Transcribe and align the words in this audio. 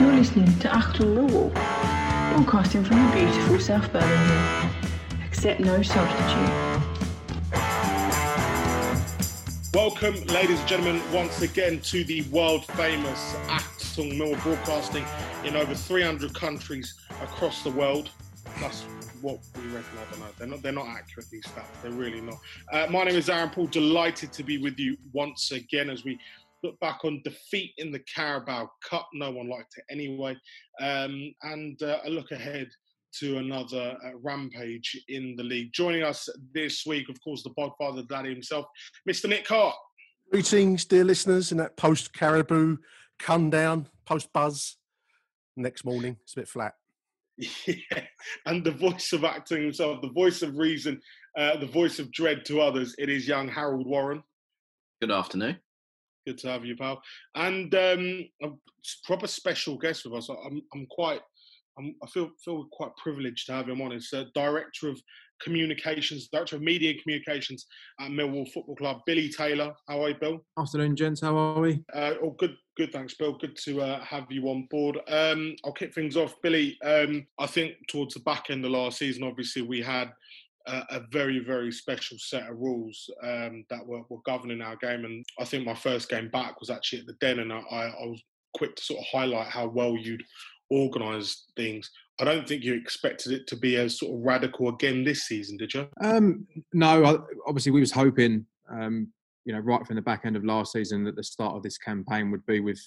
You're 0.00 0.12
listening 0.12 0.46
to 0.60 0.68
Achtung 0.68 1.16
Millwall, 1.16 1.52
broadcasting 2.32 2.84
from 2.84 3.04
the 3.04 3.12
beautiful 3.16 3.58
South 3.58 3.92
Bermondsey. 3.92 4.68
Accept 5.26 5.58
no 5.58 5.82
substitute. 5.82 6.78
Welcome, 9.74 10.14
ladies 10.26 10.60
and 10.60 10.68
gentlemen, 10.68 11.02
once 11.12 11.42
again 11.42 11.80
to 11.80 12.04
the 12.04 12.22
world 12.30 12.64
famous 12.66 13.34
Achtung 13.48 14.16
Mill 14.16 14.36
broadcasting 14.36 15.04
in 15.44 15.56
over 15.56 15.74
300 15.74 16.32
countries 16.32 16.94
across 17.20 17.64
the 17.64 17.70
world. 17.72 18.10
That's 18.60 18.84
what 19.20 19.40
we 19.56 19.62
reckon. 19.62 19.98
I 19.98 20.10
don't 20.10 20.20
know. 20.20 20.26
They're 20.38 20.46
not. 20.46 20.62
They're 20.62 20.72
not 20.72 20.86
accurate. 20.86 21.28
These 21.30 21.44
stats. 21.46 21.82
They're 21.82 21.90
really 21.90 22.20
not. 22.20 22.38
Uh, 22.72 22.86
my 22.90 23.04
name 23.04 23.16
is 23.16 23.28
Aaron 23.28 23.50
Paul. 23.50 23.66
Delighted 23.66 24.32
to 24.32 24.42
be 24.42 24.58
with 24.58 24.78
you 24.78 24.96
once 25.12 25.50
again 25.50 25.90
as 25.90 26.04
we 26.04 26.18
look 26.62 26.78
back 26.80 27.04
on 27.04 27.22
defeat 27.24 27.72
in 27.78 27.92
the 27.92 28.02
Carabao 28.12 28.68
Cup. 28.88 29.08
No 29.14 29.30
one 29.30 29.48
liked 29.48 29.74
it 29.76 29.84
anyway, 29.90 30.36
um, 30.80 31.32
and 31.42 31.80
uh, 31.82 31.98
a 32.04 32.10
look 32.10 32.30
ahead 32.30 32.68
to 33.20 33.38
another 33.38 33.96
uh, 34.04 34.10
rampage 34.22 34.96
in 35.08 35.34
the 35.36 35.42
league. 35.42 35.72
Joining 35.72 36.02
us 36.02 36.28
this 36.52 36.84
week, 36.86 37.08
of 37.08 37.16
course, 37.22 37.42
the 37.42 37.50
Podfather 37.50 38.06
Daddy 38.06 38.30
himself, 38.30 38.66
Mr. 39.08 39.28
Nick 39.28 39.46
Hart. 39.48 39.74
Greetings, 40.30 40.84
dear 40.84 41.04
listeners, 41.04 41.52
in 41.52 41.58
that 41.58 41.76
post 41.76 42.12
Carabao 42.12 42.76
come 43.18 43.50
down, 43.50 43.88
post 44.04 44.32
buzz. 44.32 44.76
Next 45.56 45.84
morning, 45.84 46.16
it's 46.22 46.34
a 46.34 46.40
bit 46.40 46.48
flat. 46.48 46.74
Yeah, 47.66 48.02
and 48.46 48.64
the 48.64 48.72
voice 48.72 49.12
of 49.12 49.20
Achtung 49.20 49.62
himself, 49.62 50.02
the 50.02 50.10
voice 50.10 50.42
of 50.42 50.56
reason, 50.56 51.00
uh, 51.36 51.56
the 51.58 51.66
voice 51.66 52.00
of 52.00 52.10
dread 52.10 52.44
to 52.46 52.60
others. 52.60 52.96
It 52.98 53.08
is 53.08 53.28
young 53.28 53.48
Harold 53.48 53.86
Warren. 53.86 54.24
Good 55.00 55.12
afternoon. 55.12 55.58
Good 56.28 56.36
to 56.40 56.48
have 56.48 56.66
you, 56.66 56.76
pal. 56.76 57.00
And 57.36 57.74
um, 57.74 58.28
a 58.42 58.48
proper 59.06 59.26
special 59.26 59.78
guest 59.78 60.04
with 60.04 60.12
us. 60.12 60.28
I'm, 60.28 60.60
I'm 60.74 60.86
quite, 60.90 61.22
I'm, 61.78 61.94
I 62.04 62.06
feel 62.06 62.28
feel 62.44 62.66
quite 62.70 62.94
privileged 63.02 63.46
to 63.46 63.54
have 63.54 63.66
him 63.66 63.80
on. 63.80 63.92
It's 63.92 64.12
uh, 64.12 64.24
director 64.34 64.90
of 64.90 65.00
communications, 65.42 66.28
director 66.30 66.56
of 66.56 66.60
media 66.60 66.90
and 66.90 67.00
communications 67.00 67.64
at 67.98 68.10
Millwall 68.10 68.46
Football 68.52 68.76
Club, 68.76 68.98
Billy 69.06 69.30
Taylor. 69.30 69.72
How 69.88 70.02
are 70.02 70.10
you, 70.10 70.16
Bill? 70.20 70.44
Afternoon, 70.58 70.96
gents. 70.96 71.22
How 71.22 71.34
are 71.34 71.60
we? 71.62 71.82
Uh, 71.94 72.16
oh, 72.22 72.36
good, 72.38 72.58
good. 72.76 72.92
Thanks, 72.92 73.14
Bill. 73.14 73.38
Good 73.38 73.56
to 73.64 73.80
uh, 73.80 74.04
have 74.04 74.26
you 74.28 74.50
on 74.50 74.68
board. 74.70 74.98
Um, 75.08 75.56
I'll 75.64 75.72
kick 75.72 75.94
things 75.94 76.14
off, 76.14 76.34
Billy. 76.42 76.76
Um, 76.84 77.26
I 77.38 77.46
think 77.46 77.72
towards 77.88 78.12
the 78.12 78.20
back 78.20 78.50
end 78.50 78.66
of 78.66 78.70
last 78.70 78.98
season, 78.98 79.22
obviously 79.22 79.62
we 79.62 79.80
had 79.80 80.12
a, 80.68 81.00
very, 81.10 81.38
very 81.40 81.72
special 81.72 82.18
set 82.18 82.48
of 82.48 82.58
rules 82.58 83.08
um, 83.22 83.64
that 83.70 83.86
were, 83.86 84.02
were 84.08 84.22
governing 84.24 84.60
our 84.60 84.76
game, 84.76 85.04
and 85.04 85.24
I 85.38 85.44
think 85.44 85.64
my 85.64 85.74
first 85.74 86.08
game 86.08 86.28
back 86.30 86.60
was 86.60 86.70
actually 86.70 87.00
at 87.00 87.06
the 87.06 87.16
Den, 87.20 87.40
and 87.40 87.52
I, 87.52 87.56
I 87.58 88.06
was 88.06 88.22
quick 88.54 88.76
to 88.76 88.84
sort 88.84 89.00
of 89.00 89.06
highlight 89.10 89.48
how 89.48 89.68
well 89.68 89.96
you'd 89.96 90.22
organised 90.70 91.52
things. 91.56 91.90
I 92.20 92.24
don't 92.24 92.46
think 92.46 92.64
you 92.64 92.74
expected 92.74 93.32
it 93.32 93.46
to 93.48 93.56
be 93.56 93.76
as 93.76 93.98
sort 93.98 94.14
of 94.14 94.24
radical 94.24 94.68
again 94.68 95.04
this 95.04 95.24
season, 95.24 95.56
did 95.56 95.72
you? 95.72 95.88
Um, 96.02 96.46
no, 96.72 97.24
obviously 97.46 97.72
we 97.72 97.80
was 97.80 97.92
hoping, 97.92 98.44
um, 98.70 99.08
you 99.44 99.52
know, 99.52 99.60
right 99.60 99.86
from 99.86 99.96
the 99.96 100.02
back 100.02 100.22
end 100.24 100.36
of 100.36 100.44
last 100.44 100.72
season 100.72 101.04
that 101.04 101.16
the 101.16 101.22
start 101.22 101.54
of 101.54 101.62
this 101.62 101.78
campaign 101.78 102.30
would 102.30 102.44
be 102.44 102.60
with 102.60 102.80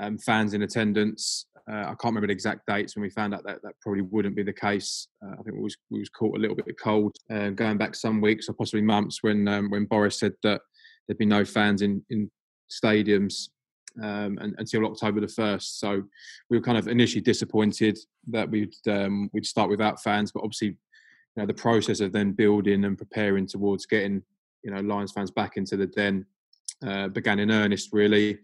um, 0.00 0.18
fans 0.18 0.54
in 0.54 0.62
attendance. 0.62 1.46
Uh, 1.70 1.76
I 1.76 1.94
can't 1.94 2.04
remember 2.04 2.26
the 2.26 2.34
exact 2.34 2.66
dates 2.66 2.94
when 2.94 3.02
we 3.02 3.10
found 3.10 3.34
out 3.34 3.44
that 3.44 3.62
that 3.62 3.74
probably 3.80 4.02
wouldn't 4.02 4.36
be 4.36 4.42
the 4.42 4.52
case. 4.52 5.08
Uh, 5.24 5.32
I 5.32 5.42
think 5.42 5.56
we 5.56 5.62
was 5.62 5.76
we 5.90 5.98
was 5.98 6.10
caught 6.10 6.36
a 6.36 6.40
little 6.40 6.56
bit 6.56 6.66
cold 6.78 7.16
uh, 7.30 7.50
going 7.50 7.78
back 7.78 7.94
some 7.94 8.20
weeks 8.20 8.48
or 8.48 8.52
possibly 8.52 8.82
months 8.82 9.22
when 9.22 9.48
um, 9.48 9.70
when 9.70 9.86
Boris 9.86 10.18
said 10.18 10.34
that 10.42 10.60
there'd 11.06 11.18
be 11.18 11.26
no 11.26 11.44
fans 11.44 11.80
in 11.80 12.04
in 12.10 12.30
stadiums 12.70 13.48
um, 14.02 14.38
and, 14.40 14.54
until 14.58 14.84
October 14.86 15.20
the 15.20 15.28
first. 15.28 15.80
So 15.80 16.02
we 16.50 16.58
were 16.58 16.64
kind 16.64 16.78
of 16.78 16.88
initially 16.88 17.22
disappointed 17.22 17.98
that 18.28 18.50
we'd 18.50 18.74
um, 18.88 19.30
we'd 19.32 19.46
start 19.46 19.70
without 19.70 20.02
fans, 20.02 20.32
but 20.32 20.42
obviously, 20.42 20.68
you 20.68 20.76
know, 21.36 21.46
the 21.46 21.54
process 21.54 22.00
of 22.00 22.12
then 22.12 22.32
building 22.32 22.84
and 22.84 22.98
preparing 22.98 23.46
towards 23.46 23.86
getting 23.86 24.22
you 24.62 24.70
know 24.70 24.80
Lions 24.80 25.12
fans 25.12 25.30
back 25.30 25.56
into 25.56 25.76
the 25.76 25.86
den 25.86 26.26
uh, 26.86 27.08
began 27.08 27.38
in 27.38 27.50
earnest, 27.50 27.90
really, 27.92 28.38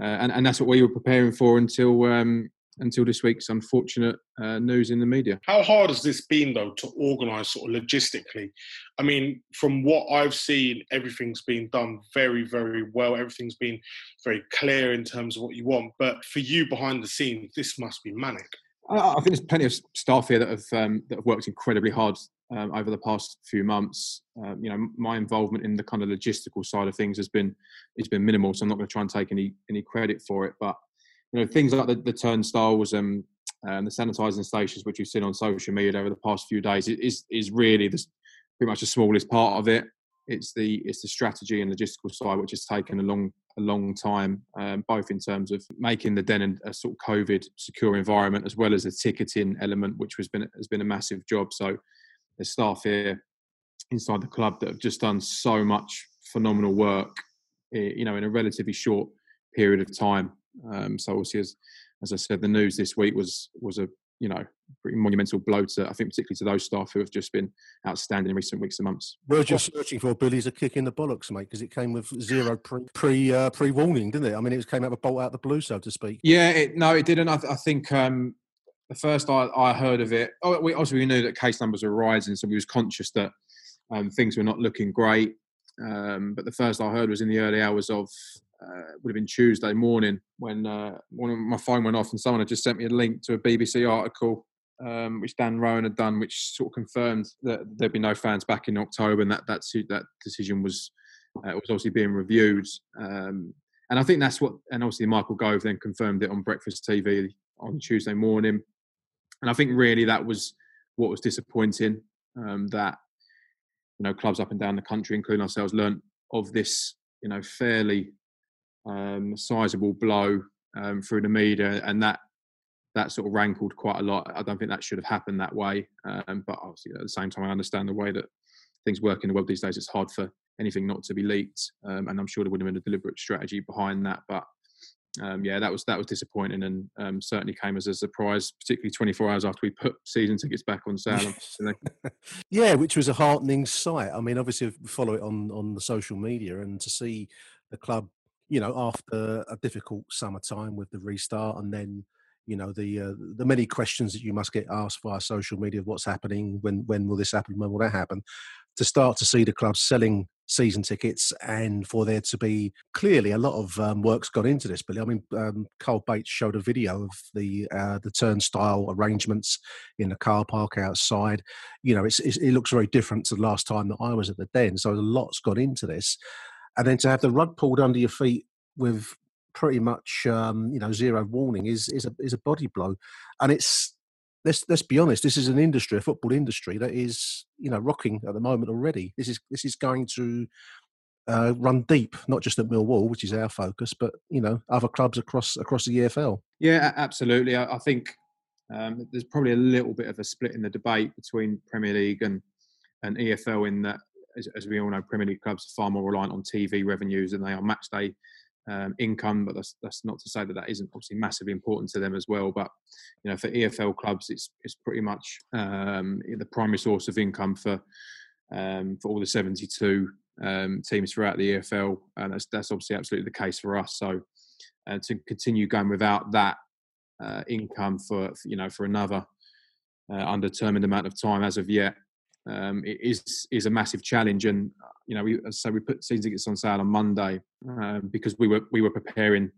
and 0.00 0.32
and 0.32 0.44
that's 0.46 0.60
what 0.60 0.68
we 0.68 0.82
were 0.82 0.88
preparing 0.88 1.32
for 1.32 1.58
until. 1.58 2.04
Um, 2.04 2.50
until 2.80 3.04
this 3.04 3.22
week's 3.22 3.48
unfortunate 3.48 4.16
uh, 4.40 4.58
news 4.58 4.90
in 4.90 5.00
the 5.00 5.06
media. 5.06 5.40
How 5.42 5.62
hard 5.62 5.90
has 5.90 6.02
this 6.02 6.26
been, 6.26 6.52
though, 6.52 6.72
to 6.74 6.88
organise 6.96 7.50
sort 7.50 7.74
of 7.74 7.82
logistically? 7.82 8.50
I 8.98 9.02
mean, 9.02 9.40
from 9.54 9.82
what 9.82 10.06
I've 10.12 10.34
seen, 10.34 10.82
everything's 10.90 11.42
been 11.42 11.68
done 11.70 12.00
very, 12.14 12.44
very 12.44 12.84
well. 12.92 13.16
Everything's 13.16 13.56
been 13.56 13.80
very 14.24 14.42
clear 14.52 14.92
in 14.92 15.04
terms 15.04 15.36
of 15.36 15.42
what 15.42 15.56
you 15.56 15.66
want. 15.66 15.92
But 15.98 16.24
for 16.24 16.38
you 16.38 16.68
behind 16.68 17.02
the 17.02 17.08
scenes, 17.08 17.52
this 17.56 17.78
must 17.78 18.02
be 18.04 18.12
manic. 18.12 18.48
I 18.88 18.96
I 18.98 19.14
think 19.14 19.26
there's 19.26 19.40
plenty 19.40 19.64
of 19.64 19.74
staff 19.94 20.28
here 20.28 20.38
that 20.38 20.48
have 20.48 20.64
um, 20.72 21.02
that 21.08 21.16
have 21.16 21.26
worked 21.26 21.48
incredibly 21.48 21.90
hard 21.90 22.16
um, 22.50 22.74
over 22.74 22.90
the 22.90 22.98
past 22.98 23.38
few 23.44 23.64
months. 23.64 24.22
Um, 24.42 24.62
you 24.62 24.70
know, 24.70 24.88
my 24.96 25.16
involvement 25.16 25.64
in 25.64 25.76
the 25.76 25.82
kind 25.82 26.02
of 26.02 26.08
logistical 26.08 26.64
side 26.64 26.88
of 26.88 26.96
things 26.96 27.16
has 27.16 27.28
been 27.28 27.54
it's 27.96 28.08
been 28.08 28.24
minimal, 28.24 28.54
so 28.54 28.62
I'm 28.62 28.68
not 28.68 28.76
going 28.76 28.88
to 28.88 28.92
try 28.92 29.02
and 29.02 29.10
take 29.10 29.32
any 29.32 29.54
any 29.70 29.82
credit 29.82 30.22
for 30.26 30.44
it. 30.44 30.54
But 30.60 30.76
you 31.32 31.40
know, 31.40 31.46
things 31.46 31.72
like 31.72 31.86
the, 31.86 31.96
the 31.96 32.12
turnstiles 32.12 32.92
and 32.94 33.22
the 33.64 33.90
sanitising 33.90 34.44
stations, 34.44 34.84
which 34.84 34.98
you've 34.98 35.08
seen 35.08 35.24
on 35.24 35.34
social 35.34 35.74
media 35.74 36.00
over 36.00 36.10
the 36.10 36.16
past 36.16 36.46
few 36.48 36.60
days, 36.60 36.88
is 36.88 37.24
is 37.30 37.50
really 37.50 37.88
the, 37.88 38.02
pretty 38.58 38.70
much 38.70 38.80
the 38.80 38.86
smallest 38.86 39.28
part 39.28 39.58
of 39.58 39.68
it. 39.68 39.84
It's 40.26 40.52
the 40.52 40.76
it's 40.84 41.02
the 41.02 41.08
strategy 41.08 41.62
and 41.62 41.72
logistical 41.72 42.12
side 42.12 42.38
which 42.38 42.50
has 42.50 42.64
taken 42.64 43.00
a 43.00 43.02
long 43.02 43.32
a 43.58 43.60
long 43.60 43.94
time, 43.94 44.42
um, 44.58 44.84
both 44.86 45.10
in 45.10 45.18
terms 45.18 45.50
of 45.50 45.64
making 45.78 46.14
the 46.14 46.22
den 46.22 46.58
a 46.64 46.72
sort 46.72 46.94
of 46.94 46.98
COVID 47.06 47.44
secure 47.56 47.96
environment, 47.96 48.46
as 48.46 48.56
well 48.56 48.72
as 48.72 48.84
the 48.84 48.92
ticketing 48.92 49.56
element, 49.60 49.96
which 49.98 50.14
has 50.16 50.28
been 50.28 50.46
has 50.56 50.68
been 50.68 50.80
a 50.80 50.84
massive 50.84 51.26
job. 51.26 51.52
So 51.52 51.76
there's 52.38 52.50
staff 52.50 52.82
here 52.84 53.24
inside 53.90 54.20
the 54.20 54.26
club 54.26 54.60
that 54.60 54.68
have 54.68 54.78
just 54.78 55.00
done 55.00 55.20
so 55.20 55.64
much 55.64 56.06
phenomenal 56.32 56.74
work, 56.74 57.16
eh, 57.74 57.92
you 57.96 58.04
know, 58.04 58.16
in 58.16 58.24
a 58.24 58.30
relatively 58.30 58.72
short 58.72 59.08
period 59.54 59.80
of 59.80 59.96
time. 59.96 60.32
Um, 60.72 60.98
so 60.98 61.12
obviously, 61.12 61.40
as 61.40 61.56
as 62.02 62.12
I 62.12 62.16
said, 62.16 62.40
the 62.40 62.48
news 62.48 62.76
this 62.76 62.96
week 62.96 63.14
was 63.14 63.50
was 63.60 63.78
a 63.78 63.88
you 64.20 64.28
know 64.28 64.44
pretty 64.82 64.98
monumental 64.98 65.38
blow 65.38 65.64
to 65.64 65.88
I 65.88 65.92
think 65.92 66.10
particularly 66.10 66.36
to 66.38 66.44
those 66.44 66.64
staff 66.64 66.90
who 66.92 66.98
have 66.98 67.10
just 67.10 67.32
been 67.32 67.50
outstanding 67.86 68.30
in 68.30 68.36
recent 68.36 68.60
weeks 68.60 68.78
and 68.78 68.84
months. 68.84 69.16
Word 69.28 69.48
you're 69.48 69.58
searching 69.58 70.00
for, 70.00 70.14
Billy's 70.14 70.46
a 70.46 70.52
kick 70.52 70.76
in 70.76 70.84
the 70.84 70.92
bollocks, 70.92 71.30
mate, 71.30 71.44
because 71.44 71.62
it 71.62 71.74
came 71.74 71.92
with 71.92 72.06
zero 72.20 72.56
pre 72.56 72.82
pre 72.94 73.32
uh, 73.32 73.50
pre 73.50 73.70
warning, 73.70 74.10
didn't 74.10 74.32
it? 74.32 74.36
I 74.36 74.40
mean, 74.40 74.52
it 74.52 74.68
came 74.68 74.84
out 74.84 74.88
of 74.88 74.92
a 74.94 74.98
bolt 74.98 75.20
out 75.20 75.26
of 75.26 75.32
the 75.32 75.38
blue, 75.38 75.60
so 75.60 75.78
to 75.78 75.90
speak. 75.90 76.20
Yeah, 76.22 76.50
it, 76.50 76.76
no, 76.76 76.94
it 76.94 77.06
didn't. 77.06 77.28
I, 77.28 77.36
th- 77.36 77.52
I 77.52 77.56
think 77.56 77.90
um, 77.92 78.34
the 78.88 78.94
first 78.94 79.28
I, 79.28 79.48
I 79.56 79.72
heard 79.72 80.00
of 80.00 80.12
it, 80.12 80.30
oh, 80.42 80.60
we, 80.60 80.72
obviously 80.72 80.98
we 80.98 81.06
knew 81.06 81.22
that 81.22 81.38
case 81.38 81.60
numbers 81.60 81.82
were 81.82 81.90
rising, 81.90 82.36
so 82.36 82.48
we 82.48 82.54
was 82.54 82.64
conscious 82.64 83.10
that 83.12 83.30
um, 83.94 84.10
things 84.10 84.36
were 84.36 84.44
not 84.44 84.58
looking 84.58 84.92
great. 84.92 85.34
Um, 85.82 86.34
but 86.34 86.44
the 86.44 86.52
first 86.52 86.80
I 86.80 86.90
heard 86.90 87.10
was 87.10 87.20
in 87.20 87.28
the 87.28 87.38
early 87.38 87.62
hours 87.62 87.90
of 87.90 88.08
uh, 88.60 88.82
would 89.02 89.10
have 89.10 89.14
been 89.14 89.26
Tuesday 89.26 89.72
morning 89.72 90.18
when 90.38 90.66
uh, 90.66 90.98
my 91.12 91.56
phone 91.56 91.84
went 91.84 91.96
off 91.96 92.10
and 92.10 92.18
someone 92.18 92.40
had 92.40 92.48
just 92.48 92.64
sent 92.64 92.78
me 92.78 92.86
a 92.86 92.88
link 92.88 93.22
to 93.22 93.34
a 93.34 93.38
BBC 93.38 93.88
article 93.88 94.44
um, 94.84 95.20
which 95.20 95.36
Dan 95.36 95.58
Roan 95.58 95.84
had 95.84 95.96
done, 95.96 96.20
which 96.20 96.54
sort 96.54 96.70
of 96.70 96.74
confirmed 96.74 97.26
that 97.42 97.60
there'd 97.76 97.92
be 97.92 97.98
no 97.98 98.14
fans 98.14 98.44
back 98.44 98.68
in 98.68 98.78
October, 98.78 99.22
and 99.22 99.30
that 99.30 99.46
that 99.46 99.62
that 99.88 100.04
decision 100.24 100.62
was 100.62 100.92
uh, 101.38 101.52
was 101.52 101.64
obviously 101.64 101.90
being 101.90 102.12
reviewed. 102.12 102.66
Um, 102.98 103.54
and 103.90 103.98
I 103.98 104.02
think 104.02 104.20
that's 104.20 104.40
what, 104.40 104.52
and 104.70 104.82
obviously 104.82 105.06
Michael 105.06 105.34
Gove 105.34 105.62
then 105.62 105.78
confirmed 105.80 106.22
it 106.22 106.30
on 106.30 106.42
Breakfast 106.42 106.86
TV 106.88 107.30
on 107.58 107.78
Tuesday 107.78 108.14
morning. 108.14 108.60
And 109.42 109.50
I 109.50 109.54
think 109.54 109.70
really 109.74 110.04
that 110.04 110.24
was 110.24 110.54
what 110.96 111.10
was 111.10 111.20
disappointing. 111.20 112.02
Um, 112.36 112.68
that 112.68 112.98
you 113.98 114.04
know 114.04 114.14
clubs 114.14 114.40
up 114.40 114.50
and 114.50 114.60
down 114.60 114.76
the 114.76 114.82
country, 114.82 115.16
including 115.16 115.42
ourselves, 115.42 115.74
learnt 115.74 116.02
of 116.32 116.52
this 116.52 116.94
you 117.22 117.28
know 117.28 117.42
fairly 117.42 118.10
um, 118.86 119.36
sizable 119.36 119.92
blow 119.92 120.40
um, 120.76 121.02
through 121.02 121.22
the 121.22 121.28
media, 121.28 121.82
and 121.84 122.02
that 122.02 122.20
that 122.94 123.12
sort 123.12 123.26
of 123.26 123.32
rankled 123.32 123.76
quite 123.76 124.00
a 124.00 124.02
lot. 124.02 124.30
I 124.34 124.42
don't 124.42 124.58
think 124.58 124.70
that 124.70 124.82
should 124.82 124.98
have 124.98 125.04
happened 125.04 125.40
that 125.40 125.54
way. 125.54 125.88
Um, 126.04 126.42
but 126.46 126.58
obviously, 126.60 126.92
at 126.94 127.02
the 127.02 127.08
same 127.08 127.30
time, 127.30 127.44
I 127.44 127.50
understand 127.50 127.88
the 127.88 127.94
way 127.94 128.12
that 128.12 128.24
things 128.84 129.00
work 129.00 129.22
in 129.22 129.28
the 129.28 129.34
world 129.34 129.48
these 129.48 129.60
days. 129.60 129.76
It's 129.76 129.88
hard 129.88 130.10
for 130.10 130.30
anything 130.60 130.86
not 130.86 131.02
to 131.04 131.14
be 131.14 131.22
leaked, 131.22 131.72
um, 131.84 132.08
and 132.08 132.18
I'm 132.18 132.26
sure 132.26 132.44
there 132.44 132.50
would 132.50 132.60
have 132.60 132.66
been 132.66 132.76
a 132.76 132.80
deliberate 132.80 133.18
strategy 133.18 133.60
behind 133.60 134.04
that. 134.06 134.20
But 134.28 134.44
um, 135.20 135.44
yeah, 135.44 135.58
that 135.58 135.70
was 135.72 135.84
that 135.84 135.98
was 135.98 136.06
disappointing, 136.06 136.62
and 136.62 136.88
um, 136.98 137.20
certainly 137.20 137.56
came 137.60 137.76
as 137.76 137.86
a 137.86 137.94
surprise, 137.94 138.52
particularly 138.52 138.90
24 138.90 139.30
hours 139.30 139.44
after 139.44 139.60
we 139.62 139.70
put 139.70 139.94
season 140.04 140.36
tickets 140.36 140.62
back 140.62 140.80
on 140.86 140.98
sale. 140.98 141.32
yeah, 142.50 142.74
which 142.74 142.96
was 142.96 143.08
a 143.08 143.12
heartening 143.12 143.66
sight. 143.66 144.10
I 144.14 144.20
mean, 144.20 144.38
obviously, 144.38 144.72
follow 144.86 145.14
it 145.14 145.22
on 145.22 145.50
on 145.50 145.74
the 145.74 145.80
social 145.80 146.16
media, 146.16 146.60
and 146.60 146.80
to 146.80 146.90
see 146.90 147.28
the 147.70 147.76
club, 147.76 148.08
you 148.48 148.60
know, 148.60 148.74
after 148.76 149.44
a 149.48 149.56
difficult 149.56 150.04
summertime 150.10 150.76
with 150.76 150.90
the 150.90 150.98
restart, 150.98 151.58
and 151.58 151.72
then 151.72 152.04
you 152.48 152.56
know 152.56 152.72
the 152.72 153.00
uh, 153.00 153.12
the 153.36 153.44
many 153.44 153.66
questions 153.66 154.12
that 154.14 154.22
you 154.22 154.32
must 154.32 154.52
get 154.52 154.66
asked 154.70 155.00
via 155.02 155.20
social 155.20 155.58
media 155.58 155.80
of 155.80 155.86
what's 155.86 156.04
happening 156.04 156.58
when 156.62 156.82
when 156.86 157.06
will 157.06 157.16
this 157.16 157.32
happen 157.32 157.58
when 157.58 157.70
will 157.70 157.78
that 157.78 157.92
happen 157.92 158.22
to 158.78 158.84
start 158.84 159.16
to 159.18 159.26
see 159.26 159.44
the 159.44 159.52
club 159.52 159.76
selling 159.76 160.26
season 160.46 160.82
tickets 160.82 161.30
and 161.46 161.86
for 161.86 162.06
there 162.06 162.22
to 162.22 162.38
be 162.38 162.72
clearly 162.94 163.32
a 163.32 163.38
lot 163.38 163.52
of 163.52 163.78
um, 163.78 164.00
work's 164.00 164.30
gone 164.30 164.46
into 164.46 164.66
this 164.66 164.80
But 164.80 164.98
i 164.98 165.04
mean 165.04 165.22
um, 165.36 165.66
carl 165.78 166.02
bates 166.06 166.30
showed 166.30 166.56
a 166.56 166.60
video 166.60 167.04
of 167.04 167.10
the 167.34 167.68
uh, 167.70 167.98
the 168.02 168.10
turnstile 168.10 168.86
arrangements 168.88 169.58
in 169.98 170.08
the 170.08 170.16
car 170.16 170.46
park 170.46 170.78
outside. 170.78 171.42
You 171.82 171.94
know 171.94 172.04
it's, 172.06 172.18
it's, 172.20 172.38
it 172.38 172.52
looks 172.52 172.70
very 172.70 172.86
different 172.86 173.26
to 173.26 173.34
the 173.34 173.42
last 173.42 173.66
time 173.66 173.88
that 173.88 173.98
i 174.00 174.14
was 174.14 174.30
at 174.30 174.38
the 174.38 174.48
den 174.54 174.78
so 174.78 174.92
a 174.92 174.94
lot's 174.94 175.40
gone 175.40 175.58
into 175.58 175.86
this. 175.86 176.16
And 176.76 176.86
then 176.86 176.96
to 176.98 177.08
have 177.08 177.20
the 177.20 177.30
rug 177.30 177.56
pulled 177.56 177.80
under 177.80 177.98
your 177.98 178.08
feet 178.08 178.46
with 178.76 179.12
pretty 179.52 179.80
much 179.80 180.24
um, 180.26 180.72
you 180.72 180.78
know 180.78 180.92
zero 180.92 181.24
warning 181.24 181.66
is 181.66 181.88
is 181.88 182.06
a 182.06 182.14
is 182.20 182.32
a 182.32 182.38
body 182.38 182.68
blow, 182.68 182.94
and 183.40 183.52
it's 183.52 183.94
let's 184.44 184.64
let's 184.68 184.82
be 184.82 184.98
honest. 184.98 185.22
This 185.22 185.36
is 185.36 185.48
an 185.48 185.58
industry, 185.58 185.98
a 185.98 186.02
football 186.02 186.32
industry 186.32 186.78
that 186.78 186.92
is 186.92 187.46
you 187.58 187.70
know 187.70 187.78
rocking 187.78 188.20
at 188.26 188.34
the 188.34 188.40
moment 188.40 188.70
already. 188.70 189.14
This 189.16 189.28
is 189.28 189.40
this 189.50 189.64
is 189.64 189.76
going 189.76 190.06
to 190.16 190.46
uh, 191.28 191.54
run 191.58 191.82
deep, 191.82 192.16
not 192.26 192.42
just 192.42 192.58
at 192.58 192.68
Millwall, 192.68 193.08
which 193.08 193.24
is 193.24 193.32
our 193.32 193.48
focus, 193.48 193.92
but 193.94 194.12
you 194.30 194.40
know 194.40 194.60
other 194.68 194.88
clubs 194.88 195.18
across 195.18 195.56
across 195.56 195.84
the 195.84 195.98
EFL. 195.98 196.40
Yeah, 196.58 196.92
absolutely. 196.96 197.56
I, 197.56 197.74
I 197.74 197.78
think 197.78 198.14
um, 198.72 199.06
there's 199.12 199.24
probably 199.24 199.52
a 199.52 199.56
little 199.56 199.94
bit 199.94 200.08
of 200.08 200.18
a 200.18 200.24
split 200.24 200.54
in 200.54 200.62
the 200.62 200.70
debate 200.70 201.14
between 201.16 201.60
Premier 201.70 201.94
League 201.94 202.22
and 202.22 202.42
and 203.02 203.16
EFL 203.16 203.68
in 203.68 203.82
that, 203.82 203.98
as, 204.36 204.48
as 204.56 204.66
we 204.66 204.80
all 204.80 204.90
know, 204.90 205.02
Premier 205.02 205.26
League 205.26 205.40
clubs 205.40 205.72
are 205.72 205.82
far 205.82 205.90
more 205.90 206.02
reliant 206.02 206.32
on 206.32 206.42
TV 206.42 206.84
revenues 206.84 207.30
than 207.30 207.42
they 207.42 207.52
are 207.52 207.62
match 207.62 207.86
day 207.92 208.12
um, 208.68 208.94
income, 208.98 209.44
but 209.44 209.54
that's 209.54 209.76
that's 209.82 210.04
not 210.04 210.18
to 210.20 210.28
say 210.28 210.44
that 210.44 210.54
that 210.54 210.68
isn't 210.68 210.90
obviously 210.94 211.16
massively 211.16 211.52
important 211.52 211.90
to 211.90 212.00
them 212.00 212.14
as 212.14 212.26
well. 212.28 212.52
But 212.52 212.70
you 213.24 213.30
know, 213.30 213.36
for 213.36 213.50
EFL 213.50 213.96
clubs, 213.96 214.30
it's 214.30 214.50
it's 214.62 214.74
pretty 214.74 215.00
much 215.00 215.40
um, 215.52 216.20
the 216.38 216.46
primary 216.46 216.78
source 216.78 217.08
of 217.08 217.18
income 217.18 217.54
for 217.54 217.80
um, 218.52 218.98
for 219.00 219.08
all 219.08 219.20
the 219.20 219.26
72 219.26 220.10
um, 220.42 220.82
teams 220.88 221.12
throughout 221.12 221.38
the 221.38 221.56
EFL, 221.56 221.98
and 222.16 222.32
that's 222.32 222.46
that's 222.46 222.70
obviously 222.70 222.96
absolutely 222.96 223.24
the 223.24 223.38
case 223.38 223.58
for 223.58 223.76
us. 223.76 223.94
So 223.96 224.20
uh, 224.86 224.98
to 225.04 225.16
continue 225.26 225.66
going 225.66 225.88
without 225.88 226.32
that 226.32 226.56
uh, 227.22 227.42
income 227.48 227.98
for, 227.98 228.28
for, 228.28 228.48
you 228.48 228.56
know 228.56 228.68
for 228.68 228.84
another 228.84 229.24
uh, 230.12 230.16
undetermined 230.16 230.84
amount 230.84 231.06
of 231.06 231.20
time 231.20 231.42
as 231.42 231.56
of 231.56 231.68
yet 231.68 231.94
um, 232.48 232.82
is 232.84 233.46
is 233.50 233.66
a 233.66 233.70
massive 233.70 234.02
challenge. 234.02 234.44
And 234.44 234.70
you 235.06 235.14
know, 235.14 235.24
we 235.24 235.40
so 235.50 235.70
we 235.70 235.80
put 235.80 236.04
season 236.04 236.24
tickets 236.24 236.46
on 236.46 236.56
sale 236.56 236.80
on 236.80 236.86
Monday 236.86 237.40
um, 237.68 238.08
because 238.10 238.36
we 238.38 238.48
were 238.48 238.62
we 238.72 238.80
were 238.80 238.90
preparing 238.90 239.50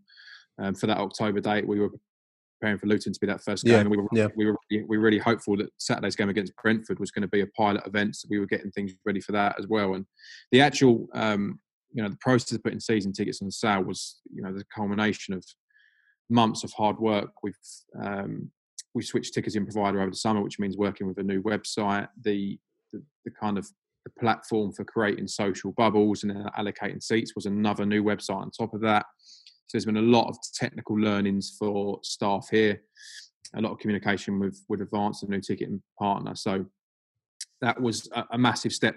um, 0.61 0.75
for 0.75 0.87
that 0.87 0.99
October 0.99 1.41
date. 1.41 1.67
We 1.67 1.81
were 1.81 1.91
preparing 2.61 2.79
for 2.79 2.87
Luton 2.87 3.13
to 3.13 3.21
be 3.21 3.27
that 3.27 3.43
first 3.43 3.65
game. 3.65 3.75
Yeah, 3.75 3.81
and 3.81 3.91
we 3.91 3.97
were 3.97 4.09
yeah. 4.13 4.29
we 4.37 4.47
were 4.47 4.57
we 4.71 4.85
were 4.85 4.99
really 4.99 5.19
hopeful 5.19 5.57
that 5.57 5.71
Saturday's 5.79 6.17
game 6.17 6.29
against 6.29 6.55
Brentford 6.63 6.99
was 6.99 7.11
going 7.11 7.23
to 7.23 7.29
be 7.29 7.41
a 7.41 7.47
pilot 7.49 7.87
event. 7.87 8.17
So 8.17 8.29
we 8.31 8.39
were 8.39 8.47
getting 8.47 8.71
things 8.71 8.93
ready 9.05 9.21
for 9.21 9.33
that 9.33 9.57
as 9.59 9.67
well. 9.67 9.95
And 9.95 10.07
the 10.53 10.61
actual 10.61 11.09
um, 11.15 11.61
you 11.93 12.03
know 12.03 12.09
the 12.09 12.19
process 12.21 12.53
of 12.53 12.63
putting 12.63 12.81
season 12.81 13.13
tickets 13.13 13.43
on 13.43 13.51
sale 13.51 13.83
was 13.83 14.21
you 14.33 14.43
know 14.43 14.53
the 14.53 14.65
culmination 14.75 15.35
of 15.35 15.45
months 16.29 16.65
of 16.65 16.73
hard 16.73 16.99
work. 16.99 17.31
We've 17.43 17.55
um, 18.01 18.51
we 18.95 19.03
switched 19.03 19.35
ticketing 19.35 19.65
provider 19.65 20.01
over 20.01 20.11
the 20.11 20.17
summer, 20.17 20.43
which 20.43 20.59
means 20.59 20.77
working 20.77 21.07
with 21.07 21.19
a 21.19 21.23
new 21.23 21.43
website. 21.43 22.09
The 22.23 22.59
the, 23.25 23.31
kind 23.31 23.59
of 23.59 23.67
the 24.05 24.11
platform 24.19 24.73
for 24.73 24.85
creating 24.85 25.29
social 25.29 25.73
bubbles 25.73 26.25
and 26.25 26.33
allocating 26.59 27.03
seats 27.03 27.35
was 27.35 27.47
another 27.47 27.85
new 27.85 28.03
website 28.03 28.37
on 28.37 28.51
top 28.51 28.75
of 28.75 28.81
that. 28.81 29.07
So 29.67 29.77
there's 29.77 29.85
been 29.85 29.97
a 29.99 30.03
lot 30.03 30.29
of 30.29 30.37
technical 30.55 30.99
learnings 30.99 31.55
for 31.59 32.01
staff 32.03 32.49
here, 32.51 32.83
a 33.55 33.61
lot 33.61 33.73
of 33.73 33.79
communication 33.79 34.41
with 34.41 34.65
with 34.69 34.81
Advance, 34.81 35.21
the 35.21 35.29
new 35.29 35.41
ticketing 35.41 35.83
partner. 35.99 36.35
So 36.35 36.67
that 37.61 37.81
was 37.81 38.09
a, 38.13 38.25
a 38.33 38.39
massive 38.39 38.73
step, 38.73 38.97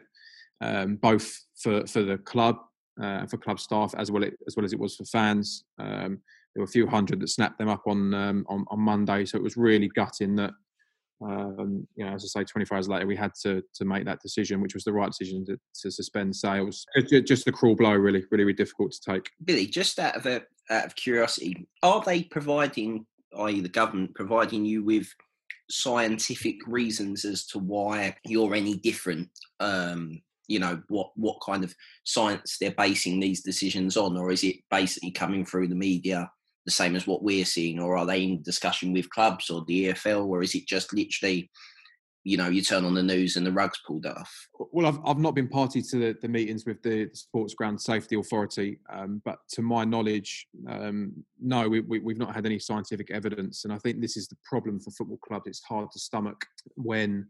um, 0.62 0.96
both 0.96 1.46
for 1.62 1.86
for 1.86 2.02
the 2.02 2.18
club 2.18 2.58
uh, 3.02 3.26
for 3.28 3.38
club 3.38 3.60
staff 3.60 3.94
as 3.98 4.10
well 4.10 4.24
as 4.24 4.56
well 4.56 4.66
as 4.66 4.74
it 4.74 4.80
was 4.80 4.96
for 4.96 5.06
fans. 5.06 5.66
Um, 5.80 6.22
there 6.56 6.62
were 6.62 6.66
a 6.66 6.68
few 6.68 6.88
hundred 6.88 7.20
that 7.20 7.30
snapped 7.30 7.60
them 7.60 7.70
up 7.70 7.84
on 7.86 8.14
um, 8.14 8.46
on, 8.50 8.66
on 8.70 8.80
Monday, 8.80 9.26
so 9.26 9.38
it 9.38 9.44
was 9.44 9.58
really 9.58 9.90
gutting 9.96 10.36
that 10.38 10.54
um, 11.30 11.88
you 11.96 12.06
know, 12.06 12.14
as 12.14 12.24
I 12.24 12.42
say, 12.42 12.44
24 12.44 12.78
hours 12.78 12.88
later, 12.88 13.08
we 13.08 13.16
had 13.16 13.32
to 13.44 13.64
to 13.76 13.86
make 13.86 14.06
that 14.06 14.22
decision, 14.22 14.62
which 14.62 14.74
was 14.74 14.84
the 14.84 14.94
right 14.94 15.10
decision 15.10 15.46
to, 15.46 15.58
to 15.82 15.92
suspend 15.92 16.36
sales. 16.36 16.86
It's 16.96 17.30
just 17.30 17.48
a 17.48 17.52
cruel 17.52 17.76
blow, 17.76 17.94
really, 17.94 18.24
really, 18.32 18.44
really 18.44 18.54
difficult 18.54 18.92
to 18.94 19.12
take. 19.12 19.30
Billy, 19.44 19.68
just 19.68 20.00
out 20.00 20.16
of 20.16 20.26
a, 20.26 20.42
out 20.70 20.86
of 20.86 20.96
curiosity, 20.96 21.68
are 21.82 22.02
they 22.06 22.24
providing, 22.24 23.06
i.e., 23.38 23.62
the 23.62 23.70
government 23.70 24.16
providing 24.16 24.66
you 24.66 24.84
with 24.84 25.08
scientific 25.70 26.58
reasons 26.68 27.26
as 27.26 27.46
to 27.48 27.60
why 27.60 28.16
you're 28.26 28.56
any 28.56 28.78
different? 28.78 29.30
Um, 29.60 30.22
you 30.48 30.60
know 30.60 30.82
what 30.90 31.12
what 31.16 31.38
kind 31.42 31.64
of 31.64 31.74
science 32.04 32.58
they're 32.60 32.72
basing 32.72 33.20
these 33.20 33.42
decisions 33.42 33.96
on, 33.96 34.18
or 34.18 34.32
is 34.32 34.44
it 34.44 34.58
basically 34.70 35.12
coming 35.12 35.46
through 35.46 35.68
the 35.68 35.76
media? 35.76 36.30
The 36.66 36.72
same 36.72 36.96
as 36.96 37.06
what 37.06 37.24
we're 37.24 37.46
seeing, 37.46 37.80
or 37.80 37.98
are 37.98 38.06
they 38.06 38.24
in 38.24 38.42
discussion 38.42 38.94
with 38.94 39.10
clubs 39.10 39.50
or 39.50 39.64
the 39.68 39.90
EFL, 39.90 40.26
or 40.26 40.42
is 40.42 40.56
it 40.56 40.66
just 40.66 40.94
literally, 40.94 41.50
you 42.24 42.38
know, 42.38 42.48
you 42.48 42.62
turn 42.62 42.86
on 42.86 42.94
the 42.94 43.04
news 43.04 43.36
and 43.36 43.46
the 43.46 43.52
rug's 43.52 43.80
pulled 43.86 44.06
off? 44.06 44.32
Well, 44.72 44.86
I've, 44.86 45.00
I've 45.06 45.20
not 45.20 45.36
been 45.36 45.50
party 45.50 45.82
to 45.82 45.98
the, 45.98 46.16
the 46.22 46.30
meetings 46.30 46.66
with 46.66 46.82
the, 46.82 47.10
Sports 47.14 47.54
Ground 47.54 47.82
Safety 47.82 48.16
Authority, 48.16 48.80
um, 48.90 49.22
but 49.26 49.40
to 49.54 49.62
my 49.62 49.84
knowledge, 49.84 50.48
um, 50.70 51.12
no, 51.42 51.68
we, 51.68 51.82
we, 51.82 52.00
we've 52.00 52.18
not 52.18 52.34
had 52.34 52.46
any 52.46 52.60
scientific 52.60 53.12
evidence. 53.12 53.66
And 53.66 53.74
I 53.74 53.78
think 53.78 54.00
this 54.00 54.16
is 54.16 54.28
the 54.28 54.38
problem 54.46 54.80
for 54.80 54.92
football 54.92 55.20
clubs. 55.26 55.48
It's 55.48 55.64
hard 55.64 55.92
to 55.92 56.00
stomach 56.00 56.46
when 56.76 57.28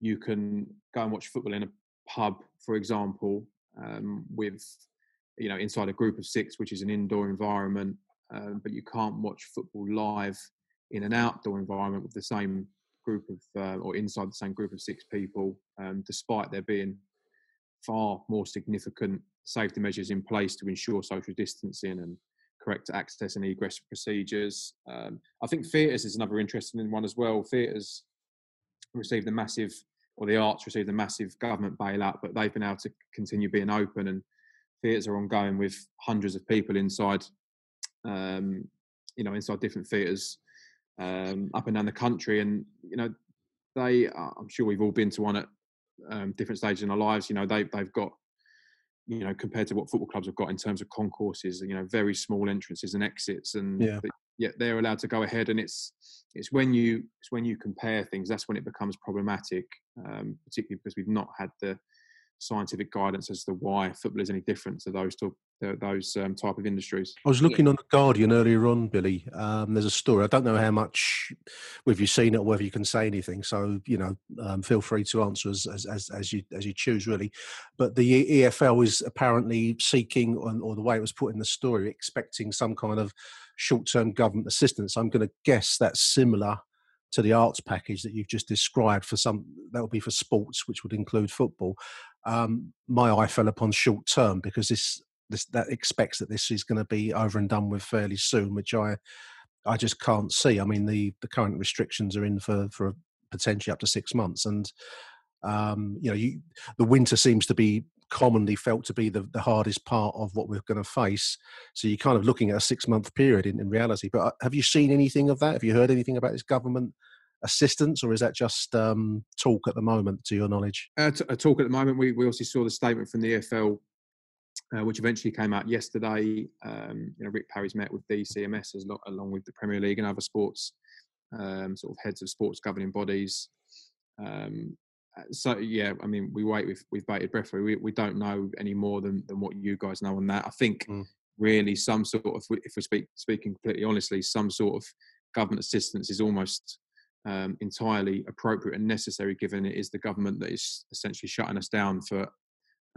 you 0.00 0.16
can 0.16 0.66
go 0.94 1.02
and 1.02 1.12
watch 1.12 1.28
football 1.28 1.54
in 1.54 1.64
a 1.64 1.68
pub, 2.08 2.42
for 2.64 2.76
example, 2.76 3.44
um, 3.82 4.24
with 4.34 4.64
you 5.38 5.48
know 5.48 5.56
inside 5.56 5.88
a 5.88 5.92
group 5.92 6.18
of 6.18 6.26
six, 6.26 6.58
which 6.58 6.72
is 6.72 6.82
an 6.82 6.90
indoor 6.90 7.28
environment, 7.28 7.96
um, 8.34 8.60
but 8.62 8.72
you 8.72 8.82
can't 8.82 9.16
watch 9.16 9.50
football 9.54 9.86
live 9.92 10.38
in 10.90 11.02
an 11.02 11.12
outdoor 11.12 11.58
environment 11.58 12.02
with 12.02 12.12
the 12.12 12.22
same 12.22 12.66
group 13.04 13.24
of 13.28 13.60
uh, 13.60 13.78
or 13.78 13.96
inside 13.96 14.28
the 14.28 14.32
same 14.32 14.52
group 14.52 14.72
of 14.72 14.80
six 14.80 15.04
people, 15.04 15.56
um, 15.80 16.02
despite 16.06 16.50
there 16.50 16.62
being 16.62 16.96
far 17.86 18.20
more 18.28 18.46
significant 18.46 19.20
safety 19.44 19.80
measures 19.80 20.10
in 20.10 20.22
place 20.22 20.54
to 20.56 20.68
ensure 20.68 21.02
social 21.02 21.34
distancing 21.36 21.98
and 22.00 22.16
correct 22.62 22.90
access 22.92 23.36
and 23.36 23.44
egress 23.44 23.78
procedures. 23.78 24.74
Um, 24.88 25.20
I 25.42 25.46
think 25.46 25.66
theatres 25.66 26.04
is 26.04 26.16
another 26.16 26.38
interesting 26.38 26.90
one 26.90 27.04
as 27.04 27.16
well. 27.16 27.42
Theatres 27.42 28.04
received 28.94 29.26
a 29.28 29.32
massive, 29.32 29.72
or 30.16 30.26
the 30.26 30.36
arts 30.36 30.66
received 30.66 30.88
a 30.90 30.92
massive 30.92 31.38
government 31.38 31.78
bailout, 31.78 32.18
but 32.22 32.34
they've 32.34 32.52
been 32.52 32.62
able 32.62 32.76
to 32.76 32.92
continue 33.14 33.48
being 33.48 33.70
open 33.70 34.08
and 34.08 34.22
theatres 34.82 35.06
are 35.06 35.16
ongoing 35.16 35.58
with 35.58 35.74
hundreds 36.00 36.34
of 36.34 36.46
people 36.46 36.76
inside 36.76 37.24
um, 38.04 38.64
you 39.16 39.24
know, 39.24 39.34
inside 39.34 39.60
different 39.60 39.86
theatres 39.86 40.38
um, 41.00 41.50
up 41.54 41.66
and 41.66 41.76
down 41.76 41.86
the 41.86 41.92
country. 41.92 42.40
And 42.40 42.64
you 42.82 42.96
know, 42.96 43.12
they, 43.74 44.08
uh, 44.08 44.30
I'm 44.38 44.48
sure 44.48 44.66
we've 44.66 44.80
all 44.80 44.92
been 44.92 45.10
to 45.10 45.22
one 45.22 45.36
at 45.36 45.46
um, 46.10 46.32
different 46.36 46.58
stages 46.58 46.82
in 46.82 46.90
our 46.90 46.96
lives. 46.96 47.28
You 47.28 47.34
know, 47.34 47.46
they 47.46 47.64
they've 47.64 47.92
got, 47.92 48.12
you 49.06 49.20
know, 49.20 49.34
compared 49.34 49.66
to 49.68 49.74
what 49.74 49.90
football 49.90 50.08
clubs 50.08 50.26
have 50.26 50.36
got 50.36 50.50
in 50.50 50.56
terms 50.56 50.80
of 50.80 50.88
concourses, 50.90 51.60
you 51.60 51.74
know, 51.74 51.86
very 51.90 52.14
small 52.14 52.48
entrances 52.48 52.94
and 52.94 53.02
exits, 53.02 53.54
and 53.54 53.80
yeah. 53.80 54.00
yet 54.38 54.54
they're 54.58 54.78
allowed 54.78 54.98
to 55.00 55.08
go 55.08 55.22
ahead. 55.22 55.48
And 55.48 55.58
it's 55.58 55.92
it's 56.34 56.52
when 56.52 56.72
you 56.74 57.04
it's 57.20 57.30
when 57.30 57.44
you 57.44 57.56
compare 57.56 58.04
things 58.04 58.28
that's 58.28 58.48
when 58.48 58.56
it 58.56 58.64
becomes 58.64 58.96
problematic, 58.96 59.66
um, 60.04 60.36
particularly 60.44 60.80
because 60.82 60.94
we've 60.96 61.08
not 61.08 61.28
had 61.38 61.50
the 61.60 61.78
scientific 62.40 62.90
guidance 62.90 63.30
as 63.30 63.44
to 63.44 63.52
why 63.52 63.92
football 63.92 64.22
is 64.22 64.30
any 64.30 64.40
different 64.40 64.80
to 64.80 64.90
those 64.90 65.14
to, 65.16 65.36
those 65.60 66.16
um, 66.16 66.34
type 66.34 66.56
of 66.56 66.64
industries. 66.64 67.14
I 67.24 67.28
was 67.28 67.42
looking 67.42 67.66
yeah. 67.66 67.70
on 67.70 67.76
the 67.76 67.84
Guardian 67.90 68.32
earlier 68.32 68.66
on, 68.66 68.88
Billy. 68.88 69.26
Um, 69.34 69.74
there's 69.74 69.84
a 69.84 69.90
story. 69.90 70.24
I 70.24 70.26
don't 70.26 70.44
know 70.44 70.56
how 70.56 70.70
much 70.70 71.32
whether 71.84 72.00
you've 72.00 72.10
seen 72.10 72.34
it 72.34 72.38
or 72.38 72.44
whether 72.44 72.62
you 72.62 72.70
can 72.70 72.84
say 72.84 73.06
anything. 73.06 73.42
So 73.42 73.78
you 73.86 73.98
know, 73.98 74.16
um, 74.42 74.62
feel 74.62 74.80
free 74.80 75.04
to 75.04 75.22
answer 75.22 75.50
as, 75.50 75.66
as, 75.66 75.86
as 75.86 76.10
as 76.10 76.32
you 76.32 76.42
as 76.56 76.64
you 76.64 76.72
choose, 76.74 77.06
really. 77.06 77.30
But 77.76 77.94
the 77.94 78.42
EFL 78.42 78.84
is 78.84 79.02
apparently 79.02 79.76
seeking, 79.78 80.36
or 80.36 80.74
the 80.74 80.82
way 80.82 80.96
it 80.96 81.00
was 81.00 81.12
put 81.12 81.32
in 81.32 81.38
the 81.38 81.44
story, 81.44 81.88
expecting 81.88 82.52
some 82.52 82.74
kind 82.74 82.98
of 82.98 83.12
short-term 83.56 84.12
government 84.12 84.48
assistance. 84.48 84.96
I'm 84.96 85.10
going 85.10 85.26
to 85.26 85.32
guess 85.44 85.76
that's 85.78 86.00
similar 86.00 86.58
to 87.12 87.22
the 87.22 87.32
arts 87.32 87.60
package 87.60 88.02
that 88.02 88.14
you've 88.14 88.28
just 88.28 88.48
described 88.48 89.04
for 89.04 89.16
some 89.16 89.44
that 89.72 89.82
would 89.82 89.90
be 89.90 90.00
for 90.00 90.10
sports 90.10 90.66
which 90.66 90.82
would 90.82 90.92
include 90.92 91.30
football 91.30 91.76
um, 92.26 92.72
my 92.88 93.10
eye 93.10 93.26
fell 93.26 93.48
upon 93.48 93.72
short 93.72 94.06
term 94.06 94.40
because 94.40 94.68
this 94.68 95.02
this 95.28 95.44
that 95.46 95.68
expects 95.68 96.18
that 96.18 96.28
this 96.28 96.50
is 96.50 96.64
going 96.64 96.78
to 96.78 96.84
be 96.84 97.12
over 97.12 97.38
and 97.38 97.48
done 97.48 97.68
with 97.68 97.82
fairly 97.82 98.16
soon 98.16 98.54
which 98.54 98.74
i 98.74 98.96
i 99.64 99.76
just 99.76 100.00
can't 100.00 100.32
see 100.32 100.60
i 100.60 100.64
mean 100.64 100.86
the 100.86 101.12
the 101.22 101.28
current 101.28 101.58
restrictions 101.58 102.16
are 102.16 102.24
in 102.24 102.38
for 102.40 102.68
for 102.72 102.94
potentially 103.30 103.72
up 103.72 103.78
to 103.78 103.86
six 103.86 104.14
months 104.14 104.44
and 104.44 104.72
um, 105.42 105.96
you 106.00 106.10
know 106.10 106.16
you 106.16 106.40
the 106.78 106.84
winter 106.84 107.16
seems 107.16 107.46
to 107.46 107.54
be 107.54 107.84
commonly 108.10 108.56
felt 108.56 108.84
to 108.84 108.92
be 108.92 109.08
the, 109.08 109.22
the 109.32 109.40
hardest 109.40 109.84
part 109.86 110.14
of 110.16 110.34
what 110.34 110.48
we're 110.48 110.60
going 110.66 110.82
to 110.82 110.88
face. 110.88 111.38
So 111.74 111.88
you're 111.88 111.96
kind 111.96 112.16
of 112.16 112.24
looking 112.24 112.50
at 112.50 112.56
a 112.56 112.60
six 112.60 112.86
month 112.86 113.14
period 113.14 113.46
in, 113.46 113.60
in 113.60 113.70
reality. 113.70 114.10
But 114.12 114.18
uh, 114.18 114.30
have 114.42 114.54
you 114.54 114.62
seen 114.62 114.90
anything 114.90 115.30
of 115.30 115.38
that? 115.38 115.54
Have 115.54 115.64
you 115.64 115.72
heard 115.72 115.90
anything 115.90 116.16
about 116.16 116.32
this 116.32 116.42
government 116.42 116.92
assistance, 117.42 118.02
or 118.04 118.12
is 118.12 118.20
that 118.20 118.34
just 118.34 118.74
um, 118.74 119.24
talk 119.40 119.66
at 119.68 119.74
the 119.74 119.82
moment, 119.82 120.24
to 120.24 120.34
your 120.34 120.48
knowledge? 120.48 120.90
Uh, 120.96 121.10
t- 121.10 121.24
a 121.28 121.36
talk 121.36 121.60
at 121.60 121.64
the 121.64 121.72
moment. 121.72 121.98
We, 121.98 122.12
we 122.12 122.26
also 122.26 122.44
saw 122.44 122.64
the 122.64 122.70
statement 122.70 123.08
from 123.08 123.20
the 123.20 123.34
EFL, 123.34 123.78
uh, 124.76 124.84
which 124.84 124.98
eventually 124.98 125.30
came 125.30 125.52
out 125.52 125.68
yesterday. 125.68 126.46
Um, 126.64 127.14
you 127.18 127.24
know, 127.24 127.30
Rick 127.30 127.48
Parry's 127.48 127.74
met 127.74 127.92
with 127.92 128.06
DCMS 128.08 128.74
as 128.74 128.84
lo- 128.86 129.00
along 129.06 129.30
with 129.30 129.44
the 129.44 129.52
Premier 129.52 129.80
League 129.80 129.98
and 129.98 130.06
other 130.06 130.20
sports 130.20 130.72
um, 131.38 131.76
sort 131.76 131.92
of 131.92 131.98
heads 132.02 132.22
of 132.22 132.28
sports 132.28 132.60
governing 132.60 132.90
bodies. 132.90 133.48
Um, 134.18 134.76
uh, 135.18 135.22
so 135.32 135.58
yeah, 135.58 135.92
I 136.02 136.06
mean, 136.06 136.30
we 136.32 136.44
wait 136.44 136.66
with 136.66 136.84
with 136.92 137.06
bated 137.06 137.32
breath. 137.32 137.52
We 137.52 137.76
we 137.76 137.92
don't 137.92 138.16
know 138.16 138.50
any 138.58 138.74
more 138.74 139.00
than 139.00 139.24
than 139.26 139.40
what 139.40 139.56
you 139.56 139.76
guys 139.76 140.02
know 140.02 140.16
on 140.16 140.26
that. 140.28 140.46
I 140.46 140.50
think 140.50 140.86
mm. 140.86 141.04
really 141.38 141.74
some 141.74 142.04
sort 142.04 142.26
of, 142.26 142.44
if 142.50 142.72
we 142.76 142.82
speak 142.82 143.06
speaking 143.14 143.54
completely 143.54 143.84
honestly, 143.84 144.22
some 144.22 144.50
sort 144.50 144.76
of 144.76 144.88
government 145.34 145.60
assistance 145.60 146.10
is 146.10 146.20
almost 146.20 146.78
um, 147.26 147.56
entirely 147.60 148.24
appropriate 148.28 148.76
and 148.76 148.86
necessary, 148.86 149.34
given 149.34 149.66
it 149.66 149.76
is 149.76 149.90
the 149.90 149.98
government 149.98 150.40
that 150.40 150.50
is 150.50 150.84
essentially 150.90 151.28
shutting 151.28 151.58
us 151.58 151.68
down 151.68 152.00
for 152.00 152.22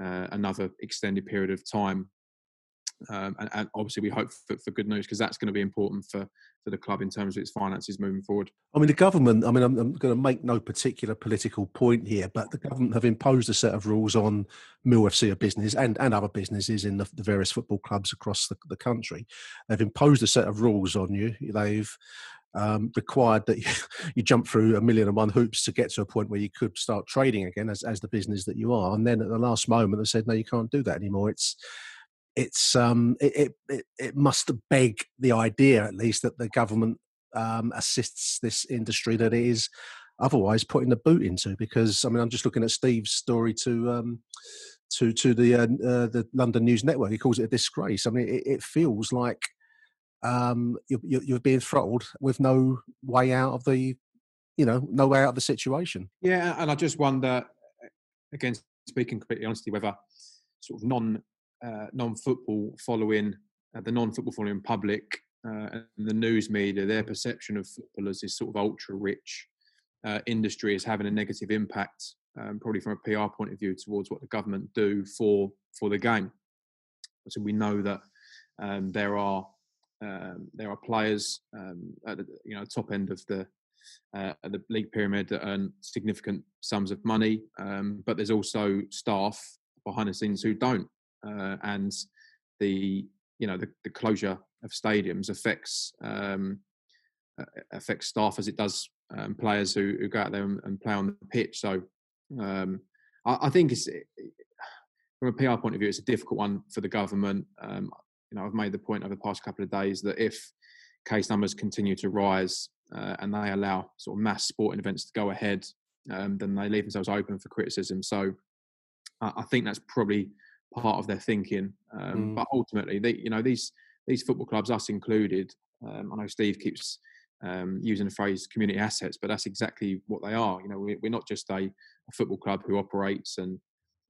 uh, 0.01 0.27
another 0.31 0.69
extended 0.79 1.25
period 1.25 1.51
of 1.51 1.69
time. 1.69 2.09
Um, 3.09 3.35
and, 3.39 3.49
and, 3.53 3.69
obviously, 3.75 4.01
we 4.01 4.09
hope 4.09 4.31
for, 4.47 4.57
for 4.57 4.71
good 4.71 4.87
news 4.87 5.05
because 5.05 5.17
that's 5.17 5.37
going 5.37 5.47
to 5.47 5.53
be 5.53 5.61
important 5.61 6.05
for, 6.09 6.25
for 6.63 6.69
the 6.69 6.77
club 6.77 7.01
in 7.01 7.09
terms 7.09 7.35
of 7.35 7.41
its 7.41 7.51
finances 7.51 7.99
moving 7.99 8.21
forward. 8.21 8.49
I 8.73 8.79
mean, 8.79 8.87
the 8.87 8.93
government, 8.93 9.43
I 9.43 9.51
mean, 9.51 9.63
I'm, 9.63 9.77
I'm, 9.77 9.93
going 9.93 10.15
to 10.15 10.21
make 10.21 10.43
no 10.43 10.59
particular 10.59 11.13
political 11.13 11.65
point 11.67 12.07
here, 12.07 12.31
but 12.33 12.51
the 12.51 12.57
government 12.57 12.93
have 12.93 13.03
imposed 13.03 13.49
a 13.49 13.53
set 13.53 13.73
of 13.73 13.87
rules 13.87 14.15
on 14.15 14.45
Mill 14.85 15.01
FC 15.01 15.31
a 15.31 15.35
business 15.35 15.75
and, 15.75 15.97
and 15.99 16.13
other 16.13 16.29
businesses 16.29 16.85
in 16.85 16.97
the, 16.97 17.09
the 17.13 17.23
various 17.23 17.51
football 17.51 17.79
clubs 17.79 18.13
across 18.13 18.47
the, 18.47 18.55
the 18.69 18.77
country. 18.77 19.27
They've 19.67 19.81
imposed 19.81 20.23
a 20.23 20.27
set 20.27 20.47
of 20.47 20.61
rules 20.61 20.95
on 20.95 21.13
you. 21.13 21.35
They've 21.41 21.97
um, 22.55 22.91
required 22.95 23.45
that 23.47 23.59
you, 23.59 23.71
you, 24.15 24.23
jump 24.23 24.47
through 24.47 24.75
a 24.75 24.81
million 24.81 25.07
and 25.07 25.17
one 25.17 25.29
hoops 25.29 25.63
to 25.65 25.71
get 25.71 25.91
to 25.91 26.01
a 26.01 26.05
point 26.05 26.29
where 26.29 26.39
you 26.39 26.49
could 26.49 26.77
start 26.77 27.07
trading 27.07 27.45
again 27.45 27.69
as, 27.69 27.83
as 27.83 27.99
the 27.99 28.07
business 28.07 28.45
that 28.45 28.57
you 28.57 28.73
are. 28.73 28.93
And 28.93 29.05
then 29.05 29.21
at 29.21 29.29
the 29.29 29.37
last 29.37 29.67
moment, 29.67 30.01
they 30.01 30.05
said, 30.05 30.27
no, 30.27 30.33
you 30.33 30.45
can't 30.45 30.71
do 30.71 30.83
that 30.83 30.97
anymore. 30.97 31.29
It's 31.29 31.55
it's 32.35 32.75
um, 32.75 33.15
it, 33.21 33.53
it, 33.69 33.85
it 33.99 34.15
must 34.15 34.49
beg 34.69 34.97
the 35.19 35.31
idea, 35.31 35.83
at 35.83 35.95
least, 35.95 36.23
that 36.23 36.37
the 36.37 36.49
government 36.49 36.97
um, 37.35 37.71
assists 37.75 38.39
this 38.39 38.65
industry 38.65 39.15
that 39.17 39.33
it 39.33 39.45
is 39.45 39.69
otherwise 40.19 40.63
putting 40.63 40.89
the 40.89 40.95
boot 40.95 41.21
into. 41.21 41.55
Because 41.57 42.03
I 42.03 42.09
mean, 42.09 42.19
I'm 42.19 42.29
just 42.29 42.45
looking 42.45 42.63
at 42.63 42.71
Steve's 42.71 43.11
story 43.11 43.53
to 43.61 43.91
um, 43.91 44.19
to 44.97 45.11
to 45.13 45.33
the 45.33 45.55
uh, 45.55 45.63
uh, 45.63 46.07
the 46.07 46.27
London 46.33 46.65
News 46.65 46.83
Network. 46.83 47.11
He 47.11 47.17
calls 47.17 47.39
it 47.39 47.43
a 47.43 47.47
disgrace. 47.47 48.07
I 48.07 48.09
mean, 48.09 48.27
it, 48.27 48.43
it 48.45 48.63
feels 48.63 49.13
like 49.13 49.41
um, 50.23 50.77
you're, 50.87 51.23
you're 51.23 51.39
being 51.39 51.59
throttled 51.59 52.05
with 52.19 52.39
no 52.39 52.79
way 53.03 53.33
out 53.33 53.53
of 53.53 53.63
the, 53.65 53.95
you 54.57 54.65
know, 54.65 54.87
no 54.89 55.07
way 55.07 55.21
out 55.21 55.29
of 55.29 55.35
the 55.35 55.41
situation. 55.41 56.09
Yeah, 56.21 56.55
and 56.57 56.71
I 56.71 56.75
just 56.75 56.97
wonder, 56.97 57.45
again, 58.33 58.55
speaking 58.87 59.19
completely 59.19 59.45
honestly, 59.45 59.71
whether 59.71 59.93
sort 60.61 60.81
of 60.81 60.87
non 60.87 61.21
uh, 61.65 61.87
non 61.93 62.15
football 62.15 62.75
following 62.85 63.33
uh, 63.75 63.81
the 63.81 63.91
non 63.91 64.11
football 64.11 64.33
following 64.33 64.61
public 64.61 65.19
uh, 65.47 65.67
and 65.71 65.85
the 65.97 66.13
news 66.13 66.49
media, 66.49 66.85
their 66.85 67.03
perception 67.03 67.57
of 67.57 67.67
football 67.67 68.09
as 68.09 68.21
this 68.21 68.37
sort 68.37 68.49
of 68.49 68.55
ultra 68.55 68.95
rich 68.95 69.47
uh, 70.05 70.19
industry 70.25 70.75
is 70.75 70.83
having 70.83 71.07
a 71.07 71.11
negative 71.11 71.51
impact, 71.51 72.15
um, 72.39 72.59
probably 72.61 72.79
from 72.79 72.93
a 72.93 73.09
PR 73.09 73.33
point 73.35 73.51
of 73.51 73.59
view, 73.59 73.75
towards 73.75 74.09
what 74.09 74.21
the 74.21 74.27
government 74.27 74.69
do 74.73 75.05
for 75.05 75.51
for 75.77 75.89
the 75.89 75.97
game. 75.97 76.31
So 77.29 77.41
we 77.41 77.53
know 77.53 77.81
that 77.81 78.01
um, 78.61 78.89
there 78.89 79.17
are 79.17 79.45
um, 80.03 80.47
there 80.53 80.69
are 80.69 80.77
players 80.77 81.39
um, 81.57 81.93
at 82.07 82.17
the 82.17 82.25
you 82.45 82.55
know 82.55 82.65
top 82.65 82.91
end 82.91 83.09
of 83.09 83.21
the 83.27 83.47
uh, 84.15 84.33
the 84.43 84.61
league 84.69 84.91
pyramid 84.91 85.27
that 85.29 85.45
earn 85.45 85.71
significant 85.81 86.41
sums 86.61 86.91
of 86.91 87.03
money, 87.05 87.41
um, 87.59 88.03
but 88.05 88.17
there's 88.17 88.31
also 88.31 88.81
staff 88.89 89.41
behind 89.85 90.09
the 90.09 90.13
scenes 90.13 90.41
who 90.41 90.53
don't, 90.53 90.87
uh, 91.27 91.57
and 91.63 91.91
the 92.59 93.05
you 93.39 93.47
know 93.47 93.57
the, 93.57 93.69
the, 93.83 93.89
closure 93.89 94.37
of 94.63 94.71
stadiums 94.71 95.29
affects 95.29 95.93
um, 96.03 96.59
affects 97.71 98.07
staff 98.07 98.39
as 98.39 98.47
it 98.47 98.55
does 98.55 98.89
um, 99.17 99.35
players 99.35 99.73
who, 99.73 99.95
who, 99.99 100.07
go 100.07 100.21
out 100.21 100.31
there 100.31 100.43
and, 100.43 100.59
and, 100.63 100.79
play 100.79 100.93
on 100.93 101.07
the 101.07 101.27
pitch. 101.29 101.59
So 101.59 101.81
um, 102.39 102.79
I, 103.25 103.37
I, 103.43 103.49
think 103.49 103.71
it's 103.71 103.89
from 105.19 105.29
a 105.29 105.33
PR 105.33 105.59
point 105.59 105.75
of 105.75 105.79
view, 105.79 105.89
it's 105.89 105.99
a 105.99 106.05
difficult 106.05 106.37
one 106.37 106.63
for 106.71 106.81
the 106.81 106.87
government. 106.87 107.45
Um, 107.61 107.91
you 108.33 108.39
know, 108.39 108.45
I've 108.47 108.53
made 108.53 108.71
the 108.71 108.79
point 108.79 109.03
over 109.03 109.13
the 109.13 109.21
past 109.21 109.43
couple 109.43 109.63
of 109.63 109.69
days 109.69 110.01
that 110.01 110.17
if 110.17 110.51
case 111.07 111.29
numbers 111.29 111.53
continue 111.53 111.95
to 111.97 112.09
rise 112.09 112.69
uh, 112.95 113.15
and 113.19 113.31
they 113.31 113.51
allow 113.51 113.91
sort 113.97 114.17
of 114.17 114.23
mass 114.23 114.45
sporting 114.45 114.79
events 114.79 115.05
to 115.05 115.11
go 115.13 115.29
ahead, 115.29 115.65
um, 116.09 116.37
then 116.39 116.55
they 116.55 116.67
leave 116.67 116.85
themselves 116.85 117.09
open 117.09 117.37
for 117.37 117.49
criticism. 117.49 118.01
So 118.01 118.33
uh, 119.21 119.31
I 119.37 119.43
think 119.43 119.65
that's 119.65 119.81
probably 119.87 120.29
part 120.73 120.97
of 120.97 121.05
their 121.05 121.19
thinking. 121.19 121.73
Um, 121.97 122.15
mm. 122.15 122.35
But 122.35 122.47
ultimately, 122.51 122.97
they, 122.97 123.13
you 123.15 123.29
know, 123.29 123.43
these 123.43 123.71
these 124.07 124.23
football 124.23 124.47
clubs, 124.47 124.71
us 124.71 124.89
included, 124.89 125.53
um, 125.87 126.11
I 126.11 126.21
know 126.21 126.27
Steve 126.27 126.59
keeps 126.59 126.97
um, 127.41 127.79
using 127.81 128.07
the 128.07 128.13
phrase 128.13 128.47
community 128.47 128.79
assets, 128.79 129.15
but 129.15 129.27
that's 129.27 129.45
exactly 129.45 130.01
what 130.07 130.21
they 130.23 130.33
are. 130.33 130.59
You 130.61 130.69
know, 130.69 130.79
we, 130.79 130.95
are 130.95 131.09
not 131.09 131.27
just 131.27 131.49
a, 131.51 131.55
a, 131.55 132.11
football 132.11 132.37
club 132.37 132.63
who 132.65 132.77
operates 132.77 133.37
and 133.37 133.59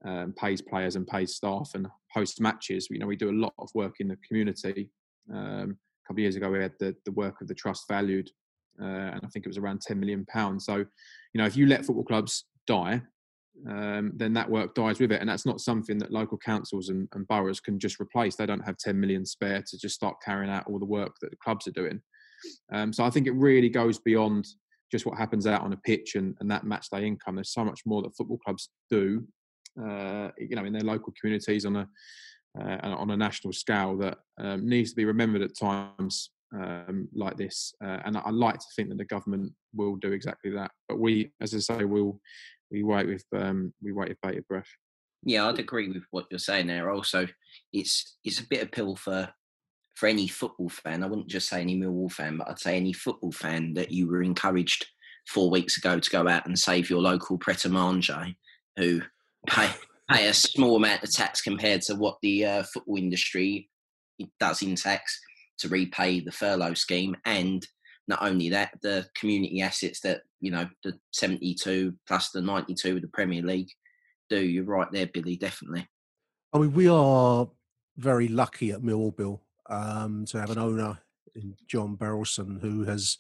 um, 0.04 0.34
pays 0.34 0.62
players 0.62 0.96
and 0.96 1.06
pays 1.06 1.36
staff 1.36 1.72
and 1.76 1.88
hosts 2.14 2.40
matches. 2.40 2.88
You 2.90 3.00
know, 3.00 3.08
we 3.08 3.16
do 3.16 3.30
a 3.30 3.32
lot 3.32 3.54
of 3.60 3.70
work 3.74 3.96
in 4.00 4.08
the 4.08 4.18
community. 4.28 4.90
Um, 5.34 5.78
a 5.78 6.08
couple 6.08 6.20
of 6.20 6.20
years 6.20 6.36
ago, 6.36 6.50
we 6.50 6.62
had 6.62 6.74
the, 6.80 6.96
the 7.06 7.12
work 7.12 7.42
of 7.42 7.48
the 7.48 7.56
trust 7.56 7.86
valued, 7.88 8.30
uh, 8.82 8.86
and 8.86 9.22
I 9.24 9.28
think 9.28 9.46
it 9.46 9.50
was 9.50 9.58
around 9.58 9.82
10 9.82 10.00
million 10.00 10.26
pounds. 10.26 10.66
So, 10.66 10.78
you 10.78 10.86
know, 11.36 11.46
if 11.46 11.56
you 11.56 11.66
let 11.66 11.86
football 11.86 12.04
clubs 12.04 12.46
die, 12.68 13.02
um, 13.70 14.12
then 14.16 14.34
that 14.34 14.50
work 14.50 14.76
dies 14.76 15.00
with 15.00 15.12
it, 15.12 15.22
and 15.22 15.30
that's 15.30 15.46
not 15.46 15.62
something 15.62 15.98
that 16.00 16.12
local 16.12 16.38
councils 16.38 16.90
and, 16.90 17.08
and 17.14 17.28
boroughs 17.28 17.60
can 17.60 17.80
just 17.80 18.00
replace. 18.00 18.36
They 18.36 18.46
don't 18.46 18.66
have 18.66 18.78
10 18.78 19.00
million 19.00 19.26
spare 19.26 19.64
to 19.66 19.78
just 19.78 19.96
start 19.96 20.18
carrying 20.24 20.52
out 20.52 20.66
all 20.68 20.80
the 20.80 20.86
work 20.86 21.14
that 21.22 21.30
the 21.30 21.38
clubs 21.38 21.68
are 21.68 21.72
doing. 21.72 22.02
Um, 22.74 22.92
so 22.92 23.04
I 23.04 23.10
think 23.10 23.28
it 23.28 23.36
really 23.36 23.70
goes 23.70 24.00
beyond 24.00 24.48
just 24.92 25.06
what 25.06 25.18
happens 25.18 25.48
out 25.48 25.62
on 25.62 25.74
a 25.74 25.78
pitch 25.78 26.16
and, 26.16 26.36
and 26.40 26.52
that 26.52 26.66
match 26.66 26.88
day 26.92 27.06
income. 27.06 27.36
There's 27.36 27.54
so 27.54 27.64
much 27.64 27.82
more 27.86 28.02
that 28.02 28.16
football 28.16 28.40
clubs 28.44 28.70
do 28.90 29.26
uh, 29.82 30.30
you 30.38 30.56
know, 30.56 30.66
in 30.66 30.74
their 30.74 30.82
local 30.82 31.14
communities 31.20 31.66
on 31.66 31.76
a 31.78 31.88
uh, 32.60 32.78
on 32.84 33.10
a 33.10 33.18
national 33.18 33.52
scale 33.52 33.98
that 33.98 34.20
um, 34.40 34.68
needs 34.68 34.92
to 34.92 34.96
be 34.96 35.06
remembered 35.06 35.42
at 35.42 35.58
times 35.58 36.30
um, 36.54 37.08
like 37.14 37.36
this. 37.36 37.74
Uh, 37.84 38.00
and 38.06 38.18
I 38.18 38.30
like 38.30 38.60
to 38.60 38.66
think 38.76 38.90
that 38.90 38.98
the 38.98 39.06
government 39.06 39.52
will 39.74 39.96
do 39.96 40.12
exactly 40.12 40.52
that. 40.52 40.72
But 40.88 41.00
we, 41.00 41.32
as 41.42 41.56
I 41.56 41.60
say, 41.60 41.86
will 41.86 42.20
we 42.72 42.84
wait 42.84 43.08
with 43.08 43.26
um, 43.36 43.74
we 43.82 43.92
wait 43.92 44.10
with 44.10 44.22
bated 44.22 44.48
breath. 44.48 44.70
Yeah, 45.26 45.48
I'd 45.48 45.60
agree 45.60 45.90
with 45.90 46.04
what 46.12 46.26
you're 46.30 46.40
saying 46.40 46.68
there. 46.68 46.92
Also, 46.92 47.28
it's 47.72 48.18
it's 48.24 48.40
a 48.40 48.48
bit 48.48 48.62
of 48.62 48.72
pill 48.72 48.96
for 48.96 49.30
for 49.96 50.08
any 50.08 50.28
football 50.28 50.70
fan. 50.70 51.04
I 51.04 51.08
wouldn't 51.08 51.30
just 51.30 51.50
say 51.50 51.62
any 51.62 51.80
Millwall 51.80 52.12
fan, 52.12 52.38
but 52.38 52.50
I'd 52.50 52.60
say 52.60 52.78
any 52.78 52.94
football 52.94 53.32
fan 53.32 53.74
that 53.76 53.92
you 53.92 54.08
were 54.08 54.24
encouraged 54.24 54.86
four 55.28 55.50
weeks 55.50 55.78
ago 55.78 56.00
to 56.00 56.10
go 56.10 56.28
out 56.28 56.46
and 56.46 56.58
save 56.58 56.90
your 56.90 57.02
local 57.02 57.38
Pret 57.38 57.66
a 57.66 57.70
Manger, 57.70 58.28
who 58.78 59.02
pay 59.48 59.70
pay 60.10 60.28
a 60.28 60.34
small 60.34 60.76
amount 60.76 61.04
of 61.04 61.12
tax 61.12 61.42
compared 61.42 61.82
to 61.82 61.96
what 61.96 62.18
the 62.22 62.46
uh, 62.46 62.64
football 62.74 62.98
industry 62.98 63.70
does 64.40 64.62
in 64.62 64.76
tax 64.76 65.20
to 65.60 65.70
repay 65.70 66.20
the 66.20 66.32
furlough 66.32 66.74
scheme, 66.74 67.16
and 67.26 67.66
not 68.08 68.22
only 68.22 68.50
that, 68.50 68.72
the 68.82 69.06
community 69.16 69.62
assets 69.62 70.02
that 70.02 70.22
you 70.42 70.52
know 70.52 70.68
the 70.84 70.94
72 71.14 71.94
plus 72.08 72.30
the 72.32 72.42
92 72.42 72.98
of 72.98 73.02
the 73.02 73.08
Premier 73.08 73.42
League 73.42 73.70
do. 74.30 74.40
You're 74.40 74.66
right 74.66 74.92
there, 74.92 75.08
Billy. 75.08 75.36
Definitely. 75.36 75.88
I 76.54 76.60
mean, 76.60 76.74
we 76.74 76.88
are 76.88 77.48
very 77.98 78.28
lucky 78.28 78.72
at 78.72 78.82
Millwall, 78.82 79.40
um, 79.70 80.26
to 80.26 80.40
have 80.40 80.52
an 80.52 80.60
owner 80.60 81.00
in 81.36 81.56
John 81.68 81.98
Berylson 81.98 82.62
who 82.62 82.84
has, 82.84 83.18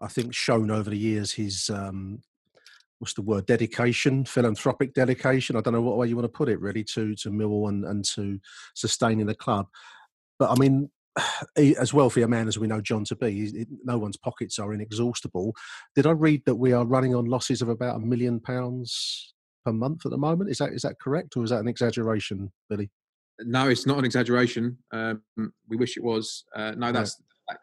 I 0.00 0.08
think, 0.08 0.34
shown 0.34 0.70
over 0.70 0.90
the 0.90 0.98
years 0.98 1.32
his 1.32 1.70
um, 1.70 2.22
what's 3.00 3.14
the 3.14 3.22
word 3.22 3.46
dedication 3.46 4.24
philanthropic 4.24 4.94
dedication? 4.94 5.56
I 5.56 5.62
don't 5.62 5.74
know 5.74 5.80
what 5.80 5.96
way 5.96 6.06
you 6.06 6.16
want 6.16 6.26
to 6.26 6.36
put 6.36 6.48
it 6.48 6.60
really 6.60 6.84
to 6.84 7.16
to 7.16 7.30
millwall 7.30 7.68
and, 7.68 7.84
and 7.84 8.04
to 8.14 8.38
sustaining 8.74 9.26
the 9.26 9.34
club. 9.34 9.66
But 10.38 10.50
i 10.50 10.54
mean 10.54 10.90
as 11.56 11.92
wealthy 11.92 12.22
a 12.22 12.28
man 12.28 12.46
as 12.46 12.58
we 12.58 12.68
know 12.68 12.80
john 12.80 13.04
to 13.04 13.16
be 13.16 13.66
no 13.84 13.98
one's 13.98 14.16
pockets 14.16 14.58
are 14.58 14.72
inexhaustible. 14.72 15.54
Did 15.96 16.06
i 16.06 16.12
read 16.12 16.42
that 16.44 16.56
we 16.56 16.72
are 16.72 16.84
running 16.84 17.14
on 17.14 17.24
losses 17.24 17.62
of 17.62 17.68
about 17.68 17.96
a 17.96 18.00
million 18.00 18.38
pounds 18.38 19.34
per 19.64 19.72
month 19.72 20.04
at 20.04 20.10
the 20.10 20.18
moment? 20.18 20.50
Is 20.50 20.58
that 20.58 20.72
is 20.72 20.82
that 20.82 21.00
correct 21.00 21.36
or 21.36 21.44
is 21.44 21.50
that 21.50 21.60
an 21.60 21.68
exaggeration 21.68 22.52
billy? 22.68 22.90
No 23.40 23.68
it's 23.68 23.86
not 23.86 23.98
an 23.98 24.04
exaggeration. 24.04 24.76
Um, 24.92 25.22
we 25.68 25.76
wish 25.76 25.96
it 25.96 26.04
was. 26.04 26.44
Uh, 26.54 26.72
no 26.72 26.92
that's 26.92 27.16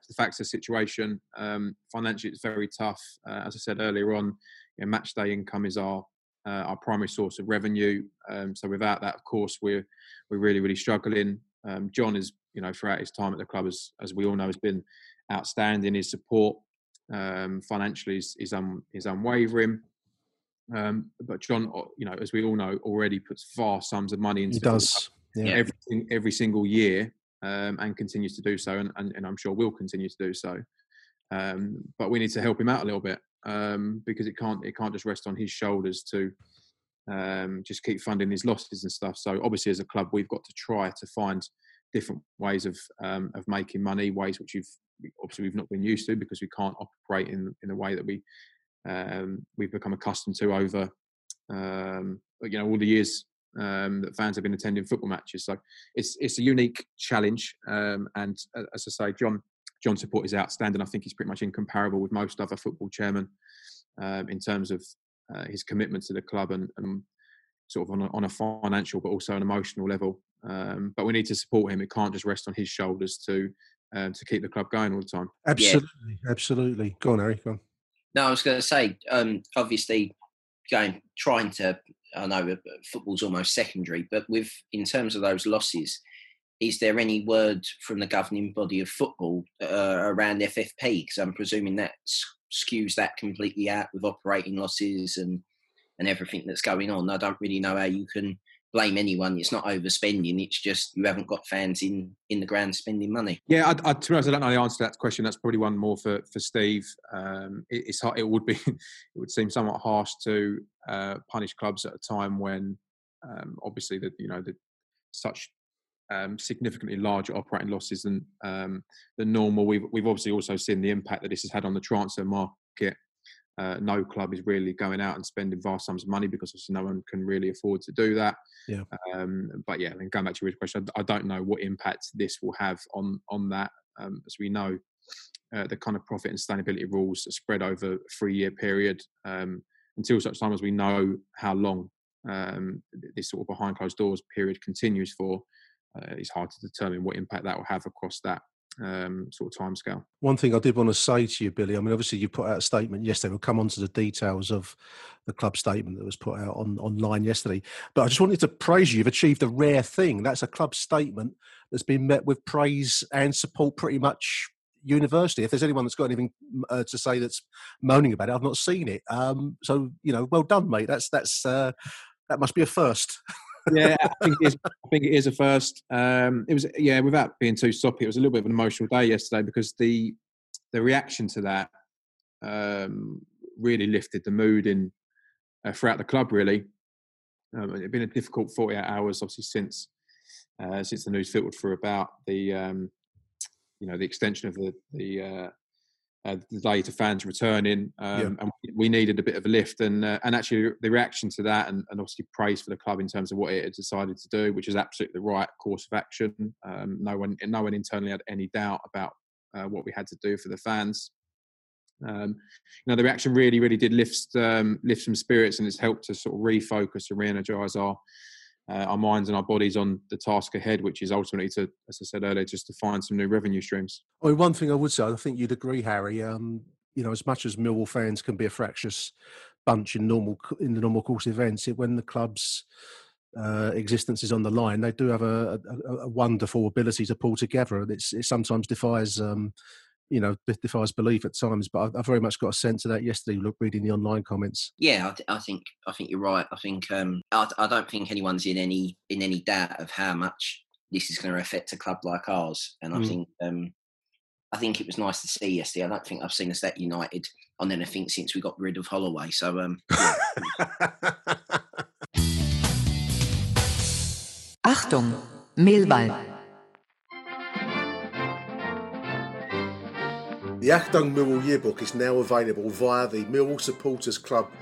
the 0.10 0.16
facts 0.16 0.40
of 0.40 0.46
the 0.46 0.50
situation. 0.50 1.22
Um, 1.38 1.76
financially 1.92 2.32
it's 2.32 2.42
very 2.42 2.68
tough. 2.68 3.02
Uh, 3.30 3.44
as 3.46 3.56
i 3.56 3.60
said 3.60 3.80
earlier 3.80 4.16
on 4.16 4.36
you 4.78 4.86
know, 4.86 4.90
match 4.90 5.14
day 5.14 5.32
income 5.32 5.66
is 5.66 5.78
our 5.78 6.06
uh, 6.48 6.64
our 6.64 6.78
primary 6.78 7.10
source 7.10 7.40
of 7.40 7.50
revenue. 7.50 8.04
Um, 8.30 8.56
so 8.56 8.68
without 8.70 9.02
that, 9.02 9.16
of 9.16 9.24
course, 9.24 9.60
we're 9.62 9.86
we're 10.30 10.38
really 10.38 10.60
really 10.60 10.76
struggling. 10.76 11.40
Um, 11.66 11.90
John 11.92 12.16
is 12.16 12.34
you 12.54 12.62
know 12.62 12.72
throughout 12.74 13.00
his 13.00 13.12
time 13.12 13.34
at 13.34 13.40
the 13.40 13.46
club, 13.46 13.68
as 13.68 13.92
as 14.02 14.14
we 14.14 14.26
all 14.26 14.36
know, 14.36 14.46
has 14.46 14.58
been 14.58 14.84
outstanding. 15.32 15.96
His 15.96 16.10
support 16.10 16.58
um, 17.12 17.62
financially 17.62 18.18
is 18.18 18.36
is, 18.40 18.54
un, 18.54 18.82
is 18.94 19.06
unwavering. 19.06 19.82
Um, 20.74 21.12
but 21.22 21.40
John, 21.42 21.72
you 21.98 22.06
know, 22.06 22.16
as 22.22 22.34
we 22.34 22.44
all 22.44 22.56
know, 22.56 22.78
already 22.84 23.20
puts 23.20 23.54
vast 23.56 23.90
sums 23.90 24.12
of 24.12 24.20
money 24.20 24.44
into 24.44 24.56
he 24.56 24.60
does 24.60 25.10
yeah. 25.36 25.52
every 25.52 26.08
every 26.12 26.32
single 26.32 26.66
year, 26.66 27.14
um, 27.42 27.78
and 27.80 27.96
continues 27.96 28.36
to 28.36 28.42
do 28.42 28.58
so, 28.58 28.80
and, 28.80 28.92
and, 28.98 29.14
and, 29.16 29.26
I'm 29.26 29.38
sure 29.38 29.54
will 29.54 29.72
continue 29.72 30.10
to 30.10 30.18
do 30.20 30.34
so. 30.34 30.62
Um, 31.32 31.84
but 32.00 32.10
we 32.10 32.20
need 32.20 32.32
to 32.32 32.42
help 32.42 32.60
him 32.60 32.70
out 32.70 32.84
a 32.84 32.86
little 32.86 33.02
bit 33.02 33.20
um, 33.46 34.02
because 34.06 34.28
it 34.28 34.38
can't 34.38 34.66
it 34.66 34.76
can't 34.76 34.94
just 34.94 35.06
rest 35.06 35.28
on 35.28 35.36
his 35.36 35.52
shoulders 35.52 36.04
to 36.12 36.32
um, 37.12 37.64
just 37.66 37.84
keep 37.84 38.02
funding 38.02 38.32
his 38.32 38.46
losses 38.46 38.84
and 38.84 38.92
stuff. 38.92 39.18
So 39.18 39.40
obviously, 39.44 39.72
as 39.72 39.80
a 39.80 39.86
club, 39.86 40.10
we've 40.12 40.28
got 40.28 40.44
to 40.44 40.54
try 40.56 40.90
to 40.90 41.08
find 41.08 41.42
different 41.94 42.22
ways 42.38 42.66
of 42.66 42.78
um, 43.04 43.32
of 43.36 43.48
making 43.48 43.84
money, 43.84 44.12
ways 44.12 44.40
which 44.40 44.54
you've 44.54 44.70
obviously 45.22 45.44
we've 45.44 45.56
not 45.56 45.70
been 45.70 45.84
used 45.84 46.08
to 46.08 46.16
because 46.16 46.42
we 46.42 46.50
can't 46.50 46.76
operate 46.80 47.30
in 47.30 47.56
in 47.64 47.70
the 47.70 47.76
way 47.76 47.96
that 47.96 48.06
we 48.06 48.22
um, 48.88 49.46
we've 49.58 49.72
become 49.72 49.94
accustomed 49.94 50.36
to 50.36 50.54
over 50.54 50.90
um, 51.50 52.20
you 52.42 52.58
know 52.58 52.68
all 52.68 52.78
the 52.78 52.86
years 52.86 53.26
um, 53.60 54.02
that 54.02 54.16
fans 54.16 54.36
have 54.36 54.44
been 54.44 54.54
attending 54.54 54.86
football 54.86 55.10
matches. 55.10 55.46
So 55.46 55.58
it's 55.96 56.18
it's 56.20 56.40
a 56.40 56.44
unique 56.44 56.86
challenge, 56.98 57.56
um, 57.68 58.08
and 58.16 58.38
as 58.74 58.86
I 58.88 58.92
say, 58.92 59.14
John 59.18 59.42
John's 59.84 60.02
support 60.02 60.26
is 60.26 60.34
outstanding. 60.34 60.82
I 60.82 60.86
think 60.86 61.04
he's 61.04 61.14
pretty 61.14 61.30
much 61.30 61.42
incomparable 61.42 62.00
with 62.00 62.12
most 62.12 62.42
other 62.42 62.58
football 62.58 62.90
chairmen 62.90 63.28
um, 64.02 64.30
in 64.30 64.40
terms 64.40 64.72
of 64.72 64.84
uh, 65.34 65.46
his 65.46 65.64
commitment 65.64 66.04
to 66.06 66.14
the 66.14 66.22
club 66.22 66.52
and, 66.52 66.70
and 66.78 67.02
sort 67.68 67.88
of 67.88 67.94
on 67.94 68.02
a, 68.04 68.12
on 68.14 68.24
a, 68.24 68.30
financial 68.30 69.02
but 69.02 69.10
also 69.10 69.36
an 69.36 69.42
emotional 69.42 69.88
level. 69.88 70.20
Um, 70.48 70.94
but 70.96 71.06
we 71.06 71.14
need 71.14 71.26
to 71.28 71.36
support 71.36 71.72
him. 71.72 71.82
It 71.82 71.92
can't 71.92 72.14
just 72.14 72.26
rest 72.26 72.48
on 72.48 72.54
his 72.56 72.70
shoulders 72.70 73.18
to 73.26 73.50
um, 73.96 74.14
to 74.14 74.26
keep 74.26 74.42
the 74.42 74.50
club 74.50 74.70
going 74.70 74.94
all 74.94 75.00
the 75.00 75.06
time. 75.06 75.30
Absolutely, 75.48 76.20
yeah. 76.24 76.32
absolutely. 76.32 76.98
Go 77.00 77.14
on, 77.14 77.20
Harry. 77.20 77.40
Go 77.44 77.52
on. 77.52 77.60
No, 78.16 78.28
I 78.28 78.30
was 78.30 78.44
going 78.44 78.58
to 78.58 78.62
say, 78.62 78.98
um, 79.10 79.44
obviously, 79.56 80.16
going 80.72 81.02
trying 81.18 81.52
to. 81.52 81.80
I 82.16 82.26
know 82.26 82.58
football's 82.86 83.22
almost 83.22 83.54
secondary, 83.54 84.08
but 84.10 84.26
with 84.30 84.50
in 84.72 84.86
terms 84.86 85.16
of 85.16 85.22
those 85.22 85.46
losses, 85.46 86.00
is 86.60 86.80
there 86.80 87.00
any 87.00 87.24
word 87.24 87.66
from 87.82 88.00
the 88.00 88.08
governing 88.08 88.54
body 88.54 88.80
of 88.80 88.90
football 88.90 89.44
uh, 89.62 89.98
around 90.00 90.42
FFP? 90.42 90.72
Because 90.82 91.18
I'm 91.18 91.34
presuming 91.34 91.76
that 91.78 91.94
skews 92.52 92.96
that 92.96 93.18
completely 93.18 93.70
out 93.70 93.88
with 93.94 94.06
operating 94.06 94.56
losses 94.56 95.18
and 95.18 95.42
and 96.00 96.08
everything 96.08 96.44
that's 96.46 96.62
going 96.62 96.92
on. 96.92 97.10
I 97.10 97.18
don't 97.18 97.38
really 97.42 97.60
know 97.60 97.76
how 97.76 97.86
you 97.86 98.06
can 98.06 98.38
blame 98.74 98.98
anyone. 98.98 99.40
It's 99.40 99.52
not 99.52 99.66
overspending. 99.66 100.44
It's 100.44 100.62
just 100.62 100.96
you 100.96 101.06
haven't 101.06 101.28
got 101.28 101.48
fans 101.48 101.82
in 101.82 102.16
in 102.30 102.40
the 102.40 102.46
ground 102.46 102.76
spending 102.76 103.12
money. 103.12 103.42
Yeah, 103.48 103.68
I, 103.68 103.90
I, 103.90 103.94
to 103.94 104.10
be 104.10 104.16
honest, 104.16 104.30
I 104.30 104.32
don't 104.32 104.42
know 104.42 104.50
the 104.52 104.60
answer 104.60 104.78
to 104.78 104.84
that 104.84 105.00
question. 105.00 105.26
That's 105.26 105.38
probably 105.38 105.58
one 105.58 105.78
more 105.78 105.98
for 105.98 106.22
for 106.32 106.40
Steve. 106.40 106.88
Um, 107.12 107.66
it, 107.70 107.86
it's 107.88 108.02
it 108.16 108.28
would 108.28 108.46
be 108.46 108.54
it 108.68 108.78
would 109.16 109.32
seem 109.32 109.50
somewhat 109.50 109.82
harsh 109.82 110.12
to 110.24 110.60
uh, 110.88 111.16
punish 111.30 111.54
clubs 111.54 111.86
at 111.86 111.96
a 111.96 112.00
time 112.00 112.40
when 112.40 112.78
um, 113.28 113.58
obviously 113.64 113.98
that 114.00 114.14
you 114.20 114.28
know 114.28 114.42
the 114.42 114.56
such 115.12 115.52
um, 116.12 116.38
significantly 116.40 116.98
larger 116.98 117.36
operating 117.36 117.70
losses 117.70 118.04
than 118.04 118.26
um, 118.44 118.84
than 119.18 119.32
normal. 119.32 119.66
We've 119.66 119.84
we've 119.92 120.08
obviously 120.08 120.32
also 120.32 120.56
seen 120.56 120.82
the 120.82 120.90
impact 120.90 121.24
that 121.24 121.30
this 121.30 121.44
has 121.44 121.52
had 121.52 121.66
on 121.66 121.74
the 121.74 121.80
transfer 121.80 122.26
market. 122.26 122.96
Uh, 123.60 123.78
no 123.82 124.04
club 124.04 124.36
is 124.36 124.46
really 124.46 124.72
going 124.72 125.02
out 125.02 125.16
and 125.16 125.26
spending 125.26 125.60
vast 125.62 125.88
sums 125.88 126.04
of 126.04 126.10
money 126.10 126.28
because 126.28 126.52
obviously 126.52 126.74
no 126.74 126.84
one 126.84 127.04
can 127.10 127.26
really 127.26 127.50
afford 127.50 127.82
to 127.82 127.92
do 127.94 128.14
that. 128.14 128.36
Yeah. 128.68 128.84
Um, 129.16 129.50
but 129.66 129.80
yeah, 129.80 129.94
and 130.00 130.12
going 130.12 130.26
back 130.26 130.36
to 130.36 130.46
your 130.46 130.56
question, 130.56 130.86
I, 130.96 131.00
I, 131.00 131.04
don't 131.04 131.26
know 131.26 131.42
what 131.42 131.62
impact 131.62 132.10
this 132.14 132.38
will 132.42 132.54
have 132.60 132.80
on 132.94 133.20
on 133.30 133.50
that. 133.50 133.72
Um, 134.00 134.22
as 134.28 134.36
we 134.40 134.50
know, 134.50 134.78
uh, 135.56 135.66
the 135.66 135.78
kind 135.78 135.98
of 135.98 136.06
profit 136.06 136.30
and 136.30 136.40
sustainability 136.40 136.86
rules 136.92 137.26
are 137.28 137.32
spread 137.32 137.64
over 137.64 137.94
a 137.94 138.00
three-year 138.20 138.52
period 138.52 139.02
um, 139.26 139.64
until 139.98 140.22
such 140.22 140.40
time 140.40 140.54
as 140.54 140.62
we 140.62 140.70
know 140.70 141.18
how 141.36 141.56
long 141.56 141.90
um, 142.30 142.84
this 143.16 143.32
sort 143.32 143.42
of 143.42 143.48
behind 143.48 143.78
closed 143.78 143.98
doors 143.98 144.22
period 144.36 144.62
continues 144.62 145.14
for 145.14 145.42
uh, 145.98 146.16
it's 146.18 146.30
hard 146.30 146.50
to 146.52 146.60
determine 146.60 147.04
what 147.04 147.16
impact 147.16 147.44
that 147.46 147.58
will 147.58 147.66
have 147.66 147.86
across 147.86 148.20
that 148.24 148.42
um, 148.82 149.28
sort 149.32 149.54
of 149.54 149.60
timescale. 149.60 150.04
One 150.20 150.38
thing 150.38 150.54
I 150.54 150.60
did 150.60 150.76
want 150.76 150.90
to 150.90 150.94
say 150.94 151.26
to 151.26 151.44
you, 151.44 151.52
Billy. 151.52 151.76
I 151.76 151.80
mean, 151.80 151.94
obviously 151.94 152.20
you 152.20 152.30
put 152.30 152.48
out 152.48 152.60
a 152.60 152.62
statement 152.62 153.06
yesterday. 153.06 153.32
We'll 153.32 153.40
come 153.40 153.60
on 153.60 153.70
to 153.70 153.80
the 153.80 153.88
details 153.88 154.52
of 154.52 154.76
the 155.26 155.34
club 155.34 155.58
statement 155.58 155.98
that 155.98 156.06
was 156.06 156.16
put 156.16 156.40
out 156.40 156.56
on 156.56 156.78
online 156.80 157.24
yesterday. 157.24 157.62
But 157.94 158.04
I 158.04 158.08
just 158.08 158.22
wanted 158.22 158.40
to 158.42 158.48
praise 158.48 158.94
you. 158.94 159.00
You've 159.00 159.08
achieved 159.08 159.44
a 159.44 159.48
rare 159.48 159.84
thing. 159.84 160.24
That's 160.24 160.44
a 160.44 160.48
club 160.48 160.76
statement 160.76 161.34
that's 161.72 161.84
been 161.84 162.08
met 162.08 162.26
with 162.26 162.46
praise 162.46 163.04
and 163.12 163.36
support 163.36 163.78
pretty 163.78 164.00
much 164.00 164.50
universally. 164.84 165.44
If 165.44 165.52
there's 165.52 165.64
anyone 165.64 165.84
that's 165.84 165.96
got 165.96 166.06
anything 166.06 166.32
uh, 166.70 166.84
to 166.88 166.98
say 166.98 167.20
that's 167.20 167.42
moaning 167.82 168.14
about 168.14 168.30
it, 168.30 168.34
I've 168.34 168.44
not 168.44 168.58
seen 168.58 168.88
it. 168.88 169.02
Um, 169.10 169.58
so 169.64 169.92
you 170.04 170.14
know, 170.14 170.26
well 170.26 170.44
done, 170.44 170.70
mate. 170.70 170.88
That's 170.88 171.10
that's 171.10 171.46
uh, 171.46 171.72
that 172.30 172.40
must 172.40 172.56
be 172.56 172.62
a 172.62 172.66
first. 172.66 173.20
yeah, 173.74 173.96
I 174.02 174.10
think, 174.24 174.38
it 174.42 174.48
is, 174.48 174.58
I 174.66 174.88
think 174.90 175.04
it 175.04 175.14
is 175.14 175.28
a 175.28 175.32
first. 175.32 175.84
Um, 175.92 176.46
it 176.48 176.54
was 176.54 176.66
yeah, 176.78 177.00
without 177.00 177.40
being 177.40 177.56
too 177.56 177.72
soppy, 177.72 178.06
it 178.06 178.08
was 178.08 178.18
a 178.18 178.20
little 178.20 178.32
bit 178.32 178.40
of 178.40 178.46
an 178.46 178.52
emotional 178.52 178.88
day 178.90 179.06
yesterday 179.06 179.44
because 179.44 179.74
the 179.78 180.14
the 180.74 180.82
reaction 180.82 181.28
to 181.28 181.42
that 181.42 181.70
um, 182.44 183.22
really 183.60 183.88
lifted 183.88 184.24
the 184.24 184.32
mood 184.32 184.68
in 184.68 184.92
uh, 185.66 185.72
throughout 185.72 185.98
the 185.98 186.04
club. 186.04 186.32
Really, 186.32 186.66
um, 187.58 187.76
it's 187.76 187.92
been 187.92 188.02
a 188.04 188.08
difficult 188.08 188.52
48 188.56 188.78
hours, 188.80 189.22
obviously 189.22 189.44
since 189.44 189.88
uh, 190.62 190.84
since 190.84 191.06
the 191.06 191.12
news 191.12 191.32
filtered 191.32 191.56
through 191.56 191.74
about 191.74 192.10
the 192.26 192.54
um, 192.54 192.92
you 193.80 193.88
know 193.88 193.98
the 193.98 194.06
extension 194.06 194.48
of 194.48 194.56
the 194.56 194.74
the 194.94 195.22
uh, 195.22 195.50
uh, 196.28 196.36
the 196.52 196.60
day 196.60 196.82
to 196.82 196.92
fans 196.92 197.26
returning, 197.26 197.92
um, 198.00 198.20
yeah. 198.20 198.30
and 198.42 198.52
we 198.76 198.90
needed 198.90 199.18
a 199.18 199.24
bit 199.24 199.36
of 199.36 199.46
a 199.46 199.50
lift. 199.50 199.80
And 199.80 200.04
uh, 200.04 200.20
and 200.24 200.36
actually, 200.36 200.72
the 200.82 200.92
reaction 200.92 201.30
to 201.38 201.44
that, 201.44 201.70
and, 201.70 201.86
and, 201.90 202.02
obviously 202.02 202.26
praise 202.34 202.62
for 202.62 202.70
the 202.70 202.78
club 202.78 203.00
in 203.00 203.08
terms 203.08 203.32
of 203.32 203.38
what 203.38 203.54
it 203.54 203.64
had 203.64 203.74
decided 203.74 204.18
to 204.18 204.28
do, 204.30 204.54
which 204.54 204.68
is 204.68 204.76
absolutely 204.76 205.14
the 205.20 205.26
right 205.26 205.48
course 205.64 205.88
of 205.90 205.98
action. 205.98 206.34
Um, 206.68 206.98
no 207.02 207.18
one, 207.18 207.38
no 207.46 207.62
one 207.64 207.74
internally 207.74 208.12
had 208.12 208.24
any 208.28 208.50
doubt 208.54 208.82
about 208.94 209.14
uh, 209.56 209.64
what 209.64 209.86
we 209.86 209.94
had 209.96 210.08
to 210.08 210.18
do 210.22 210.36
for 210.38 210.50
the 210.50 210.58
fans. 210.58 211.12
Um, 212.06 212.36
you 212.86 212.88
know, 212.88 212.96
the 212.96 213.04
reaction 213.04 213.34
really, 213.34 213.60
really 213.60 213.78
did 213.78 213.94
lift 213.94 214.28
um, 214.36 214.80
lift 214.84 215.04
some 215.04 215.16
spirits, 215.16 215.60
and 215.60 215.68
it's 215.68 215.80
helped 215.80 216.04
to 216.06 216.14
sort 216.14 216.36
of 216.36 216.42
refocus 216.42 217.10
and 217.10 217.20
re-energise 217.20 217.78
our 217.78 217.98
uh, 218.70 218.86
our 218.86 218.98
minds 218.98 219.30
and 219.30 219.36
our 219.36 219.44
bodies 219.44 219.78
on 219.78 220.00
the 220.10 220.18
task 220.18 220.56
ahead, 220.56 220.82
which 220.82 221.02
is 221.02 221.12
ultimately 221.12 221.50
to, 221.50 221.70
as 221.88 222.00
I 222.02 222.06
said 222.06 222.24
earlier, 222.24 222.46
just 222.46 222.68
to 222.68 222.74
find 222.74 223.04
some 223.04 223.18
new 223.18 223.28
revenue 223.28 223.62
streams. 223.62 224.04
Well, 224.22 224.36
one 224.36 224.54
thing 224.54 224.72
I 224.72 224.76
would 224.76 224.92
say, 224.92 225.04
I 225.04 225.16
think 225.16 225.38
you'd 225.38 225.52
agree, 225.52 225.82
Harry. 225.82 226.22
Um, 226.22 226.62
you 226.96 227.04
know, 227.04 227.12
as 227.12 227.26
much 227.26 227.46
as 227.46 227.56
Millwall 227.56 227.88
fans 227.88 228.22
can 228.22 228.36
be 228.36 228.46
a 228.46 228.50
fractious 228.50 229.14
bunch 229.66 229.96
in 229.96 230.08
normal 230.08 230.40
in 230.60 230.74
the 230.74 230.82
normal 230.82 231.04
course 231.04 231.28
of 231.28 231.34
events, 231.34 231.68
it, 231.68 231.78
when 231.78 231.96
the 231.96 232.02
club's 232.02 232.66
uh, 233.38 233.72
existence 233.74 234.24
is 234.24 234.32
on 234.32 234.42
the 234.42 234.50
line, 234.50 234.82
they 234.82 234.92
do 234.92 235.08
have 235.08 235.22
a, 235.22 235.60
a, 235.88 235.94
a, 235.98 236.08
wonderful 236.08 236.66
ability 236.66 237.06
to 237.06 237.16
pull 237.16 237.36
together, 237.36 237.82
and 237.82 237.92
it's, 237.92 238.14
it 238.14 238.26
sometimes 238.26 238.66
defies 238.66 239.22
um, 239.22 239.54
you 240.10 240.20
know 240.20 240.36
defies 240.62 240.92
belief 240.92 241.26
at 241.26 241.38
times. 241.38 241.68
But 241.68 241.96
I, 241.96 242.00
I, 242.00 242.02
very 242.02 242.20
much 242.20 242.40
got 242.40 242.50
a 242.50 242.54
sense 242.54 242.86
of 242.86 242.92
that 242.92 243.04
yesterday. 243.04 243.40
Look, 243.40 243.56
reading 243.60 243.84
the 243.84 243.92
online 243.92 244.24
comments. 244.24 244.74
Yeah, 244.78 245.08
I, 245.08 245.12
th- 245.12 245.26
I 245.28 245.40
think 245.40 245.64
I 245.88 245.92
think 245.92 246.10
you're 246.10 246.20
right. 246.20 246.46
I 246.52 246.58
think 246.58 246.90
um, 246.92 247.22
I, 247.32 247.48
I, 247.58 247.68
don't 247.68 247.90
think 247.90 248.12
anyone's 248.12 248.46
in 248.46 248.58
any 248.58 248.98
in 249.10 249.22
any 249.22 249.42
doubt 249.42 249.80
of 249.80 249.92
how 249.92 250.14
much 250.14 250.64
this 250.92 251.10
is 251.10 251.18
going 251.18 251.34
to 251.34 251.42
affect 251.42 251.74
a 251.74 251.78
club 251.78 251.98
like 252.04 252.30
ours. 252.30 252.78
And 252.82 252.94
I 252.94 252.98
mm. 253.00 253.08
think 253.08 253.28
um, 253.44 253.74
I 254.54 254.58
think 254.58 254.80
it 254.80 254.88
was 254.88 254.98
nice 254.98 255.22
to 255.22 255.28
see 255.28 255.50
yesterday. 255.50 255.86
I 255.86 255.90
don't 255.90 256.06
think 256.06 256.24
I've 256.24 256.34
seen 256.34 256.52
us 256.52 256.62
that 256.62 256.80
united 256.80 257.28
on 257.60 257.72
anything 257.72 258.08
since 258.08 258.34
we 258.36 258.42
got 258.42 258.60
rid 258.60 258.78
of 258.78 258.88
Holloway. 258.88 259.32
So, 259.32 259.60
um, 259.60 259.80
yeah. 259.92 260.16
Achtung, 264.66 265.14
Millwall. 265.58 266.37
The 270.68 270.74
Achtung 270.74 271.16
Millwall 271.16 271.46
Yearbook 271.46 271.82
is 271.82 271.96
now 271.96 272.18
available 272.18 272.70
via 272.70 273.08
the 273.08 273.24
Millwall 273.24 273.62
Supporters 273.62 274.18
Club.co.uk 274.18 274.54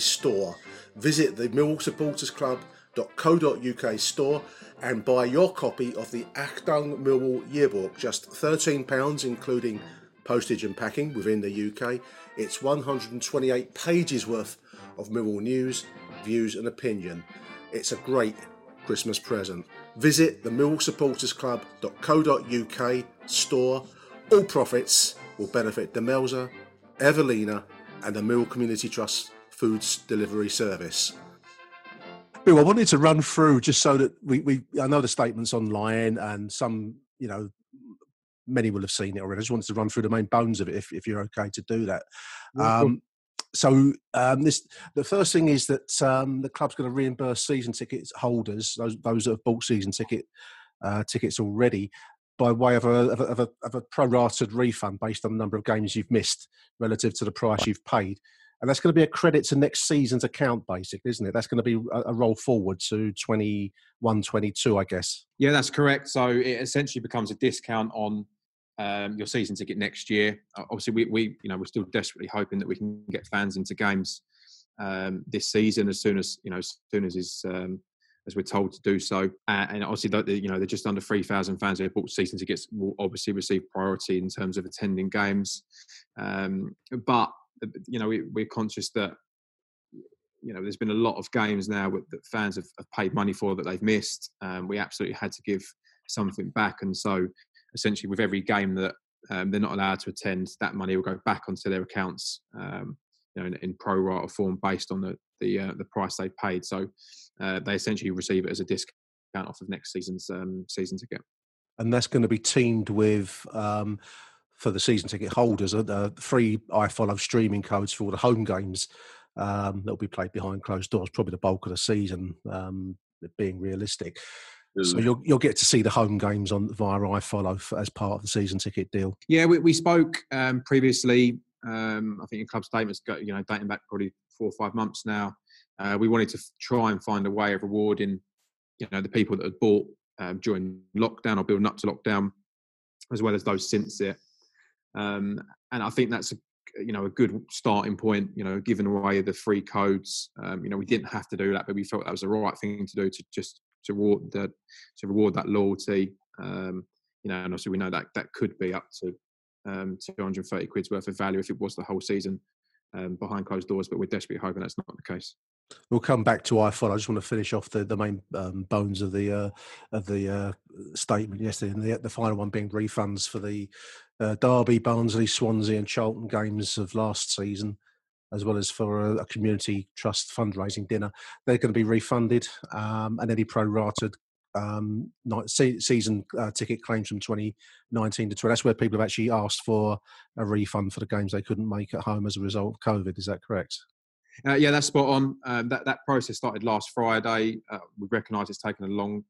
store. 0.00 0.54
Visit 0.94 1.34
the 1.34 1.48
Millwall 1.48 1.82
Supporters 1.82 2.30
Club.co.uk 2.30 3.98
store 3.98 4.42
and 4.80 5.04
buy 5.04 5.24
your 5.24 5.52
copy 5.52 5.92
of 5.96 6.12
the 6.12 6.22
Achtung 6.36 7.02
Millwall 7.02 7.42
Yearbook, 7.52 7.98
just 7.98 8.30
£13, 8.30 9.24
including 9.24 9.80
postage 10.22 10.62
and 10.62 10.76
packing 10.76 11.12
within 11.14 11.40
the 11.40 11.72
UK. 11.72 12.00
It's 12.36 12.62
128 12.62 13.74
pages 13.74 14.24
worth 14.24 14.56
of 14.96 15.08
Millwall 15.08 15.40
news, 15.40 15.84
views, 16.22 16.54
and 16.54 16.68
opinion. 16.68 17.24
It's 17.72 17.90
a 17.90 17.96
great 17.96 18.36
Christmas 18.86 19.18
present. 19.18 19.66
Visit 19.96 20.44
the 20.44 20.50
Millwall 20.50 20.80
Supporters 20.80 21.32
Club.co.uk 21.32 23.04
store. 23.26 23.84
All 24.34 24.42
profits 24.42 25.14
will 25.38 25.46
benefit 25.46 25.94
Demelza, 25.94 26.50
Evelina, 26.98 27.62
and 28.02 28.16
the 28.16 28.20
Mill 28.20 28.44
Community 28.44 28.88
Trust 28.88 29.30
Foods 29.50 29.98
Delivery 30.08 30.48
Service. 30.48 31.12
Bill, 32.44 32.58
I 32.58 32.62
wanted 32.62 32.88
to 32.88 32.98
run 32.98 33.22
through 33.22 33.60
just 33.60 33.80
so 33.80 33.96
that 33.96 34.12
we, 34.24 34.40
we 34.40 34.62
I 34.82 34.88
know 34.88 35.00
the 35.00 35.06
statements 35.06 35.54
online 35.54 36.18
and 36.18 36.50
some, 36.50 36.96
you 37.20 37.28
know, 37.28 37.48
many 38.48 38.72
will 38.72 38.80
have 38.80 38.90
seen 38.90 39.16
it 39.16 39.20
already. 39.20 39.38
I 39.38 39.42
just 39.42 39.52
wanted 39.52 39.68
to 39.68 39.74
run 39.74 39.88
through 39.88 40.02
the 40.02 40.10
main 40.10 40.24
bones 40.24 40.60
of 40.60 40.68
it 40.68 40.74
if, 40.74 40.92
if 40.92 41.06
you're 41.06 41.20
okay 41.20 41.48
to 41.50 41.62
do 41.62 41.86
that. 41.86 42.02
Um, 42.58 43.02
so 43.54 43.92
um, 44.14 44.42
this 44.42 44.66
the 44.96 45.04
first 45.04 45.32
thing 45.32 45.46
is 45.46 45.68
that 45.68 46.02
um, 46.02 46.42
the 46.42 46.48
club's 46.48 46.74
going 46.74 46.90
to 46.90 46.94
reimburse 46.94 47.46
season 47.46 47.72
tickets 47.72 48.12
holders, 48.16 48.74
those 48.76 48.96
those 48.96 49.26
that 49.26 49.30
have 49.30 49.44
bought 49.44 49.62
season 49.62 49.92
ticket 49.92 50.26
uh, 50.82 51.04
tickets 51.04 51.38
already, 51.38 51.90
by 52.38 52.52
way 52.52 52.74
of 52.74 52.84
a, 52.84 52.88
of 52.88 53.20
a, 53.20 53.24
of 53.24 53.40
a, 53.40 53.48
of 53.62 53.74
a 53.74 53.80
prorated 53.80 54.52
refund 54.52 55.00
based 55.00 55.24
on 55.24 55.32
the 55.32 55.38
number 55.38 55.56
of 55.56 55.64
games 55.64 55.94
you've 55.94 56.10
missed 56.10 56.48
relative 56.80 57.14
to 57.14 57.24
the 57.24 57.32
price 57.32 57.66
you've 57.66 57.84
paid. 57.84 58.18
And 58.60 58.68
that's 58.68 58.80
going 58.80 58.94
to 58.94 58.98
be 58.98 59.02
a 59.02 59.06
credit 59.06 59.44
to 59.46 59.56
next 59.56 59.86
season's 59.86 60.24
account, 60.24 60.64
basically, 60.66 61.10
isn't 61.10 61.26
it? 61.26 61.34
That's 61.34 61.46
going 61.46 61.62
to 61.62 61.62
be 61.62 61.74
a, 61.92 62.14
roll 62.14 62.34
forward 62.34 62.80
to 62.88 63.12
21 63.12 64.22
22, 64.22 64.78
I 64.78 64.84
guess. 64.84 65.26
Yeah, 65.38 65.50
that's 65.50 65.70
correct. 65.70 66.08
So 66.08 66.28
it 66.28 66.62
essentially 66.62 67.02
becomes 67.02 67.30
a 67.30 67.34
discount 67.34 67.90
on 67.92 68.24
um, 68.78 69.16
your 69.18 69.26
season 69.26 69.54
ticket 69.54 69.76
next 69.76 70.08
year. 70.08 70.40
Obviously, 70.56 70.94
we, 70.94 71.04
we 71.04 71.22
you 71.42 71.50
know 71.50 71.58
we're 71.58 71.66
still 71.66 71.84
desperately 71.92 72.28
hoping 72.32 72.58
that 72.58 72.66
we 72.66 72.76
can 72.76 73.02
get 73.10 73.26
fans 73.26 73.56
into 73.56 73.74
games 73.74 74.22
um, 74.80 75.24
this 75.26 75.50
season 75.52 75.88
as 75.88 76.00
soon 76.00 76.18
as 76.18 76.38
you 76.42 76.50
know 76.50 76.58
as 76.58 76.78
soon 76.90 77.04
as 77.04 77.16
is 77.16 77.44
um, 77.46 77.80
as 78.26 78.36
we're 78.36 78.42
told 78.42 78.72
to 78.72 78.80
do 78.82 78.98
so. 78.98 79.30
Uh, 79.48 79.66
and 79.70 79.84
obviously, 79.84 80.10
the, 80.10 80.40
you 80.40 80.48
know 80.48 80.58
they're 80.58 80.66
just 80.66 80.86
under 80.86 81.00
three 81.00 81.22
thousand 81.22 81.58
fans 81.58 81.78
who 81.78 81.84
have 81.84 81.94
bought 81.94 82.10
season 82.10 82.38
tickets 82.38 82.66
will 82.72 82.94
obviously 82.98 83.32
receive 83.32 83.62
priority 83.70 84.18
in 84.18 84.28
terms 84.28 84.56
of 84.56 84.64
attending 84.64 85.08
games. 85.08 85.64
Um, 86.18 86.74
but 87.06 87.30
you 87.86 87.98
know 87.98 88.08
we, 88.08 88.22
we're 88.32 88.46
conscious 88.46 88.90
that 88.90 89.12
you 90.44 90.52
know, 90.52 90.60
there's 90.60 90.76
been 90.76 90.90
a 90.90 90.94
lot 90.94 91.16
of 91.16 91.30
games 91.32 91.68
now 91.68 91.90
that 91.90 92.26
fans 92.26 92.56
have, 92.56 92.66
have 92.78 92.90
paid 92.90 93.14
money 93.14 93.32
for 93.32 93.56
that 93.56 93.64
they've 93.64 93.82
missed. 93.82 94.30
Um, 94.42 94.68
we 94.68 94.78
absolutely 94.78 95.14
had 95.14 95.32
to 95.32 95.42
give 95.42 95.62
something 96.06 96.50
back, 96.50 96.82
and 96.82 96.94
so 96.94 97.26
essentially 97.74 98.10
with 98.10 98.20
every 98.20 98.42
game 98.42 98.74
that 98.74 98.94
um, 99.30 99.50
they're 99.50 99.60
not 99.60 99.72
allowed 99.72 100.00
to 100.00 100.10
attend, 100.10 100.50
that 100.60 100.74
money 100.74 100.96
will 100.96 101.02
go 101.02 101.18
back 101.24 101.42
onto 101.48 101.70
their 101.70 101.82
accounts, 101.82 102.42
um, 102.58 102.96
you 103.34 103.42
know, 103.42 103.46
in, 103.46 103.54
in, 103.56 103.74
pro 103.78 103.94
rata 103.96 104.28
form 104.28 104.58
based 104.62 104.90
on 104.90 105.00
the 105.00 105.16
the, 105.40 105.58
uh, 105.58 105.72
the 105.76 105.84
price 105.86 106.16
they 106.16 106.30
paid. 106.40 106.64
So 106.64 106.86
uh, 107.40 107.60
they 107.60 107.74
essentially 107.74 108.10
receive 108.10 108.44
it 108.44 108.50
as 108.50 108.60
a 108.60 108.64
discount 108.64 108.94
off 109.36 109.60
of 109.60 109.68
next 109.68 109.92
season's 109.92 110.30
um, 110.30 110.64
season 110.68 110.96
ticket. 110.96 111.20
And 111.78 111.92
that's 111.92 112.06
going 112.06 112.22
to 112.22 112.28
be 112.28 112.38
teamed 112.38 112.88
with 112.88 113.44
um, 113.52 113.98
for 114.56 114.70
the 114.70 114.80
season 114.80 115.08
ticket 115.08 115.32
holders, 115.32 115.74
uh, 115.74 116.10
free 116.16 116.58
iFollow 116.70 117.18
streaming 117.18 117.62
codes 117.62 117.92
for 117.92 118.04
all 118.04 118.10
the 118.10 118.16
home 118.16 118.44
games 118.44 118.88
um, 119.36 119.82
that 119.84 119.92
will 119.92 119.96
be 119.96 120.06
played 120.06 120.32
behind 120.32 120.62
closed 120.62 120.90
doors. 120.90 121.10
Probably 121.10 121.32
the 121.32 121.38
bulk 121.38 121.66
of 121.66 121.70
the 121.70 121.76
season, 121.76 122.34
um, 122.48 122.96
being 123.36 123.58
realistic. 123.58 124.18
So 124.82 124.98
you'll 124.98 125.22
you'll 125.24 125.38
get 125.38 125.54
to 125.56 125.64
see 125.64 125.82
the 125.82 125.90
home 125.90 126.18
games 126.18 126.50
on 126.50 126.72
via 126.74 126.98
iFollow 126.98 127.80
as 127.80 127.88
part 127.90 128.14
of 128.14 128.22
the 128.22 128.28
season 128.28 128.58
ticket 128.58 128.90
deal. 128.90 129.16
Yeah, 129.28 129.46
we, 129.46 129.58
we 129.58 129.72
spoke 129.72 130.18
um, 130.32 130.62
previously. 130.66 131.38
Um, 131.66 132.20
I 132.22 132.26
think 132.26 132.40
in 132.40 132.46
club 132.46 132.64
statements, 132.64 133.00
go, 133.00 133.16
you 133.16 133.32
know, 133.32 133.42
dating 133.48 133.68
back 133.68 133.80
probably 133.88 134.12
four 134.36 134.48
or 134.48 134.52
five 134.52 134.74
months 134.74 135.06
now. 135.06 135.34
Uh, 135.78 135.96
we 135.98 136.08
wanted 136.08 136.28
to 136.30 136.38
try 136.60 136.92
and 136.92 137.02
find 137.02 137.26
a 137.26 137.30
way 137.30 137.54
of 137.54 137.62
rewarding, 137.62 138.20
you 138.78 138.86
know, 138.92 139.00
the 139.00 139.08
people 139.08 139.36
that 139.36 139.44
had 139.44 139.58
bought 139.60 139.86
um, 140.18 140.38
during 140.42 140.80
lockdown 140.96 141.38
or 141.38 141.44
building 141.44 141.66
up 141.66 141.76
to 141.78 141.86
lockdown, 141.86 142.30
as 143.12 143.22
well 143.22 143.34
as 143.34 143.44
those 143.44 143.68
since 143.68 144.00
it. 144.00 144.16
Um, 144.94 145.40
and 145.72 145.82
I 145.82 145.90
think 145.90 146.10
that's 146.10 146.32
a 146.32 146.36
you 146.78 146.92
know 146.92 147.04
a 147.04 147.10
good 147.10 147.40
starting 147.50 147.96
point. 147.96 148.30
You 148.34 148.44
know, 148.44 148.60
giving 148.60 148.86
away 148.86 149.20
the 149.22 149.32
free 149.32 149.60
codes. 149.60 150.30
Um, 150.42 150.64
you 150.64 150.70
know, 150.70 150.76
we 150.76 150.86
didn't 150.86 151.08
have 151.08 151.28
to 151.28 151.36
do 151.36 151.52
that, 151.52 151.66
but 151.66 151.74
we 151.74 151.84
felt 151.84 152.04
that 152.04 152.10
was 152.10 152.20
the 152.20 152.28
right 152.28 152.56
thing 152.58 152.86
to 152.86 152.96
do 152.96 153.10
to 153.10 153.24
just 153.34 153.60
to 153.84 153.94
reward 153.94 154.32
that 154.32 154.50
to 154.98 155.06
reward 155.06 155.34
that 155.34 155.48
loyalty. 155.48 156.12
Um, 156.40 156.84
you 157.22 157.30
know, 157.30 157.36
and 157.36 157.46
obviously 157.46 157.70
we 157.70 157.78
know 157.78 157.90
that 157.90 158.06
that 158.14 158.32
could 158.32 158.58
be 158.58 158.74
up 158.74 158.86
to 159.00 159.14
um, 159.66 159.98
230 160.04 160.66
quid's 160.66 160.90
worth 160.90 161.08
of 161.08 161.16
value 161.16 161.38
if 161.38 161.50
it 161.50 161.60
was 161.60 161.74
the 161.74 161.82
whole 161.82 162.00
season 162.00 162.40
um, 162.92 163.16
behind 163.16 163.46
closed 163.46 163.68
doors. 163.68 163.88
But 163.88 163.98
we're 163.98 164.06
desperately 164.06 164.46
hoping 164.46 164.62
that's 164.62 164.78
not 164.78 164.86
the 164.86 165.14
case. 165.14 165.34
We'll 165.90 166.00
come 166.00 166.22
back 166.22 166.44
to 166.44 166.56
iFollow. 166.56 166.92
I 166.92 166.96
just 166.96 167.08
want 167.08 167.20
to 167.20 167.26
finish 167.26 167.52
off 167.52 167.70
the, 167.70 167.84
the 167.84 167.96
main 167.96 168.20
um, 168.34 168.64
bones 168.64 169.00
of 169.00 169.12
the 169.12 169.32
uh, 169.32 169.50
of 169.92 170.06
the 170.06 170.28
uh, 170.28 170.52
statement 170.94 171.40
yesterday, 171.40 171.72
and 171.72 171.82
the, 171.82 171.98
the 171.98 172.10
final 172.10 172.36
one 172.36 172.50
being 172.50 172.68
refunds 172.68 173.28
for 173.28 173.38
the 173.38 173.68
uh, 174.20 174.36
Derby, 174.36 174.78
Barnsley, 174.78 175.26
Swansea, 175.26 175.78
and 175.78 175.86
Charlton 175.86 176.28
games 176.28 176.76
of 176.78 176.94
last 176.94 177.34
season 177.34 177.78
as 178.34 178.44
well 178.44 178.56
as 178.56 178.68
for 178.68 179.00
a, 179.00 179.16
a 179.18 179.26
community 179.26 179.88
trust 179.96 180.32
fundraising 180.36 180.88
dinner. 180.88 181.10
They're 181.46 181.58
going 181.58 181.72
to 181.72 181.78
be 181.78 181.84
refunded, 181.84 182.46
um, 182.72 183.18
and 183.20 183.30
any 183.30 183.44
prorated 183.44 184.14
um, 184.54 185.10
season 185.46 186.24
uh, 186.38 186.50
ticket 186.50 186.82
claims 186.82 187.08
from 187.08 187.20
2019 187.20 188.30
to 188.30 188.36
20. 188.36 188.50
That's 188.50 188.64
where 188.64 188.74
people 188.74 188.98
have 188.98 189.04
actually 189.04 189.30
asked 189.30 189.62
for 189.64 189.98
a 190.36 190.44
refund 190.44 190.92
for 190.92 191.00
the 191.00 191.06
games 191.06 191.32
they 191.32 191.42
couldn't 191.42 191.68
make 191.68 191.94
at 191.94 192.00
home 192.00 192.26
as 192.26 192.36
a 192.36 192.40
result 192.40 192.74
of 192.74 192.80
COVID. 192.80 193.18
Is 193.18 193.26
that 193.26 193.42
correct? 193.42 193.78
Uh, 194.46 194.54
yeah, 194.54 194.70
that's 194.70 194.86
spot 194.86 195.08
on. 195.08 195.36
Um, 195.44 195.68
that 195.68 195.84
that 195.84 195.98
process 196.06 196.36
started 196.36 196.64
last 196.64 196.90
Friday. 196.94 197.58
Uh, 197.70 197.78
we 197.98 198.08
recognise 198.10 198.50
it's 198.50 198.58
taken 198.58 198.84
a 198.84 198.88
long, 198.88 199.24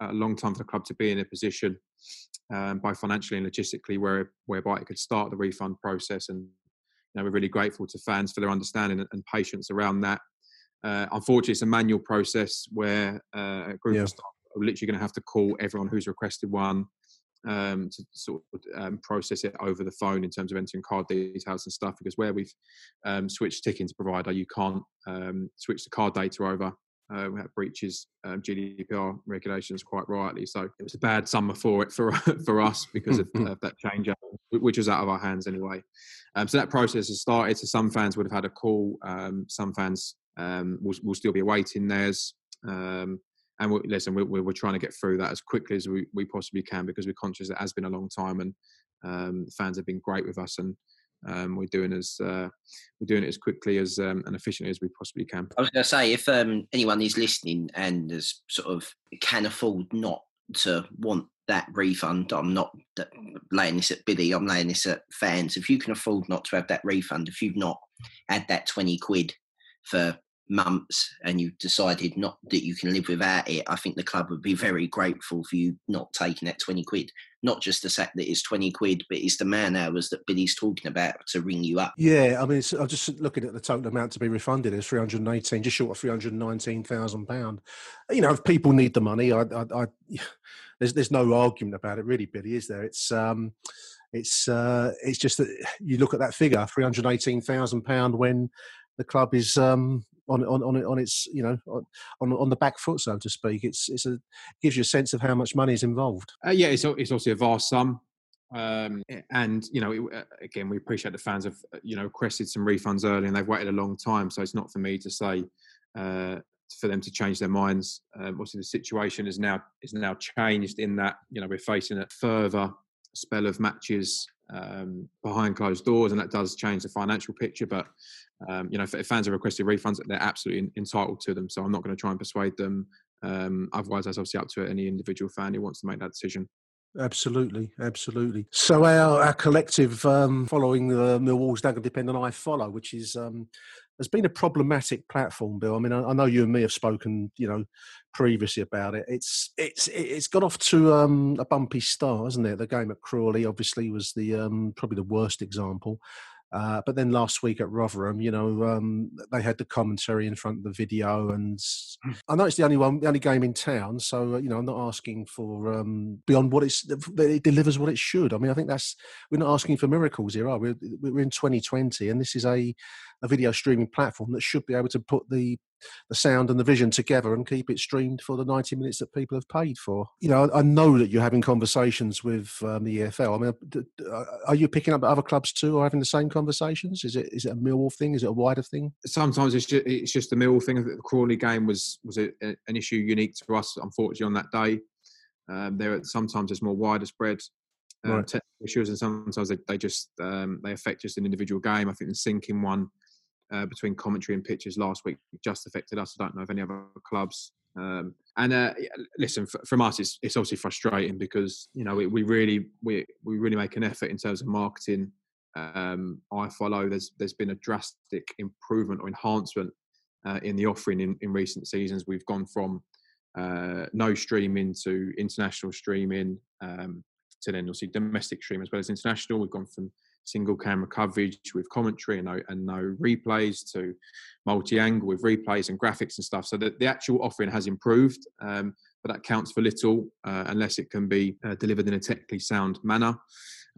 a 0.00 0.12
long 0.12 0.36
time 0.36 0.52
for 0.52 0.58
the 0.58 0.64
club 0.64 0.84
to 0.86 0.94
be 0.94 1.10
in 1.10 1.18
a 1.20 1.24
position, 1.24 1.78
um, 2.52 2.78
both 2.78 2.98
financially 2.98 3.38
and 3.38 3.46
logistically, 3.46 3.98
where 3.98 4.32
whereby 4.46 4.76
it 4.76 4.86
could 4.86 4.98
start 4.98 5.30
the 5.30 5.36
refund 5.36 5.76
process 5.80 6.28
and 6.28 6.46
you 7.14 7.20
know, 7.20 7.24
we're 7.24 7.30
really 7.30 7.48
grateful 7.48 7.86
to 7.86 7.98
fans 7.98 8.32
for 8.32 8.40
their 8.40 8.50
understanding 8.50 9.04
and, 9.12 9.24
patience 9.26 9.70
around 9.70 10.00
that. 10.00 10.20
Uh, 10.84 11.06
unfortunately, 11.12 11.52
it's 11.52 11.62
a 11.62 11.66
manual 11.66 11.98
process 11.98 12.66
where 12.72 13.20
uh, 13.36 13.64
a 13.68 13.76
group 13.80 13.96
yeah. 13.96 14.02
of 14.02 14.08
staff 14.08 14.24
are 14.56 14.64
literally 14.64 14.86
going 14.86 14.98
to 14.98 15.02
have 15.02 15.12
to 15.12 15.20
call 15.20 15.56
everyone 15.60 15.88
who's 15.88 16.06
requested 16.06 16.50
one 16.50 16.86
um, 17.48 17.88
to 17.90 18.04
sort 18.12 18.42
of 18.54 18.60
um, 18.74 18.98
process 19.02 19.44
it 19.44 19.54
over 19.60 19.82
the 19.82 19.92
phone 19.92 20.24
in 20.24 20.30
terms 20.30 20.52
of 20.52 20.58
entering 20.58 20.82
card 20.86 21.06
details 21.08 21.66
and 21.66 21.72
stuff. 21.72 21.94
Because 21.98 22.14
where 22.16 22.32
we've 22.32 22.52
um, 23.04 23.28
switched 23.28 23.64
ticketing 23.64 23.88
provider, 23.98 24.32
you 24.32 24.46
can't 24.54 24.82
um, 25.06 25.50
switch 25.56 25.84
the 25.84 25.90
card 25.90 26.14
data 26.14 26.44
over 26.44 26.72
uh, 27.14 27.28
breaches 27.54 28.06
um, 28.24 28.40
GDPR 28.40 29.18
regulations 29.26 29.82
quite 29.82 30.08
rightly. 30.08 30.46
So 30.46 30.62
it 30.62 30.82
was 30.82 30.94
a 30.94 30.98
bad 30.98 31.28
summer 31.28 31.54
for 31.54 31.82
it 31.82 31.92
for 31.92 32.12
for 32.44 32.60
us 32.60 32.86
because 32.92 33.18
of, 33.18 33.28
of 33.34 33.60
that 33.60 33.78
change, 33.78 34.08
which 34.50 34.78
was 34.78 34.88
out 34.88 35.02
of 35.02 35.08
our 35.08 35.18
hands 35.18 35.46
anyway. 35.46 35.82
Um, 36.34 36.48
so 36.48 36.58
that 36.58 36.70
process 36.70 37.08
has 37.08 37.20
started. 37.20 37.58
So 37.58 37.66
some 37.66 37.90
fans 37.90 38.16
would 38.16 38.26
have 38.26 38.32
had 38.32 38.44
a 38.44 38.50
call. 38.50 38.98
Um, 39.02 39.46
some 39.48 39.74
fans 39.74 40.16
um, 40.36 40.78
will, 40.80 40.94
will 41.02 41.14
still 41.14 41.32
be 41.32 41.40
awaiting 41.40 41.88
theirs. 41.88 42.34
Um, 42.66 43.20
and 43.60 43.70
we, 43.70 43.80
listen, 43.84 44.14
we, 44.14 44.24
we're, 44.24 44.52
trying 44.52 44.72
to 44.72 44.78
get 44.78 44.94
through 44.94 45.18
that 45.18 45.30
as 45.30 45.40
quickly 45.40 45.76
as 45.76 45.86
we, 45.86 46.06
we 46.14 46.24
possibly 46.24 46.62
can 46.62 46.86
because 46.86 47.06
we're 47.06 47.14
conscious 47.20 47.50
it 47.50 47.58
has 47.58 47.72
been 47.72 47.84
a 47.84 47.90
long 47.90 48.08
time 48.08 48.40
and 48.40 48.54
um, 49.04 49.46
fans 49.56 49.76
have 49.76 49.86
been 49.86 50.00
great 50.02 50.26
with 50.26 50.38
us 50.38 50.58
and 50.58 50.74
um, 51.28 51.56
we're 51.56 51.66
doing 51.66 51.92
as 51.92 52.16
uh, 52.22 52.48
we're 52.98 53.06
doing 53.06 53.24
it 53.24 53.28
as 53.28 53.36
quickly 53.36 53.78
as 53.78 53.98
um, 53.98 54.22
and 54.26 54.34
efficiently 54.34 54.70
as 54.70 54.80
we 54.80 54.88
possibly 54.88 55.24
can. 55.24 55.48
I 55.58 55.60
was 55.60 55.70
going 55.70 55.82
to 55.82 55.88
say, 55.88 56.12
if 56.12 56.28
um, 56.28 56.66
anyone 56.72 57.02
is 57.02 57.18
listening 57.18 57.68
and 57.74 58.10
is 58.10 58.42
sort 58.48 58.68
of 58.68 58.90
can 59.20 59.44
afford 59.44 59.92
not 59.92 60.22
to 60.54 60.86
want 60.98 61.26
that 61.46 61.68
refund, 61.72 62.32
I'm 62.32 62.54
not 62.54 62.72
laying 63.52 63.76
this 63.76 63.90
at 63.90 64.04
Billy. 64.06 64.32
I'm 64.32 64.46
laying 64.46 64.68
this 64.68 64.86
at 64.86 65.02
fans. 65.12 65.56
If 65.58 65.68
you 65.68 65.78
can 65.78 65.92
afford 65.92 66.28
not 66.28 66.44
to 66.46 66.56
have 66.56 66.68
that 66.68 66.80
refund, 66.84 67.28
if 67.28 67.42
you've 67.42 67.56
not 67.56 67.78
had 68.30 68.46
that 68.48 68.66
twenty 68.66 68.96
quid 68.96 69.34
for 69.82 70.18
months 70.50 71.14
and 71.24 71.40
you've 71.40 71.56
decided 71.58 72.16
not 72.16 72.38
that 72.50 72.64
you 72.64 72.74
can 72.74 72.92
live 72.92 73.08
without 73.08 73.48
it, 73.48 73.62
I 73.68 73.76
think 73.76 73.96
the 73.96 74.02
club 74.02 74.28
would 74.30 74.42
be 74.42 74.54
very 74.54 74.86
grateful 74.86 75.44
for 75.44 75.56
you 75.56 75.76
not 75.88 76.12
taking 76.12 76.46
that 76.46 76.58
20 76.58 76.82
quid. 76.84 77.10
Not 77.42 77.62
just 77.62 77.82
the 77.82 77.88
fact 77.88 78.16
that 78.16 78.28
it's 78.28 78.42
20 78.42 78.70
quid, 78.72 79.04
but 79.08 79.18
it's 79.18 79.38
the 79.38 79.46
man 79.46 79.74
hours 79.74 80.10
that 80.10 80.26
Billy's 80.26 80.54
talking 80.54 80.90
about 80.90 81.14
to 81.28 81.40
ring 81.40 81.64
you 81.64 81.80
up. 81.80 81.94
Yeah, 81.96 82.38
I 82.42 82.44
mean, 82.44 82.62
I'm 82.78 82.88
just 82.88 83.08
looking 83.18 83.44
at 83.44 83.54
the 83.54 83.60
total 83.60 83.86
amount 83.86 84.12
to 84.12 84.18
be 84.18 84.28
refunded 84.28 84.74
is 84.74 84.86
318, 84.86 85.62
just 85.62 85.76
short 85.76 85.92
of 85.92 85.98
319,000 85.98 87.26
pound. 87.26 87.60
You 88.10 88.20
know, 88.20 88.32
if 88.32 88.44
people 88.44 88.72
need 88.72 88.92
the 88.92 89.00
money, 89.00 89.32
I, 89.32 89.42
I, 89.42 89.64
I, 89.74 89.86
there's 90.78 90.92
there's 90.92 91.10
no 91.10 91.32
argument 91.32 91.76
about 91.76 91.98
it, 91.98 92.04
really, 92.04 92.26
Billy, 92.26 92.54
is 92.54 92.66
there? 92.66 92.82
It's 92.82 93.10
um, 93.10 93.52
it's 94.12 94.48
uh, 94.48 94.92
it's 95.02 95.18
just 95.18 95.38
that 95.38 95.48
you 95.80 95.96
look 95.98 96.12
at 96.12 96.20
that 96.20 96.34
figure, 96.34 96.66
318,000 96.66 97.82
pound, 97.82 98.14
when 98.14 98.50
the 98.98 99.04
club 99.04 99.34
is 99.34 99.56
um, 99.56 100.04
on 100.30 100.44
on 100.44 100.62
on 100.62 100.84
on 100.84 100.98
its 100.98 101.26
you 101.26 101.42
know 101.42 101.58
on 102.20 102.32
on 102.32 102.48
the 102.48 102.56
back 102.56 102.78
foot, 102.78 103.00
so 103.00 103.18
to 103.18 103.28
speak. 103.28 103.64
It's 103.64 103.88
it's 103.88 104.06
a 104.06 104.18
gives 104.62 104.76
you 104.76 104.82
a 104.82 104.84
sense 104.84 105.12
of 105.12 105.20
how 105.20 105.34
much 105.34 105.54
money 105.54 105.72
is 105.72 105.82
involved. 105.82 106.32
Uh, 106.46 106.50
yeah, 106.50 106.68
it's 106.68 106.84
it's 106.84 107.10
obviously 107.10 107.32
a 107.32 107.36
vast 107.36 107.68
sum, 107.68 108.00
um, 108.54 109.02
and 109.32 109.64
you 109.72 109.80
know 109.80 109.92
it, 109.92 110.14
uh, 110.14 110.22
again 110.40 110.68
we 110.68 110.76
appreciate 110.76 111.12
the 111.12 111.18
fans 111.18 111.44
have 111.44 111.56
uh, 111.74 111.78
you 111.82 111.96
know 111.96 112.04
requested 112.04 112.48
some 112.48 112.64
refunds 112.64 113.04
early 113.04 113.26
and 113.26 113.36
they've 113.36 113.48
waited 113.48 113.68
a 113.68 113.72
long 113.72 113.96
time, 113.96 114.30
so 114.30 114.40
it's 114.40 114.54
not 114.54 114.72
for 114.72 114.78
me 114.78 114.96
to 114.98 115.10
say. 115.10 115.44
Uh, 115.98 116.36
for 116.78 116.86
them 116.86 117.00
to 117.00 117.10
change 117.10 117.40
their 117.40 117.48
minds. 117.48 118.02
Um, 118.16 118.26
obviously, 118.28 118.60
the 118.60 118.64
situation 118.64 119.26
is 119.26 119.40
now 119.40 119.60
is 119.82 119.92
now 119.92 120.14
changed 120.14 120.78
in 120.78 120.94
that 120.96 121.16
you 121.28 121.40
know 121.40 121.48
we're 121.48 121.58
facing 121.58 121.98
a 121.98 122.06
further 122.20 122.72
spell 123.14 123.46
of 123.46 123.60
matches 123.60 124.26
um, 124.52 125.08
behind 125.22 125.56
closed 125.56 125.84
doors, 125.84 126.12
and 126.12 126.20
that 126.20 126.30
does 126.30 126.56
change 126.56 126.82
the 126.82 126.88
financial 126.88 127.34
picture. 127.34 127.66
But 127.66 127.86
um, 128.48 128.68
you 128.70 128.78
know, 128.78 128.84
if, 128.84 129.06
fans 129.06 129.26
have 129.26 129.32
requested 129.32 129.66
refunds, 129.66 130.00
they're 130.06 130.22
absolutely 130.22 130.70
entitled 130.76 131.20
to 131.20 131.34
them. 131.34 131.48
So 131.48 131.62
I'm 131.62 131.72
not 131.72 131.82
going 131.82 131.94
to 131.94 132.00
try 132.00 132.10
and 132.10 132.18
persuade 132.18 132.56
them. 132.56 132.86
Um, 133.22 133.68
otherwise, 133.72 134.04
that's 134.04 134.18
obviously 134.18 134.40
up 134.40 134.48
to 134.48 134.64
any 134.64 134.88
individual 134.88 135.28
fan 135.28 135.54
who 135.54 135.60
wants 135.60 135.80
to 135.80 135.86
make 135.86 136.00
that 136.00 136.12
decision. 136.12 136.48
Absolutely, 136.98 137.70
absolutely. 137.80 138.46
So 138.50 138.84
our, 138.84 139.22
our 139.22 139.32
collective 139.34 140.04
um, 140.04 140.46
following 140.46 140.88
the 140.88 141.20
Millwall's 141.20 141.60
Dagger 141.60 141.80
Depend 141.80 142.10
on 142.10 142.16
iFollow, 142.16 142.72
which 142.72 142.94
is 142.94 143.14
um, 143.14 143.46
has 144.00 144.08
been 144.08 144.24
a 144.24 144.30
problematic 144.30 145.06
platform, 145.08 145.58
Bill. 145.58 145.76
I 145.76 145.78
mean, 145.78 145.92
I, 145.92 146.02
I, 146.02 146.12
know 146.14 146.24
you 146.24 146.42
and 146.42 146.52
me 146.52 146.62
have 146.62 146.72
spoken, 146.72 147.30
you 147.36 147.46
know, 147.46 147.64
previously 148.14 148.62
about 148.62 148.94
it. 148.94 149.04
It's 149.08 149.52
it's 149.58 149.88
it's 149.88 150.26
got 150.26 150.42
off 150.42 150.58
to 150.58 150.94
um, 150.94 151.36
a 151.38 151.44
bumpy 151.44 151.80
start, 151.80 152.24
hasn't 152.24 152.46
it? 152.46 152.58
The 152.58 152.66
game 152.66 152.90
at 152.90 153.02
Crawley 153.02 153.44
obviously 153.44 153.90
was 153.90 154.12
the 154.12 154.36
um, 154.36 154.72
probably 154.74 154.96
the 154.96 155.02
worst 155.02 155.42
example. 155.42 156.00
Uh, 156.52 156.82
but 156.84 156.96
then 156.96 157.12
last 157.12 157.44
week 157.44 157.60
at 157.60 157.70
Rotherham, 157.70 158.20
you 158.20 158.32
know, 158.32 158.64
um, 158.64 159.12
they 159.30 159.40
had 159.40 159.56
the 159.56 159.64
commentary 159.64 160.26
in 160.26 160.34
front 160.34 160.58
of 160.58 160.64
the 160.64 160.72
video, 160.72 161.30
and 161.30 161.60
hmm. 162.02 162.12
I 162.28 162.34
know 162.34 162.44
it's 162.44 162.56
the 162.56 162.64
only 162.64 162.76
one, 162.76 162.98
the 162.98 163.06
only 163.06 163.20
game 163.20 163.44
in 163.44 163.54
town. 163.54 164.00
So 164.00 164.34
uh, 164.34 164.38
you 164.38 164.48
know, 164.48 164.58
I'm 164.58 164.64
not 164.64 164.88
asking 164.88 165.26
for 165.26 165.72
um, 165.72 166.18
beyond 166.26 166.50
what 166.50 166.64
it's 166.64 166.84
it 166.90 167.44
delivers 167.44 167.78
what 167.78 167.88
it 167.88 167.98
should. 167.98 168.32
I 168.32 168.38
mean, 168.38 168.50
I 168.50 168.54
think 168.54 168.66
that's 168.66 168.96
we're 169.30 169.38
not 169.38 169.52
asking 169.52 169.76
for 169.76 169.86
miracles 169.86 170.34
here, 170.34 170.48
are 170.48 170.58
we? 170.58 170.74
We're 171.00 171.20
in 171.20 171.30
2020, 171.30 172.08
and 172.08 172.20
this 172.20 172.34
is 172.34 172.44
a 172.44 172.74
a 173.22 173.28
video 173.28 173.52
streaming 173.52 173.86
platform 173.86 174.32
that 174.32 174.42
should 174.42 174.66
be 174.66 174.74
able 174.74 174.88
to 174.88 175.00
put 175.00 175.28
the 175.30 175.58
the 176.08 176.14
sound 176.14 176.50
and 176.50 176.58
the 176.58 176.64
vision 176.64 176.90
together 176.90 177.34
and 177.34 177.46
keep 177.46 177.70
it 177.70 177.78
streamed 177.78 178.20
for 178.20 178.36
the 178.36 178.44
90 178.44 178.76
minutes 178.76 178.98
that 178.98 179.12
people 179.12 179.36
have 179.36 179.48
paid 179.48 179.78
for. 179.78 180.06
You 180.20 180.28
know, 180.28 180.50
I 180.54 180.62
know 180.62 180.98
that 180.98 181.10
you're 181.10 181.22
having 181.22 181.40
conversations 181.40 182.22
with 182.22 182.54
um, 182.62 182.84
the 182.84 182.98
EFL. 182.98 183.34
I 183.34 183.38
mean, 183.38 183.86
uh, 184.12 184.24
are 184.46 184.54
you 184.54 184.68
picking 184.68 184.94
up 184.94 185.02
other 185.02 185.22
clubs 185.22 185.52
too 185.52 185.78
or 185.78 185.84
having 185.84 186.00
the 186.00 186.06
same 186.06 186.28
conversations? 186.28 187.04
Is 187.04 187.16
it 187.16 187.28
is 187.32 187.44
it 187.44 187.52
a 187.52 187.56
Millwall 187.56 187.92
thing? 187.94 188.14
Is 188.14 188.22
it 188.22 188.28
a 188.28 188.32
wider 188.32 188.62
thing? 188.62 188.92
Sometimes 189.06 189.54
it's 189.54 189.66
just, 189.66 189.86
it's 189.86 190.12
just 190.12 190.32
a 190.32 190.36
Millwall 190.36 190.62
thing. 190.62 190.84
The 190.84 190.96
Crawley 191.02 191.36
game 191.36 191.66
was 191.66 191.98
was 192.04 192.18
a, 192.18 192.30
a, 192.42 192.56
an 192.68 192.76
issue 192.76 192.96
unique 192.96 193.34
to 193.36 193.54
us, 193.54 193.76
unfortunately, 193.80 194.26
on 194.26 194.34
that 194.34 194.50
day. 194.52 194.80
Um, 195.48 195.78
there 195.78 196.02
sometimes 196.04 196.50
it's 196.50 196.62
more 196.62 196.76
wider 196.76 197.06
spread. 197.06 197.40
Um, 198.02 198.12
right. 198.12 198.26
technical 198.26 198.64
issues 198.64 198.88
and 198.88 198.96
sometimes 198.96 199.50
they, 199.50 199.58
they 199.68 199.76
just 199.76 200.08
um, 200.22 200.58
they 200.64 200.72
affect 200.72 201.02
just 201.02 201.18
an 201.18 201.26
individual 201.26 201.60
game. 201.60 201.86
I 201.86 201.92
think 201.92 202.08
the 202.08 202.14
sinking 202.14 202.62
one 202.62 202.88
uh, 203.52 203.66
between 203.66 203.94
commentary 203.94 204.34
and 204.34 204.44
pitches 204.44 204.78
last 204.78 205.04
week 205.04 205.16
just 205.44 205.66
affected 205.66 205.98
us. 205.98 206.16
I 206.18 206.24
don't 206.24 206.36
know 206.36 206.42
of 206.42 206.50
any 206.50 206.62
other 206.62 206.84
clubs. 207.04 207.52
Um, 207.76 208.14
and 208.36 208.52
uh, 208.52 208.74
listen, 209.18 209.46
from 209.46 209.80
us, 209.80 210.00
it's, 210.00 210.18
it's 210.22 210.36
obviously 210.36 210.56
frustrating 210.56 211.18
because 211.18 211.68
you 211.74 211.84
know 211.84 211.94
we, 211.94 212.06
we, 212.06 212.22
really 212.22 212.66
we 212.82 213.06
we 213.24 213.38
really 213.38 213.56
make 213.56 213.76
an 213.76 213.84
effort 213.84 214.10
in 214.10 214.16
terms 214.16 214.40
of 214.40 214.48
marketing. 214.48 215.12
Um, 215.56 216.20
iFollow. 216.32 216.88
There's 216.88 217.12
there's 217.18 217.32
been 217.32 217.50
a 217.50 217.56
drastic 217.56 218.26
improvement 218.38 219.00
or 219.02 219.08
enhancement 219.08 219.72
uh, 220.24 220.40
in 220.42 220.56
the 220.56 220.66
offering 220.66 221.00
in, 221.00 221.16
in 221.20 221.32
recent 221.32 221.68
seasons. 221.68 222.04
We've 222.06 222.26
gone 222.26 222.46
from 222.46 222.82
uh, 223.36 223.86
no 223.92 224.14
streaming 224.14 224.74
to 224.84 225.12
international 225.18 225.72
streaming 225.72 226.38
um, 226.60 227.04
to 227.42 227.52
then 227.52 227.64
obviously 227.64 227.88
domestic 227.88 228.42
stream 228.42 228.62
as 228.62 228.70
well 228.70 228.80
as 228.80 228.90
international. 228.90 229.40
We've 229.40 229.50
gone 229.50 229.66
from 229.66 229.90
single 230.24 230.56
camera 230.56 230.86
coverage 230.86 231.38
with 231.54 231.68
commentary 231.70 232.18
and 232.18 232.26
no, 232.26 232.40
and 232.48 232.64
no 232.64 232.96
replays 233.00 233.70
to 233.72 233.94
multi-angle 234.46 235.08
with 235.08 235.22
replays 235.22 235.68
and 235.68 235.78
graphics 235.78 236.18
and 236.18 236.24
stuff. 236.24 236.46
So 236.46 236.56
the, 236.56 236.74
the 236.78 236.86
actual 236.86 237.22
offering 237.22 237.50
has 237.50 237.66
improved, 237.66 238.26
um, 238.40 238.74
but 239.02 239.12
that 239.12 239.22
counts 239.22 239.52
for 239.52 239.62
little 239.62 240.08
uh, 240.24 240.44
unless 240.48 240.78
it 240.78 240.90
can 240.90 241.08
be 241.08 241.36
uh, 241.44 241.54
delivered 241.56 241.88
in 241.88 241.94
a 241.94 242.00
technically 242.00 242.38
sound 242.38 242.78
manner. 242.82 243.14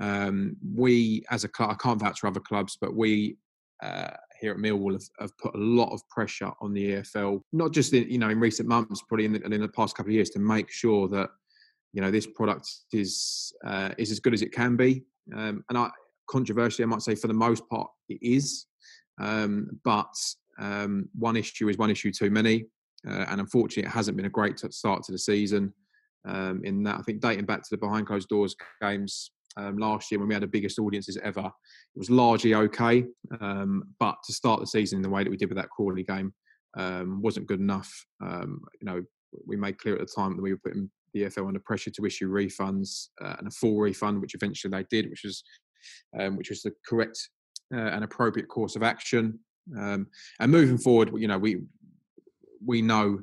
Um, 0.00 0.56
we, 0.74 1.24
as 1.30 1.44
a 1.44 1.48
club, 1.48 1.70
I 1.70 1.74
can't 1.74 2.00
vouch 2.00 2.20
for 2.20 2.26
other 2.26 2.40
clubs, 2.40 2.76
but 2.80 2.94
we 2.94 3.36
uh, 3.82 4.10
here 4.40 4.52
at 4.52 4.58
Millwall 4.58 4.92
have, 4.92 5.02
have, 5.20 5.38
put 5.38 5.54
a 5.54 5.58
lot 5.58 5.92
of 5.92 6.06
pressure 6.08 6.50
on 6.60 6.72
the 6.72 6.92
EFL, 6.92 7.40
not 7.52 7.72
just 7.72 7.92
in, 7.92 8.08
you 8.08 8.18
know 8.18 8.28
in 8.28 8.40
recent 8.40 8.68
months, 8.68 9.02
probably 9.08 9.24
in 9.24 9.32
the, 9.32 9.42
in 9.42 9.60
the 9.60 9.68
past 9.68 9.96
couple 9.96 10.10
of 10.10 10.14
years, 10.14 10.30
to 10.30 10.38
make 10.38 10.70
sure 10.70 11.08
that 11.08 11.30
you 11.92 12.00
know 12.00 12.10
this 12.10 12.26
product 12.26 12.68
is 12.92 13.52
uh, 13.64 13.90
is 13.98 14.10
as 14.10 14.20
good 14.20 14.34
as 14.34 14.42
it 14.42 14.52
can 14.52 14.76
be. 14.76 15.04
Um, 15.36 15.64
and 15.68 15.78
I, 15.78 15.90
controversially, 16.28 16.84
I 16.84 16.88
might 16.88 17.02
say 17.02 17.14
for 17.14 17.28
the 17.28 17.34
most 17.34 17.68
part 17.68 17.88
it 18.08 18.18
is. 18.22 18.66
Um, 19.20 19.68
but 19.84 20.14
um, 20.58 21.08
one 21.18 21.36
issue 21.36 21.68
is 21.68 21.78
one 21.78 21.90
issue 21.90 22.12
too 22.12 22.30
many, 22.30 22.66
uh, 23.08 23.26
and 23.28 23.40
unfortunately, 23.40 23.88
it 23.88 23.92
hasn't 23.92 24.16
been 24.16 24.26
a 24.26 24.30
great 24.30 24.58
start 24.58 25.02
to 25.04 25.12
the 25.12 25.18
season. 25.18 25.72
Um, 26.26 26.62
in 26.64 26.82
that, 26.84 26.98
I 26.98 27.02
think 27.02 27.20
dating 27.20 27.46
back 27.46 27.62
to 27.62 27.68
the 27.70 27.78
behind 27.78 28.06
closed 28.06 28.28
doors 28.28 28.54
games 28.80 29.32
um, 29.56 29.76
last 29.76 30.10
year 30.10 30.20
when 30.20 30.28
we 30.28 30.34
had 30.34 30.42
the 30.42 30.48
biggest 30.48 30.78
audiences 30.78 31.18
ever, 31.22 31.46
it 31.46 31.98
was 31.98 32.10
largely 32.10 32.54
okay. 32.54 33.04
Um, 33.40 33.84
but 33.98 34.16
to 34.24 34.32
start 34.32 34.60
the 34.60 34.66
season 34.66 34.98
in 34.98 35.02
the 35.02 35.10
way 35.10 35.24
that 35.24 35.30
we 35.30 35.36
did 35.36 35.48
with 35.48 35.58
that 35.58 35.70
Crawley 35.70 36.04
game 36.04 36.32
um, 36.76 37.20
wasn't 37.20 37.48
good 37.48 37.60
enough. 37.60 37.92
you 38.22 38.58
know, 38.82 39.02
we 39.46 39.56
made 39.56 39.78
clear 39.78 39.94
at 39.94 40.00
the 40.00 40.14
time 40.14 40.36
that 40.36 40.42
we 40.42 40.52
were 40.52 40.60
putting 40.64 40.90
the 41.14 41.22
EFL 41.22 41.48
under 41.48 41.60
pressure 41.60 41.90
to 41.90 42.06
issue 42.06 42.30
refunds 42.30 43.08
uh, 43.22 43.34
and 43.38 43.48
a 43.48 43.50
full 43.50 43.78
refund, 43.78 44.20
which 44.20 44.34
eventually 44.34 44.70
they 44.70 44.84
did, 44.90 45.10
which 45.10 45.22
was 45.24 45.42
um, 46.18 46.36
which 46.36 46.50
was 46.50 46.62
the 46.62 46.72
correct 46.86 47.28
uh, 47.74 47.78
and 47.78 48.04
appropriate 48.04 48.48
course 48.48 48.76
of 48.76 48.82
action. 48.82 49.38
Um, 49.78 50.08
and 50.40 50.52
moving 50.52 50.78
forward, 50.78 51.12
you 51.16 51.28
know, 51.28 51.38
we 51.38 51.62
we 52.64 52.82
know 52.82 53.20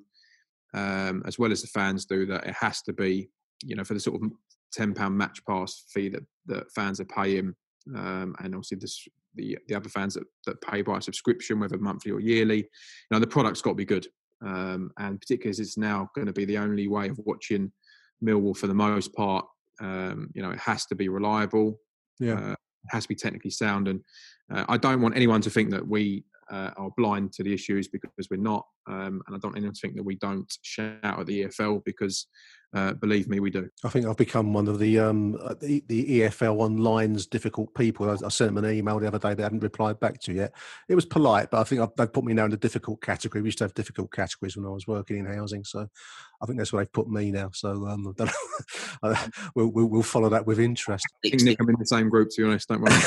um, 0.74 1.24
as 1.26 1.40
well 1.40 1.52
as 1.52 1.62
the 1.62 1.68
fans 1.68 2.06
do 2.06 2.26
that 2.28 2.46
it 2.46 2.56
has 2.60 2.82
to 2.84 2.94
be, 2.94 3.30
you 3.64 3.76
know, 3.76 3.84
for 3.84 3.94
the 3.94 4.00
sort 4.00 4.22
of 4.22 4.32
ten 4.72 4.94
pound 4.94 5.18
match 5.18 5.44
pass 5.46 5.86
fee 5.94 6.10
that 6.10 6.24
that 6.48 6.72
fans 6.74 7.00
are 7.00 7.06
paying, 7.06 7.54
um, 7.96 8.36
and 8.40 8.56
obviously 8.56 8.78
this, 8.78 9.08
the 9.36 9.58
the 9.68 9.76
other 9.76 9.90
fans 9.90 10.14
that, 10.14 10.24
that 10.46 10.62
pay 10.62 10.82
by 10.82 11.00
subscription, 11.00 11.60
whether 11.60 11.78
monthly 11.78 12.12
or 12.12 12.20
yearly, 12.20 12.58
you 12.58 13.12
know, 13.12 13.20
the 13.20 13.28
product's 13.28 13.62
got 13.62 13.72
to 13.72 13.76
be 13.76 13.86
good. 13.86 14.08
Um, 14.42 14.92
and 14.98 15.20
particularly 15.20 15.50
as 15.50 15.60
it's 15.60 15.78
now 15.78 16.10
going 16.16 16.28
to 16.28 16.34
be 16.34 16.46
the 16.46 16.58
only 16.58 16.88
way 16.88 17.10
of 17.10 17.20
watching 17.26 17.74
Millwall 18.24 18.56
for 18.56 18.68
the 18.68 18.74
most 18.74 19.14
part. 19.14 19.46
Um, 19.82 20.30
you 20.34 20.42
know, 20.42 20.52
it 20.52 20.60
has 20.60 20.86
to 20.88 20.96
be 20.96 21.10
reliable. 21.10 21.80
Yeah. 22.20 22.52
Uh, 22.52 22.56
has 22.90 23.04
to 23.04 23.10
be 23.10 23.16
technically 23.16 23.52
sound. 23.52 23.88
And 23.88 24.02
uh, 24.52 24.66
I 24.70 24.78
don't 24.78 25.02
want 25.02 25.16
anyone 25.16 25.42
to 25.42 25.50
think 25.50 25.70
that 25.72 25.86
we 25.88 26.24
uh, 26.50 26.72
are 26.78 26.90
blind 26.98 27.34
to 27.34 27.44
the 27.44 27.54
issues 27.54 27.88
because 27.88 28.28
we're 28.30 28.38
not. 28.38 28.66
Um, 28.90 29.22
and 29.28 29.36
I 29.36 29.40
don't 29.40 29.52
want 29.52 29.58
anyone 29.58 29.76
to 29.76 29.80
think 29.80 29.96
that 29.96 30.04
we 30.04 30.16
don't 30.16 30.52
shout 30.64 31.04
at 31.04 31.26
the 31.28 31.44
EFL 31.44 31.84
because, 31.86 32.26
uh, 32.74 32.94
believe 32.94 33.28
me, 33.28 33.40
we 33.40 33.52
do. 33.52 33.70
I 33.84 33.90
think 33.90 34.08
I've 34.08 34.18
become 34.18 34.52
one 34.52 34.68
of 34.68 34.80
the 34.80 34.98
um, 34.98 35.38
uh, 35.40 35.54
the, 35.62 35.84
the, 35.88 36.22
EFL 36.22 36.60
online's 36.60 37.28
difficult 37.28 37.74
people. 37.76 38.10
I, 38.10 38.14
I, 38.26 38.30
sent 38.30 38.54
them 38.54 38.64
an 38.64 38.72
email 38.72 39.00
the 39.00 39.08
other 39.08 39.20
day 39.20 39.36
they 39.36 39.44
hadn't 39.44 39.62
replied 39.62 40.00
back 40.00 40.20
to 40.22 40.34
yet. 40.34 40.56
It 40.88 40.96
was 40.96 41.06
polite, 41.06 41.52
but 41.52 41.60
I 41.60 41.64
think 41.66 41.88
they've 41.98 42.12
put 42.12 42.24
me 42.24 42.34
now 42.34 42.46
in 42.46 42.52
the 42.52 42.58
difficult 42.58 43.02
category. 43.02 43.44
We 43.44 43.50
used 43.50 43.60
to 43.60 43.64
have 43.66 43.76
difficult 43.76 44.12
categories 44.12 44.58
when 44.58 44.66
I 44.66 44.70
was 44.70 44.88
working 44.88 45.18
in 45.18 45.26
housing, 45.26 45.64
so 45.64 45.88
I 46.42 46.46
think 46.48 46.58
that's 46.58 46.74
where 46.74 46.84
they've 46.84 46.92
put 46.92 47.10
me 47.10 47.32
now. 47.32 47.52
So 47.54 47.88
um, 47.88 48.16
we'll, 49.56 49.70
we'll, 49.72 49.86
we'll, 49.86 50.04
follow 50.04 50.30
that 50.30 50.48
with 50.48 50.60
interest. 50.60 51.06
I 51.26 51.30
think 51.30 51.44
Nick, 51.44 51.58
I'm 51.60 51.70
in 51.70 51.76
the 51.78 51.86
same 51.86 52.10
group, 52.10 52.30
to 52.32 52.42
be 52.42 52.48
honest. 52.48 52.70
Don't 52.70 52.82
worry. 52.82 53.02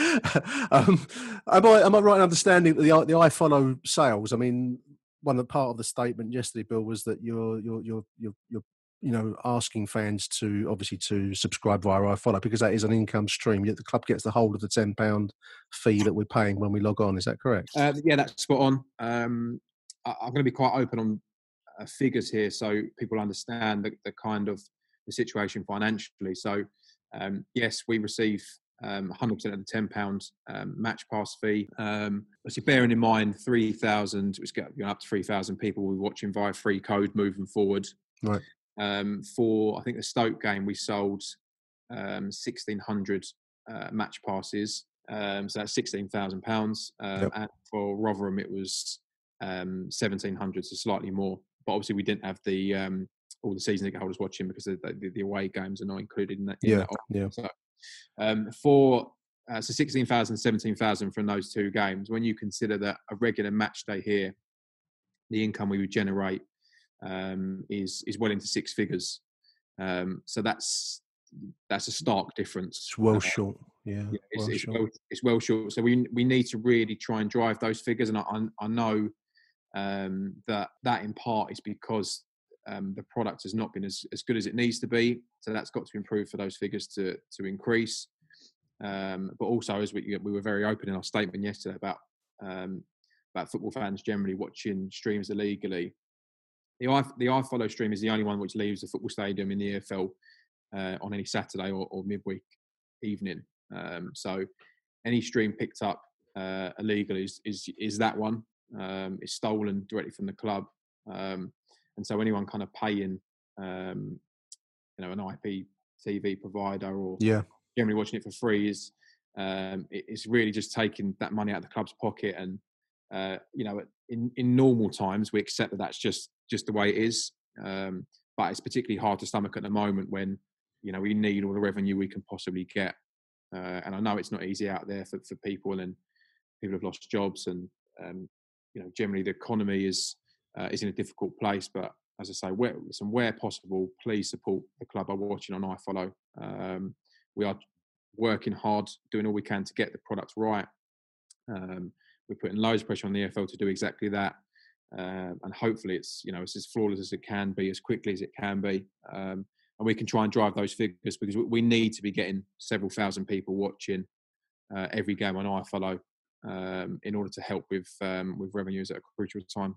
um, 0.70 1.06
am 1.50 1.66
I 1.66 1.82
am 1.82 1.94
I 1.94 1.98
right 1.98 2.16
in 2.16 2.22
understanding 2.22 2.74
that 2.74 2.82
the 2.82 3.04
the 3.04 3.12
iFollow 3.12 3.78
sales? 3.86 4.32
I 4.32 4.36
mean, 4.36 4.78
one 5.22 5.38
of 5.38 5.46
the 5.46 5.52
part 5.52 5.70
of 5.70 5.76
the 5.76 5.84
statement 5.84 6.32
yesterday, 6.32 6.66
Bill, 6.68 6.82
was 6.82 7.04
that 7.04 7.22
you're 7.22 7.58
you're 7.60 7.82
you're 7.82 8.04
you're, 8.18 8.34
you're 8.48 8.62
you 9.02 9.12
know, 9.12 9.34
asking 9.44 9.86
fans 9.86 10.28
to 10.28 10.68
obviously 10.70 10.98
to 10.98 11.34
subscribe 11.34 11.82
via 11.82 12.00
iFollow 12.00 12.40
because 12.40 12.60
that 12.60 12.74
is 12.74 12.84
an 12.84 12.92
income 12.92 13.28
stream. 13.28 13.64
Yet 13.64 13.76
the 13.76 13.82
club 13.82 14.04
gets 14.04 14.22
the 14.22 14.30
whole 14.30 14.54
of 14.54 14.60
the 14.60 14.68
ten 14.68 14.94
pound 14.94 15.32
fee 15.72 16.02
that 16.02 16.12
we're 16.12 16.24
paying 16.26 16.60
when 16.60 16.72
we 16.72 16.80
log 16.80 17.00
on. 17.00 17.16
Is 17.16 17.24
that 17.24 17.40
correct? 17.40 17.70
Uh, 17.76 17.94
yeah, 18.04 18.16
that's 18.16 18.42
spot 18.42 18.60
on. 18.60 18.84
Um, 18.98 19.60
I, 20.04 20.10
am 20.10 20.32
going 20.32 20.36
to 20.36 20.44
be 20.44 20.50
quite 20.50 20.74
open 20.74 20.98
on 20.98 21.20
uh, 21.78 21.86
figures 21.86 22.30
here, 22.30 22.50
so 22.50 22.82
people 22.98 23.18
understand 23.18 23.84
the, 23.84 23.92
the, 24.04 24.12
kind 24.12 24.48
of 24.48 24.62
the 25.06 25.12
situation 25.12 25.64
financially. 25.64 26.34
So, 26.34 26.64
um, 27.18 27.44
yes, 27.54 27.84
we 27.88 27.98
receive 27.98 28.44
um, 28.82 29.12
100% 29.20 29.32
of 29.52 29.64
the 29.64 29.72
£10 29.72 30.30
um, 30.48 30.74
match 30.76 31.04
pass 31.10 31.36
fee. 31.40 31.68
Um, 31.78 32.26
obviously, 32.44 32.64
bearing 32.64 32.90
in 32.90 32.98
mind 32.98 33.38
3,000, 33.40 34.38
it's 34.40 34.52
going 34.52 34.82
up 34.84 35.00
to 35.00 35.08
3,000 35.08 35.56
people 35.56 35.84
we're 35.84 35.94
watching 35.94 36.32
via 36.32 36.52
free 36.52 36.80
code 36.80 37.10
moving 37.14 37.46
forward. 37.46 37.86
Right. 38.22 38.40
Um, 38.78 39.22
for, 39.22 39.78
I 39.78 39.82
think, 39.82 39.96
the 39.96 40.02
Stoke 40.02 40.40
game, 40.40 40.64
we 40.64 40.74
sold 40.74 41.22
1,600 41.88 43.24
um, 43.68 43.76
uh, 43.76 43.88
match 43.92 44.20
passes. 44.26 44.84
Um, 45.08 45.48
so 45.48 45.58
that's 45.58 45.74
£16,000. 45.74 46.90
Yep. 47.02 47.32
And 47.34 47.48
for 47.70 47.96
Rotherham, 47.96 48.38
it 48.38 48.50
was 48.50 49.00
1,700, 49.40 50.64
so 50.64 50.76
slightly 50.76 51.10
more. 51.10 51.38
But 51.66 51.74
obviously, 51.74 51.96
we 51.96 52.02
didn't 52.02 52.24
have 52.24 52.38
the 52.44 53.06
all 53.42 53.54
the 53.54 53.60
season 53.60 53.86
ticket 53.86 54.00
holders 54.00 54.18
watching 54.20 54.48
because 54.48 54.64
the, 54.64 54.78
the, 54.82 55.10
the, 55.14 55.20
away 55.22 55.48
games 55.48 55.80
are 55.80 55.86
not 55.86 56.00
included 56.00 56.38
in 56.38 56.46
that. 56.46 56.58
In 56.62 56.70
yeah, 56.70 56.76
that 56.78 56.88
yeah. 57.08 57.28
So 57.30 57.48
um, 58.18 58.50
for 58.52 59.10
uh, 59.50 59.60
so 59.60 59.72
16,000, 59.72 60.36
17,000 60.36 61.10
from 61.10 61.26
those 61.26 61.52
two 61.52 61.70
games. 61.70 62.08
When 62.08 62.22
you 62.22 62.34
consider 62.34 62.78
that 62.78 62.98
a 63.10 63.16
regular 63.16 63.50
match 63.50 63.84
day 63.84 64.00
here, 64.00 64.34
the 65.30 65.42
income 65.42 65.68
we 65.68 65.78
would 65.78 65.90
generate 65.90 66.42
um, 67.02 67.64
is 67.70 68.04
is 68.06 68.18
well 68.18 68.30
into 68.30 68.46
six 68.46 68.72
figures. 68.72 69.20
Um, 69.78 70.22
so 70.26 70.42
that's 70.42 71.02
that's 71.68 71.88
a 71.88 71.92
stark 71.92 72.34
difference. 72.34 72.78
It's 72.78 72.98
well 72.98 73.16
uh, 73.16 73.20
short. 73.20 73.56
Yeah, 73.84 74.04
yeah 74.10 74.18
it's, 74.30 74.42
well 74.42 74.50
it's, 74.50 74.60
short. 74.60 74.78
Well, 74.78 74.88
it's, 75.10 75.22
well, 75.22 75.40
short. 75.40 75.72
So 75.72 75.82
we 75.82 76.06
we 76.12 76.24
need 76.24 76.44
to 76.44 76.58
really 76.58 76.96
try 76.96 77.20
and 77.20 77.30
drive 77.30 77.58
those 77.58 77.80
figures, 77.80 78.08
and 78.08 78.18
I 78.18 78.24
I, 78.60 78.66
know 78.66 79.08
um, 79.74 80.34
that 80.46 80.70
that 80.82 81.02
in 81.04 81.14
part 81.14 81.52
is 81.52 81.60
because 81.60 82.24
um, 82.68 82.94
the 82.96 83.04
product 83.04 83.42
has 83.44 83.54
not 83.54 83.72
been 83.72 83.84
as, 83.84 84.04
as 84.12 84.22
good 84.22 84.36
as 84.36 84.46
it 84.46 84.54
needs 84.54 84.78
to 84.80 84.86
be. 84.86 85.20
So 85.40 85.52
that's 85.52 85.70
got 85.70 85.86
to 85.86 85.96
improve 85.96 86.28
for 86.28 86.36
those 86.36 86.56
figures 86.56 86.86
to 86.88 87.16
to 87.38 87.46
increase. 87.46 88.08
Um, 88.82 89.32
but 89.38 89.46
also, 89.46 89.80
as 89.80 89.92
we 89.92 90.18
we 90.22 90.32
were 90.32 90.40
very 90.40 90.64
open 90.64 90.88
in 90.88 90.94
our 90.94 91.02
statement 91.02 91.44
yesterday 91.44 91.76
about 91.76 91.98
um, 92.42 92.82
about 93.34 93.50
football 93.50 93.70
fans 93.70 94.02
generally 94.02 94.34
watching 94.34 94.90
streams 94.92 95.30
illegally. 95.30 95.94
The 96.80 96.88
i 96.88 97.02
the 97.18 97.26
iFollow 97.26 97.70
stream 97.70 97.92
is 97.92 98.00
the 98.00 98.10
only 98.10 98.24
one 98.24 98.38
which 98.38 98.56
leaves 98.56 98.80
the 98.80 98.88
football 98.88 99.10
stadium 99.10 99.50
in 99.50 99.58
the 99.58 99.80
EFL 99.80 100.10
uh, 100.76 100.96
on 101.00 101.12
any 101.12 101.24
Saturday 101.24 101.70
or, 101.70 101.86
or 101.90 102.04
midweek 102.04 102.42
evening. 103.02 103.42
Um, 103.74 104.10
so 104.14 104.44
any 105.06 105.20
stream 105.20 105.52
picked 105.52 105.82
up 105.82 106.02
uh, 106.36 106.70
illegally 106.78 107.24
is, 107.24 107.40
is 107.44 107.68
is 107.78 107.98
that 107.98 108.16
one. 108.16 108.42
Um, 108.78 109.18
it's 109.20 109.34
stolen 109.34 109.84
directly 109.88 110.12
from 110.12 110.26
the 110.26 110.32
club. 110.32 110.64
Um, 111.10 111.52
and 112.00 112.06
so 112.06 112.18
anyone 112.18 112.46
kind 112.46 112.62
of 112.62 112.72
paying, 112.72 113.20
um, 113.58 114.18
you 114.96 115.04
know, 115.04 115.12
an 115.12 115.20
IP 115.20 115.66
TV 116.02 116.40
provider 116.40 116.98
or 116.98 117.18
yeah. 117.20 117.42
generally 117.76 117.94
watching 117.94 118.16
it 118.16 118.22
for 118.22 118.30
free 118.30 118.70
is 118.70 118.92
um, 119.36 119.84
it's 119.90 120.26
really 120.26 120.50
just 120.50 120.72
taking 120.72 121.14
that 121.20 121.34
money 121.34 121.52
out 121.52 121.58
of 121.58 121.64
the 121.64 121.68
club's 121.68 121.92
pocket. 122.00 122.36
And 122.38 122.58
uh, 123.12 123.36
you 123.52 123.66
know, 123.66 123.82
in 124.08 124.30
in 124.36 124.56
normal 124.56 124.88
times 124.88 125.30
we 125.30 125.40
accept 125.40 125.72
that 125.72 125.76
that's 125.76 125.98
just 125.98 126.30
just 126.48 126.64
the 126.64 126.72
way 126.72 126.88
it 126.88 126.96
is. 126.96 127.32
Um, 127.62 128.06
but 128.38 128.50
it's 128.50 128.60
particularly 128.60 128.98
hard 128.98 129.18
to 129.18 129.26
stomach 129.26 129.58
at 129.58 129.62
the 129.62 129.68
moment 129.68 130.08
when 130.08 130.38
you 130.82 130.92
know 130.92 131.02
we 131.02 131.12
need 131.12 131.44
all 131.44 131.52
the 131.52 131.60
revenue 131.60 131.98
we 131.98 132.08
can 132.08 132.22
possibly 132.30 132.66
get. 132.74 132.94
Uh, 133.54 133.82
and 133.84 133.94
I 133.94 134.00
know 134.00 134.16
it's 134.16 134.32
not 134.32 134.44
easy 134.44 134.70
out 134.70 134.88
there 134.88 135.04
for, 135.04 135.20
for 135.28 135.34
people, 135.44 135.80
and 135.80 135.94
people 136.62 136.76
have 136.76 136.82
lost 136.82 137.10
jobs, 137.10 137.46
and 137.46 137.68
um, 138.02 138.26
you 138.72 138.80
know 138.80 138.90
generally 138.96 139.22
the 139.22 139.32
economy 139.32 139.84
is 139.84 140.16
uh, 140.58 140.68
is 140.70 140.82
in 140.82 140.88
a 140.88 140.92
difficult 140.92 141.36
place. 141.38 141.68
But 141.72 141.92
as 142.20 142.30
I 142.30 142.32
say, 142.32 142.52
where, 142.52 142.74
listen, 142.86 143.10
where 143.10 143.32
possible, 143.32 143.88
please 144.02 144.30
support 144.30 144.62
the 144.78 144.86
club 144.86 145.08
by 145.08 145.14
watching 145.14 145.54
on 145.54 145.62
iFollow. 145.62 146.12
Um, 146.40 146.94
we 147.34 147.44
are 147.44 147.58
working 148.16 148.52
hard, 148.52 148.90
doing 149.10 149.26
all 149.26 149.32
we 149.32 149.42
can 149.42 149.64
to 149.64 149.74
get 149.74 149.92
the 149.92 149.98
product 150.04 150.34
right. 150.36 150.66
Um, 151.50 151.92
we're 152.28 152.36
putting 152.36 152.58
loads 152.58 152.82
of 152.82 152.86
pressure 152.86 153.06
on 153.06 153.12
the 153.12 153.26
EFL 153.26 153.48
to 153.48 153.56
do 153.56 153.66
exactly 153.66 154.08
that. 154.10 154.34
Um, 154.96 155.38
and 155.44 155.54
hopefully 155.54 155.94
it's 155.94 156.22
you 156.24 156.32
know 156.32 156.42
it's 156.42 156.56
as 156.56 156.66
flawless 156.66 156.98
as 156.98 157.12
it 157.12 157.22
can 157.22 157.52
be, 157.52 157.70
as 157.70 157.78
quickly 157.78 158.12
as 158.12 158.22
it 158.22 158.30
can 158.38 158.60
be, 158.60 158.84
um, 159.12 159.44
and 159.78 159.86
we 159.86 159.94
can 159.94 160.06
try 160.06 160.24
and 160.24 160.32
drive 160.32 160.54
those 160.56 160.72
figures 160.72 161.16
because 161.16 161.36
we 161.36 161.62
need 161.62 161.92
to 161.92 162.02
be 162.02 162.10
getting 162.10 162.42
several 162.58 162.90
thousand 162.90 163.26
people 163.26 163.54
watching 163.54 164.04
uh, 164.74 164.88
every 164.92 165.14
game 165.14 165.36
on 165.36 165.44
iFollow 165.44 166.00
um, 166.46 166.98
in 167.04 167.14
order 167.14 167.30
to 167.30 167.40
help 167.40 167.66
with 167.70 167.88
um, 168.00 168.36
with 168.36 168.50
revenues 168.52 168.90
at 168.90 168.96
a 168.96 169.00
crucial 169.16 169.42
time. 169.42 169.76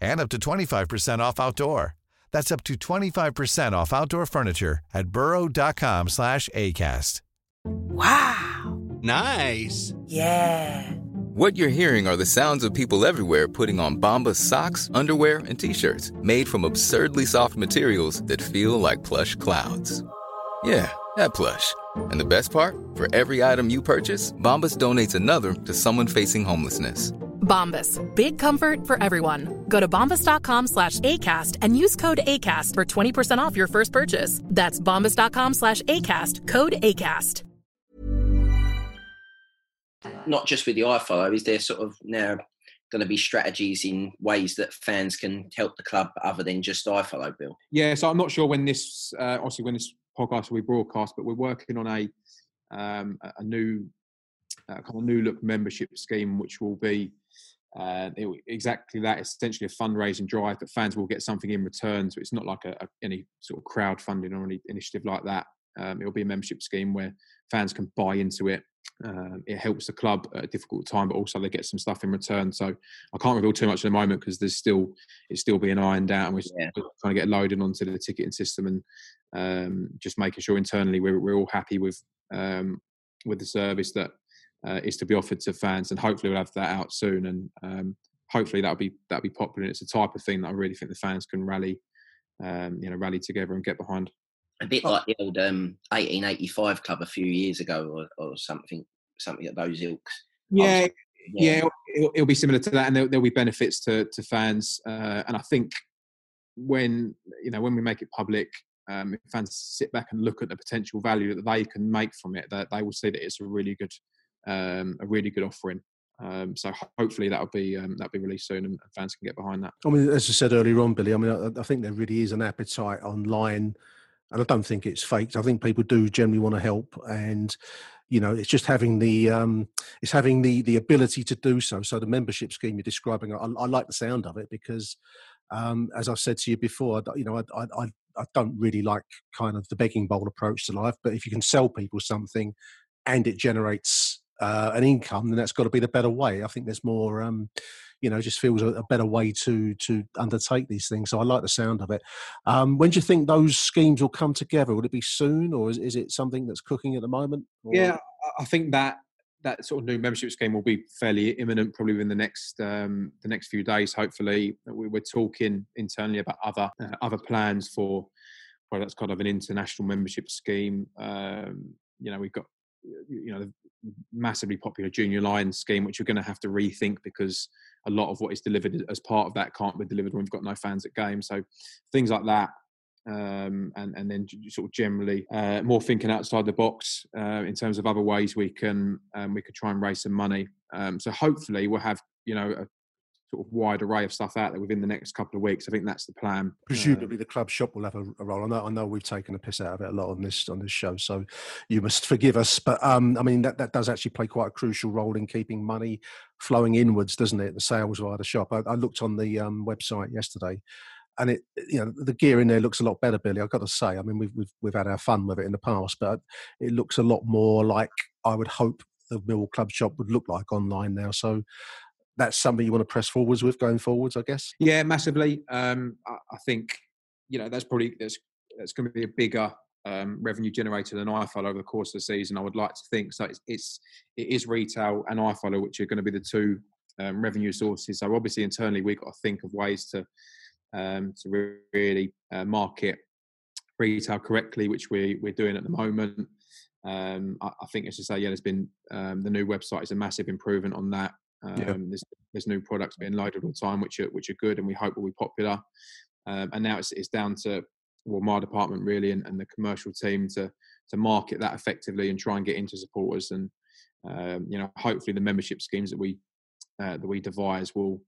and 0.00 0.20
up 0.20 0.28
to 0.30 0.38
25% 0.38 1.18
off 1.18 1.38
outdoor. 1.40 1.94
That's 2.32 2.52
up 2.52 2.62
to 2.64 2.74
25% 2.74 3.72
off 3.72 3.92
outdoor 3.92 4.26
furniture 4.26 4.80
at 4.94 5.08
burrow.com 5.08 6.08
slash 6.08 6.48
ACAST. 6.54 7.20
Wow. 7.64 8.78
Nice. 9.02 9.92
Yeah. 10.06 10.92
What 11.34 11.56
you're 11.56 11.68
hearing 11.68 12.06
are 12.06 12.16
the 12.16 12.26
sounds 12.26 12.64
of 12.64 12.74
people 12.74 13.06
everywhere 13.06 13.48
putting 13.48 13.78
on 13.80 13.96
Bombas 13.96 14.36
socks, 14.36 14.90
underwear, 14.94 15.38
and 15.38 15.58
T-shirts 15.58 16.12
made 16.22 16.48
from 16.48 16.64
absurdly 16.64 17.24
soft 17.24 17.56
materials 17.56 18.22
that 18.24 18.42
feel 18.42 18.78
like 18.80 19.02
plush 19.04 19.36
clouds. 19.36 20.02
Yeah, 20.64 20.90
that 21.16 21.32
plush. 21.34 21.74
And 21.96 22.20
the 22.20 22.24
best 22.24 22.50
part? 22.50 22.76
For 22.94 23.08
every 23.14 23.42
item 23.42 23.70
you 23.70 23.80
purchase, 23.80 24.32
Bombas 24.32 24.76
donates 24.76 25.14
another 25.14 25.54
to 25.54 25.72
someone 25.72 26.06
facing 26.06 26.44
homelessness. 26.44 27.12
Bombas. 27.50 27.98
Big 28.14 28.38
comfort 28.38 28.86
for 28.86 29.02
everyone. 29.02 29.64
Go 29.68 29.80
to 29.80 29.88
bombas.com 29.88 30.68
slash 30.68 31.00
ACAST 31.00 31.58
and 31.62 31.76
use 31.76 31.96
code 31.96 32.20
ACAST 32.24 32.74
for 32.74 32.84
20% 32.84 33.38
off 33.38 33.56
your 33.56 33.66
first 33.66 33.92
purchase. 33.92 34.40
That's 34.44 34.78
bombas.com 34.78 35.54
slash 35.54 35.82
ACAST. 35.82 36.46
Code 36.46 36.74
ACAST. 36.82 37.42
Not 40.26 40.46
just 40.46 40.66
with 40.66 40.76
the 40.76 40.82
iFollow, 40.82 41.34
is 41.34 41.44
there 41.44 41.58
sort 41.58 41.80
of 41.80 41.96
now 42.04 42.38
going 42.90 43.00
to 43.00 43.08
be 43.08 43.16
strategies 43.16 43.84
in 43.84 44.12
ways 44.20 44.54
that 44.54 44.72
fans 44.72 45.16
can 45.16 45.50
help 45.56 45.76
the 45.76 45.82
club 45.82 46.08
other 46.22 46.42
than 46.42 46.62
just 46.62 46.86
iFollow, 46.86 47.36
Bill? 47.36 47.56
Yeah, 47.70 47.94
so 47.94 48.08
I'm 48.08 48.16
not 48.16 48.30
sure 48.30 48.46
when 48.46 48.64
this, 48.64 49.12
uh, 49.18 49.38
obviously, 49.38 49.64
when 49.64 49.74
this 49.74 49.92
podcast 50.18 50.50
will 50.50 50.58
be 50.58 50.66
broadcast, 50.66 51.14
but 51.16 51.24
we're 51.24 51.34
working 51.34 51.76
on 51.76 51.86
a 51.86 52.08
um, 52.72 53.18
a 53.36 53.42
new 53.42 53.84
uh, 54.68 54.74
kind 54.74 54.96
of 54.96 55.02
new 55.02 55.22
look 55.22 55.42
membership 55.42 55.90
scheme, 55.96 56.38
which 56.38 56.60
will 56.60 56.76
be 56.76 57.10
uh, 57.78 58.10
it, 58.16 58.28
exactly 58.46 59.00
that. 59.00 59.20
Essentially 59.20 59.66
a 59.66 59.82
fundraising 59.82 60.26
drive, 60.26 60.58
but 60.58 60.70
fans 60.70 60.96
will 60.96 61.06
get 61.06 61.22
something 61.22 61.50
in 61.50 61.64
return. 61.64 62.10
So 62.10 62.20
it's 62.20 62.32
not 62.32 62.46
like 62.46 62.64
a, 62.64 62.76
a, 62.80 62.88
any 63.02 63.26
sort 63.40 63.58
of 63.58 63.64
crowdfunding 63.64 64.32
or 64.32 64.44
any 64.44 64.60
initiative 64.66 65.04
like 65.04 65.24
that. 65.24 65.46
Um, 65.78 66.00
it'll 66.00 66.12
be 66.12 66.22
a 66.22 66.26
membership 66.26 66.62
scheme 66.62 66.92
where 66.92 67.14
fans 67.50 67.72
can 67.72 67.90
buy 67.96 68.16
into 68.16 68.48
it 68.48 68.62
um, 69.04 69.42
it 69.46 69.58
helps 69.58 69.86
the 69.86 69.92
club 69.92 70.28
at 70.34 70.44
a 70.44 70.46
difficult 70.46 70.86
time, 70.86 71.08
but 71.08 71.16
also 71.16 71.38
they 71.38 71.48
get 71.48 71.64
some 71.64 71.78
stuff 71.78 72.04
in 72.04 72.10
return. 72.10 72.52
So 72.52 72.66
I 72.66 73.18
can't 73.18 73.36
reveal 73.36 73.52
too 73.52 73.66
much 73.66 73.84
at 73.84 73.88
the 73.88 73.90
moment 73.90 74.20
because 74.20 74.38
there's 74.38 74.56
still 74.56 74.88
it's 75.30 75.40
still 75.40 75.58
being 75.58 75.78
ironed 75.78 76.10
out, 76.10 76.26
and 76.26 76.34
we're 76.34 76.42
yeah. 76.58 76.70
trying 77.00 77.14
to 77.14 77.20
get 77.20 77.28
loaded 77.28 77.60
onto 77.60 77.84
the 77.84 77.98
ticketing 77.98 78.32
system 78.32 78.66
and 78.66 78.82
um, 79.34 79.88
just 79.98 80.18
making 80.18 80.42
sure 80.42 80.58
internally 80.58 81.00
we're, 81.00 81.18
we're 81.18 81.34
all 81.34 81.48
happy 81.50 81.78
with 81.78 82.02
um, 82.32 82.80
with 83.24 83.38
the 83.38 83.46
service 83.46 83.92
that 83.92 84.10
uh, 84.66 84.80
is 84.84 84.96
to 84.98 85.06
be 85.06 85.14
offered 85.14 85.40
to 85.40 85.52
fans, 85.52 85.90
and 85.90 86.00
hopefully 86.00 86.30
we'll 86.30 86.38
have 86.38 86.52
that 86.54 86.76
out 86.76 86.92
soon. 86.92 87.26
And 87.26 87.50
um, 87.62 87.96
hopefully 88.30 88.62
that'll 88.62 88.76
be 88.76 88.92
that'll 89.08 89.22
be 89.22 89.30
popular. 89.30 89.64
And 89.64 89.70
it's 89.70 89.82
a 89.82 89.86
type 89.86 90.14
of 90.14 90.22
thing 90.22 90.42
that 90.42 90.48
I 90.48 90.52
really 90.52 90.74
think 90.74 90.90
the 90.90 90.96
fans 90.96 91.26
can 91.26 91.44
rally, 91.44 91.78
um, 92.42 92.78
you 92.82 92.90
know, 92.90 92.96
rally 92.96 93.18
together 93.18 93.54
and 93.54 93.64
get 93.64 93.78
behind 93.78 94.10
a 94.62 94.66
bit 94.66 94.84
oh. 94.84 94.92
like 94.92 95.06
the 95.06 95.16
old 95.18 95.38
um, 95.38 95.76
1885 95.90 96.82
club 96.82 97.02
a 97.02 97.06
few 97.06 97.26
years 97.26 97.60
ago, 97.60 98.06
or, 98.18 98.26
or 98.26 98.36
something, 98.36 98.84
something 99.18 99.46
at 99.46 99.56
those 99.56 99.82
ilks. 99.82 100.24
Yeah, 100.50 100.82
was, 100.82 100.90
yeah, 101.34 101.52
yeah 101.52 101.68
it'll, 101.96 102.10
it'll, 102.14 102.26
be 102.26 102.34
similar 102.34 102.58
to 102.58 102.70
that, 102.70 102.86
and 102.86 102.96
there'll, 102.96 103.08
there'll 103.08 103.24
be 103.24 103.30
benefits 103.30 103.80
to 103.80 104.06
to 104.12 104.22
fans. 104.22 104.80
Uh, 104.86 105.22
and 105.26 105.36
I 105.36 105.42
think 105.50 105.72
when 106.56 107.14
you 107.42 107.50
know 107.50 107.60
when 107.60 107.74
we 107.74 107.82
make 107.82 108.02
it 108.02 108.10
public, 108.10 108.48
um, 108.90 109.14
if 109.14 109.20
fans 109.32 109.54
sit 109.54 109.90
back 109.92 110.08
and 110.12 110.22
look 110.22 110.42
at 110.42 110.48
the 110.48 110.56
potential 110.56 111.00
value 111.00 111.34
that 111.34 111.44
they 111.44 111.64
can 111.64 111.90
make 111.90 112.14
from 112.14 112.36
it, 112.36 112.46
that 112.50 112.68
they 112.70 112.82
will 112.82 112.92
see 112.92 113.10
that 113.10 113.24
it's 113.24 113.40
a 113.40 113.44
really 113.44 113.76
good, 113.76 113.92
um, 114.46 114.96
a 115.00 115.06
really 115.06 115.30
good 115.30 115.44
offering. 115.44 115.80
Um, 116.22 116.54
so 116.54 116.70
hopefully 116.98 117.30
that'll 117.30 117.46
be 117.46 117.76
um, 117.76 117.96
that'll 117.96 118.10
be 118.10 118.18
released 118.18 118.46
soon, 118.46 118.64
and 118.66 118.78
fans 118.94 119.14
can 119.14 119.26
get 119.26 119.36
behind 119.36 119.64
that. 119.64 119.72
I 119.86 119.88
mean, 119.88 120.08
as 120.10 120.28
I 120.28 120.32
said 120.32 120.52
earlier 120.52 120.80
on, 120.80 120.94
Billy. 120.94 121.14
I 121.14 121.16
mean, 121.16 121.30
I, 121.30 121.60
I 121.60 121.62
think 121.62 121.82
there 121.82 121.92
really 121.92 122.20
is 122.20 122.32
an 122.32 122.42
appetite 122.42 123.02
online 123.02 123.74
and 124.30 124.40
I 124.40 124.44
don't 124.44 124.62
think 124.62 124.86
it's 124.86 125.02
faked. 125.02 125.36
I 125.36 125.42
think 125.42 125.62
people 125.62 125.84
do 125.84 126.08
generally 126.08 126.38
want 126.38 126.54
to 126.54 126.60
help, 126.60 126.98
and 127.08 127.54
you 128.08 128.20
know, 128.20 128.34
it's 128.34 128.48
just 128.48 128.66
having 128.66 128.98
the 128.98 129.30
um, 129.30 129.68
it's 130.02 130.12
having 130.12 130.42
the 130.42 130.62
the 130.62 130.76
ability 130.76 131.24
to 131.24 131.36
do 131.36 131.60
so. 131.60 131.82
So 131.82 131.98
the 131.98 132.06
membership 132.06 132.52
scheme 132.52 132.76
you're 132.76 132.82
describing, 132.82 133.34
I, 133.34 133.38
I 133.38 133.66
like 133.66 133.86
the 133.86 133.92
sound 133.92 134.26
of 134.26 134.36
it 134.36 134.48
because, 134.50 134.96
um, 135.50 135.88
as 135.96 136.08
I've 136.08 136.18
said 136.18 136.38
to 136.38 136.50
you 136.50 136.56
before, 136.56 137.02
you 137.16 137.24
know, 137.24 137.38
I, 137.38 137.66
I 137.76 137.88
I 138.16 138.24
don't 138.34 138.56
really 138.58 138.82
like 138.82 139.04
kind 139.36 139.56
of 139.56 139.68
the 139.68 139.76
begging 139.76 140.06
bowl 140.06 140.26
approach 140.28 140.66
to 140.66 140.72
life. 140.72 140.96
But 141.02 141.14
if 141.14 141.26
you 141.26 141.32
can 141.32 141.42
sell 141.42 141.68
people 141.68 142.00
something, 142.00 142.54
and 143.06 143.26
it 143.26 143.38
generates 143.38 144.09
uh, 144.40 144.72
an 144.74 144.84
income, 144.84 145.28
then 145.28 145.36
that's 145.36 145.52
got 145.52 145.64
to 145.64 145.70
be 145.70 145.80
the 145.80 145.88
better 145.88 146.10
way. 146.10 146.42
I 146.42 146.46
think 146.46 146.66
there's 146.66 146.84
more. 146.84 147.22
Um, 147.22 147.50
you 148.00 148.08
know, 148.08 148.18
just 148.18 148.40
feels 148.40 148.62
a, 148.62 148.68
a, 148.68 148.82
better 148.84 149.04
way 149.04 149.30
to 149.30 149.74
to 149.74 150.04
undertake 150.16 150.68
these 150.68 150.88
things. 150.88 151.10
So 151.10 151.20
I 151.20 151.22
like 151.22 151.42
the 151.42 151.48
sound 151.48 151.82
of 151.82 151.90
it. 151.90 152.00
Um, 152.46 152.78
when 152.78 152.88
do 152.88 152.96
you 152.96 153.02
think 153.02 153.26
those 153.26 153.58
schemes 153.58 154.00
will 154.00 154.08
come 154.08 154.32
together? 154.32 154.74
Will 154.74 154.86
it 154.86 154.90
be 154.90 155.02
soon, 155.02 155.52
or 155.52 155.68
is, 155.68 155.76
is 155.76 155.96
it 155.96 156.10
something 156.10 156.46
that's 156.46 156.62
cooking 156.62 156.96
at 156.96 157.02
the 157.02 157.08
moment? 157.08 157.44
Or? 157.62 157.74
Yeah, 157.74 157.98
I 158.38 158.44
think 158.44 158.72
that 158.72 158.96
that 159.42 159.64
sort 159.64 159.82
of 159.82 159.86
new 159.86 159.98
membership 159.98 160.30
scheme 160.30 160.52
will 160.52 160.62
be 160.62 160.84
fairly 160.98 161.30
imminent, 161.30 161.74
probably 161.74 161.94
within 161.94 162.08
the 162.08 162.14
next 162.14 162.60
um, 162.60 163.12
the 163.22 163.28
next 163.28 163.48
few 163.48 163.62
days. 163.62 163.92
Hopefully, 163.92 164.56
we, 164.66 164.98
are 164.98 165.02
talking 165.02 165.66
internally 165.76 166.20
about 166.20 166.36
other 166.44 166.70
uh, 166.80 166.96
other 167.02 167.18
plans 167.18 167.68
for 167.68 168.06
well, 168.70 168.80
that's 168.80 168.94
kind 168.94 169.10
of 169.10 169.20
an 169.20 169.26
international 169.26 169.86
membership 169.86 170.30
scheme. 170.30 170.86
Um, 170.96 171.74
you 171.98 172.10
know, 172.10 172.18
we've 172.18 172.32
got 172.32 172.46
you 173.08 173.32
know 173.32 173.50
massively 174.12 174.56
popular 174.56 174.90
junior 174.90 175.20
lions 175.20 175.58
scheme, 175.58 175.84
which 175.84 175.98
you're 175.98 176.06
going 176.06 176.16
to 176.16 176.22
have 176.22 176.40
to 176.40 176.48
rethink 176.48 176.98
because 177.02 177.48
a 177.86 177.90
lot 177.90 178.10
of 178.10 178.20
what 178.20 178.32
is 178.32 178.40
delivered 178.40 178.84
as 178.88 179.00
part 179.00 179.26
of 179.26 179.34
that 179.34 179.54
can't 179.54 179.78
be 179.78 179.84
delivered 179.84 180.12
when 180.12 180.22
we've 180.22 180.30
got 180.30 180.44
no 180.44 180.54
fans 180.54 180.84
at 180.84 180.94
games. 180.94 181.26
So 181.26 181.42
things 181.92 182.10
like 182.10 182.24
that, 182.26 182.50
um, 183.08 183.72
and 183.76 183.94
and 183.96 184.10
then 184.10 184.26
sort 184.48 184.66
of 184.66 184.72
generally 184.72 185.26
uh, 185.32 185.62
more 185.62 185.80
thinking 185.80 186.10
outside 186.10 186.46
the 186.46 186.52
box 186.52 187.06
uh, 187.16 187.44
in 187.46 187.54
terms 187.54 187.78
of 187.78 187.86
other 187.86 188.00
ways 188.00 188.36
we 188.36 188.50
can 188.50 188.98
um, 189.14 189.34
we 189.34 189.42
could 189.42 189.54
try 189.54 189.70
and 189.70 189.80
raise 189.80 190.02
some 190.02 190.12
money. 190.12 190.46
Um, 190.72 191.00
so 191.00 191.10
hopefully 191.10 191.66
we'll 191.66 191.80
have 191.80 192.00
you 192.26 192.34
know 192.34 192.52
a 192.52 192.66
sort 193.30 193.46
of 193.46 193.52
wide 193.52 193.82
array 193.82 194.04
of 194.04 194.12
stuff 194.12 194.36
out 194.36 194.52
there 194.52 194.60
within 194.60 194.80
the 194.80 194.86
next 194.86 195.12
couple 195.12 195.36
of 195.36 195.42
weeks. 195.42 195.66
I 195.68 195.70
think 195.70 195.86
that's 195.86 196.06
the 196.06 196.12
plan. 196.12 196.52
Presumably, 196.66 197.16
uh, 197.16 197.18
the 197.18 197.24
club 197.24 197.48
shop 197.48 197.74
will 197.74 197.84
have 197.84 197.94
a, 197.94 198.04
a, 198.18 198.24
role. 198.24 198.44
I 198.44 198.48
know, 198.48 198.66
I 198.66 198.70
know 198.70 198.86
we've 198.86 199.02
taken 199.02 199.34
a 199.34 199.38
piss 199.38 199.60
out 199.60 199.74
of 199.74 199.80
it 199.80 199.88
a 199.88 199.92
lot 199.92 200.10
on 200.10 200.20
this 200.20 200.48
on 200.48 200.58
this 200.58 200.72
show, 200.72 200.96
so 200.96 201.24
you 201.68 201.80
must 201.80 202.06
forgive 202.06 202.36
us. 202.36 202.58
But 202.58 202.82
um, 202.84 203.16
I 203.18 203.22
mean, 203.22 203.42
that, 203.42 203.58
that 203.58 203.72
does 203.72 203.88
actually 203.88 204.12
play 204.12 204.26
quite 204.26 204.48
a 204.48 204.52
crucial 204.52 204.90
role 204.90 205.16
in 205.16 205.26
keeping 205.26 205.64
money 205.64 206.00
flowing 206.38 206.74
inwards, 206.74 207.16
doesn't 207.16 207.40
it? 207.40 207.54
The 207.54 207.60
sales 207.60 207.98
via 207.98 208.16
the 208.18 208.24
shop. 208.24 208.52
I, 208.52 208.62
I 208.66 208.74
looked 208.74 209.02
on 209.02 209.16
the 209.16 209.40
um, 209.40 209.64
website 209.66 210.12
yesterday. 210.12 210.60
And 211.18 211.28
it, 211.30 211.42
you 211.68 211.84
know, 211.84 211.92
the 211.96 212.14
gear 212.14 212.40
in 212.40 212.48
there 212.48 212.60
looks 212.60 212.80
a 212.80 212.84
lot 212.84 213.00
better, 213.02 213.18
Billy. 213.18 213.42
I've 213.42 213.50
got 213.50 213.60
to 213.60 213.66
say. 213.66 213.98
I 213.98 214.02
mean, 214.02 214.18
we've 214.18 214.30
we've 214.34 214.52
we've 214.62 214.74
had 214.74 214.86
our 214.86 214.96
fun 214.96 215.26
with 215.26 215.38
it 215.38 215.44
in 215.44 215.52
the 215.52 215.58
past, 215.58 215.98
but 216.00 216.20
it 216.60 216.72
looks 216.72 216.96
a 216.96 217.02
lot 217.02 217.22
more 217.24 217.64
like 217.64 217.90
I 218.24 218.34
would 218.34 218.48
hope 218.48 218.82
the 219.10 219.20
Millwall 219.20 219.50
Club 219.50 219.70
shop 219.70 219.94
would 219.98 220.10
look 220.10 220.28
like 220.28 220.50
online 220.52 220.94
now. 220.94 221.10
So 221.10 221.42
that's 222.20 222.36
something 222.36 222.64
you 222.64 222.72
want 222.72 222.82
to 222.82 222.92
press 222.92 223.08
forwards 223.08 223.42
with 223.42 223.58
going 223.58 223.78
forwards, 223.78 224.16
I 224.16 224.22
guess. 224.22 224.52
Yeah, 224.60 224.82
massively. 224.82 225.42
Um, 225.50 225.96
I, 226.06 226.16
I, 226.32 226.36
think 226.44 226.76
you 227.28 227.38
know 227.38 227.48
that's 227.48 227.64
probably 227.64 227.94
that's 227.98 228.18
that's 228.58 228.72
going 228.72 228.88
to 228.88 228.92
be 228.92 229.04
a 229.04 229.08
bigger 229.08 229.52
um, 229.86 230.18
revenue 230.20 230.50
generator 230.50 230.96
than 230.96 231.08
iFollow 231.08 231.46
over 231.46 231.58
the 231.58 231.64
course 231.64 231.90
of 231.90 231.94
the 231.94 232.00
season. 232.00 232.36
I 232.36 232.42
would 232.42 232.56
like 232.56 232.74
to 232.74 232.82
think 232.90 233.12
so. 233.12 233.24
It's, 233.24 233.40
it's 233.46 233.80
it 234.16 234.28
is 234.28 234.46
retail 234.46 235.04
and 235.08 235.18
iFollow, 235.18 235.62
which 235.62 235.80
are 235.80 235.86
going 235.86 235.96
to 235.96 236.02
be 236.02 236.10
the 236.10 236.20
two 236.20 236.60
um, 236.98 237.22
revenue 237.22 237.52
sources. 237.52 238.00
So 238.00 238.14
obviously 238.14 238.42
internally 238.42 238.82
we've 238.82 239.00
got 239.00 239.12
to 239.12 239.20
think 239.22 239.42
of 239.42 239.54
ways 239.54 239.86
to 239.86 240.04
um, 240.72 241.14
to 241.22 241.56
really 241.72 242.12
uh, 242.32 242.44
market 242.44 242.98
retail 243.78 244.18
correctly, 244.18 244.68
which 244.68 244.90
we 244.90 245.18
we're 245.22 245.32
doing 245.32 245.56
at 245.56 245.64
the 245.64 245.70
moment. 245.70 246.28
Um, 246.84 247.36
I, 247.42 247.48
I, 247.48 247.66
think, 247.72 247.86
as 247.86 247.98
I 248.00 248.14
say, 248.14 248.20
yeah, 248.20 248.28
there's 248.28 248.40
been 248.40 248.68
um, 248.90 249.22
the 249.22 249.30
new 249.30 249.46
website 249.46 249.82
is 249.82 249.90
a 249.90 249.96
massive 249.96 250.28
improvement 250.28 250.74
on 250.74 250.90
that. 250.90 251.12
Um, 251.42 251.56
yeah. 251.56 251.74
there's, 251.78 252.04
there's 252.32 252.46
new 252.46 252.60
products 252.60 252.96
being 252.96 253.12
loaded 253.12 253.44
all 253.44 253.50
the 253.50 253.66
time, 253.66 253.80
which 253.80 253.98
are 254.00 254.08
which 254.10 254.30
are 254.30 254.34
good, 254.34 254.58
and 254.58 254.66
we 254.66 254.74
hope 254.74 254.96
will 254.96 255.06
be 255.06 255.12
popular. 255.12 255.58
Um, 256.26 256.50
and 256.52 256.62
now 256.62 256.78
it's 256.78 256.92
it's 256.92 257.08
down 257.08 257.34
to 257.42 257.62
well 258.04 258.20
my 258.20 258.40
department 258.40 258.82
really 258.82 259.10
and, 259.10 259.26
and, 259.26 259.38
the 259.38 259.46
commercial 259.46 259.92
team 259.92 260.26
to 260.28 260.50
to 260.88 260.96
market 260.96 261.40
that 261.40 261.54
effectively 261.54 262.10
and 262.10 262.18
try 262.18 262.36
and 262.36 262.46
get 262.46 262.56
into 262.56 262.76
supporters 262.76 263.30
and 263.30 263.50
um, 264.08 264.46
you 264.48 264.58
know 264.58 264.70
hopefully 264.76 265.12
the 265.12 265.20
membership 265.20 265.60
schemes 265.60 265.90
that 265.90 265.98
we 265.98 266.18
uh, 266.82 266.96
that 266.96 267.06
we 267.06 267.20
devise 267.20 267.74
will 267.74 268.00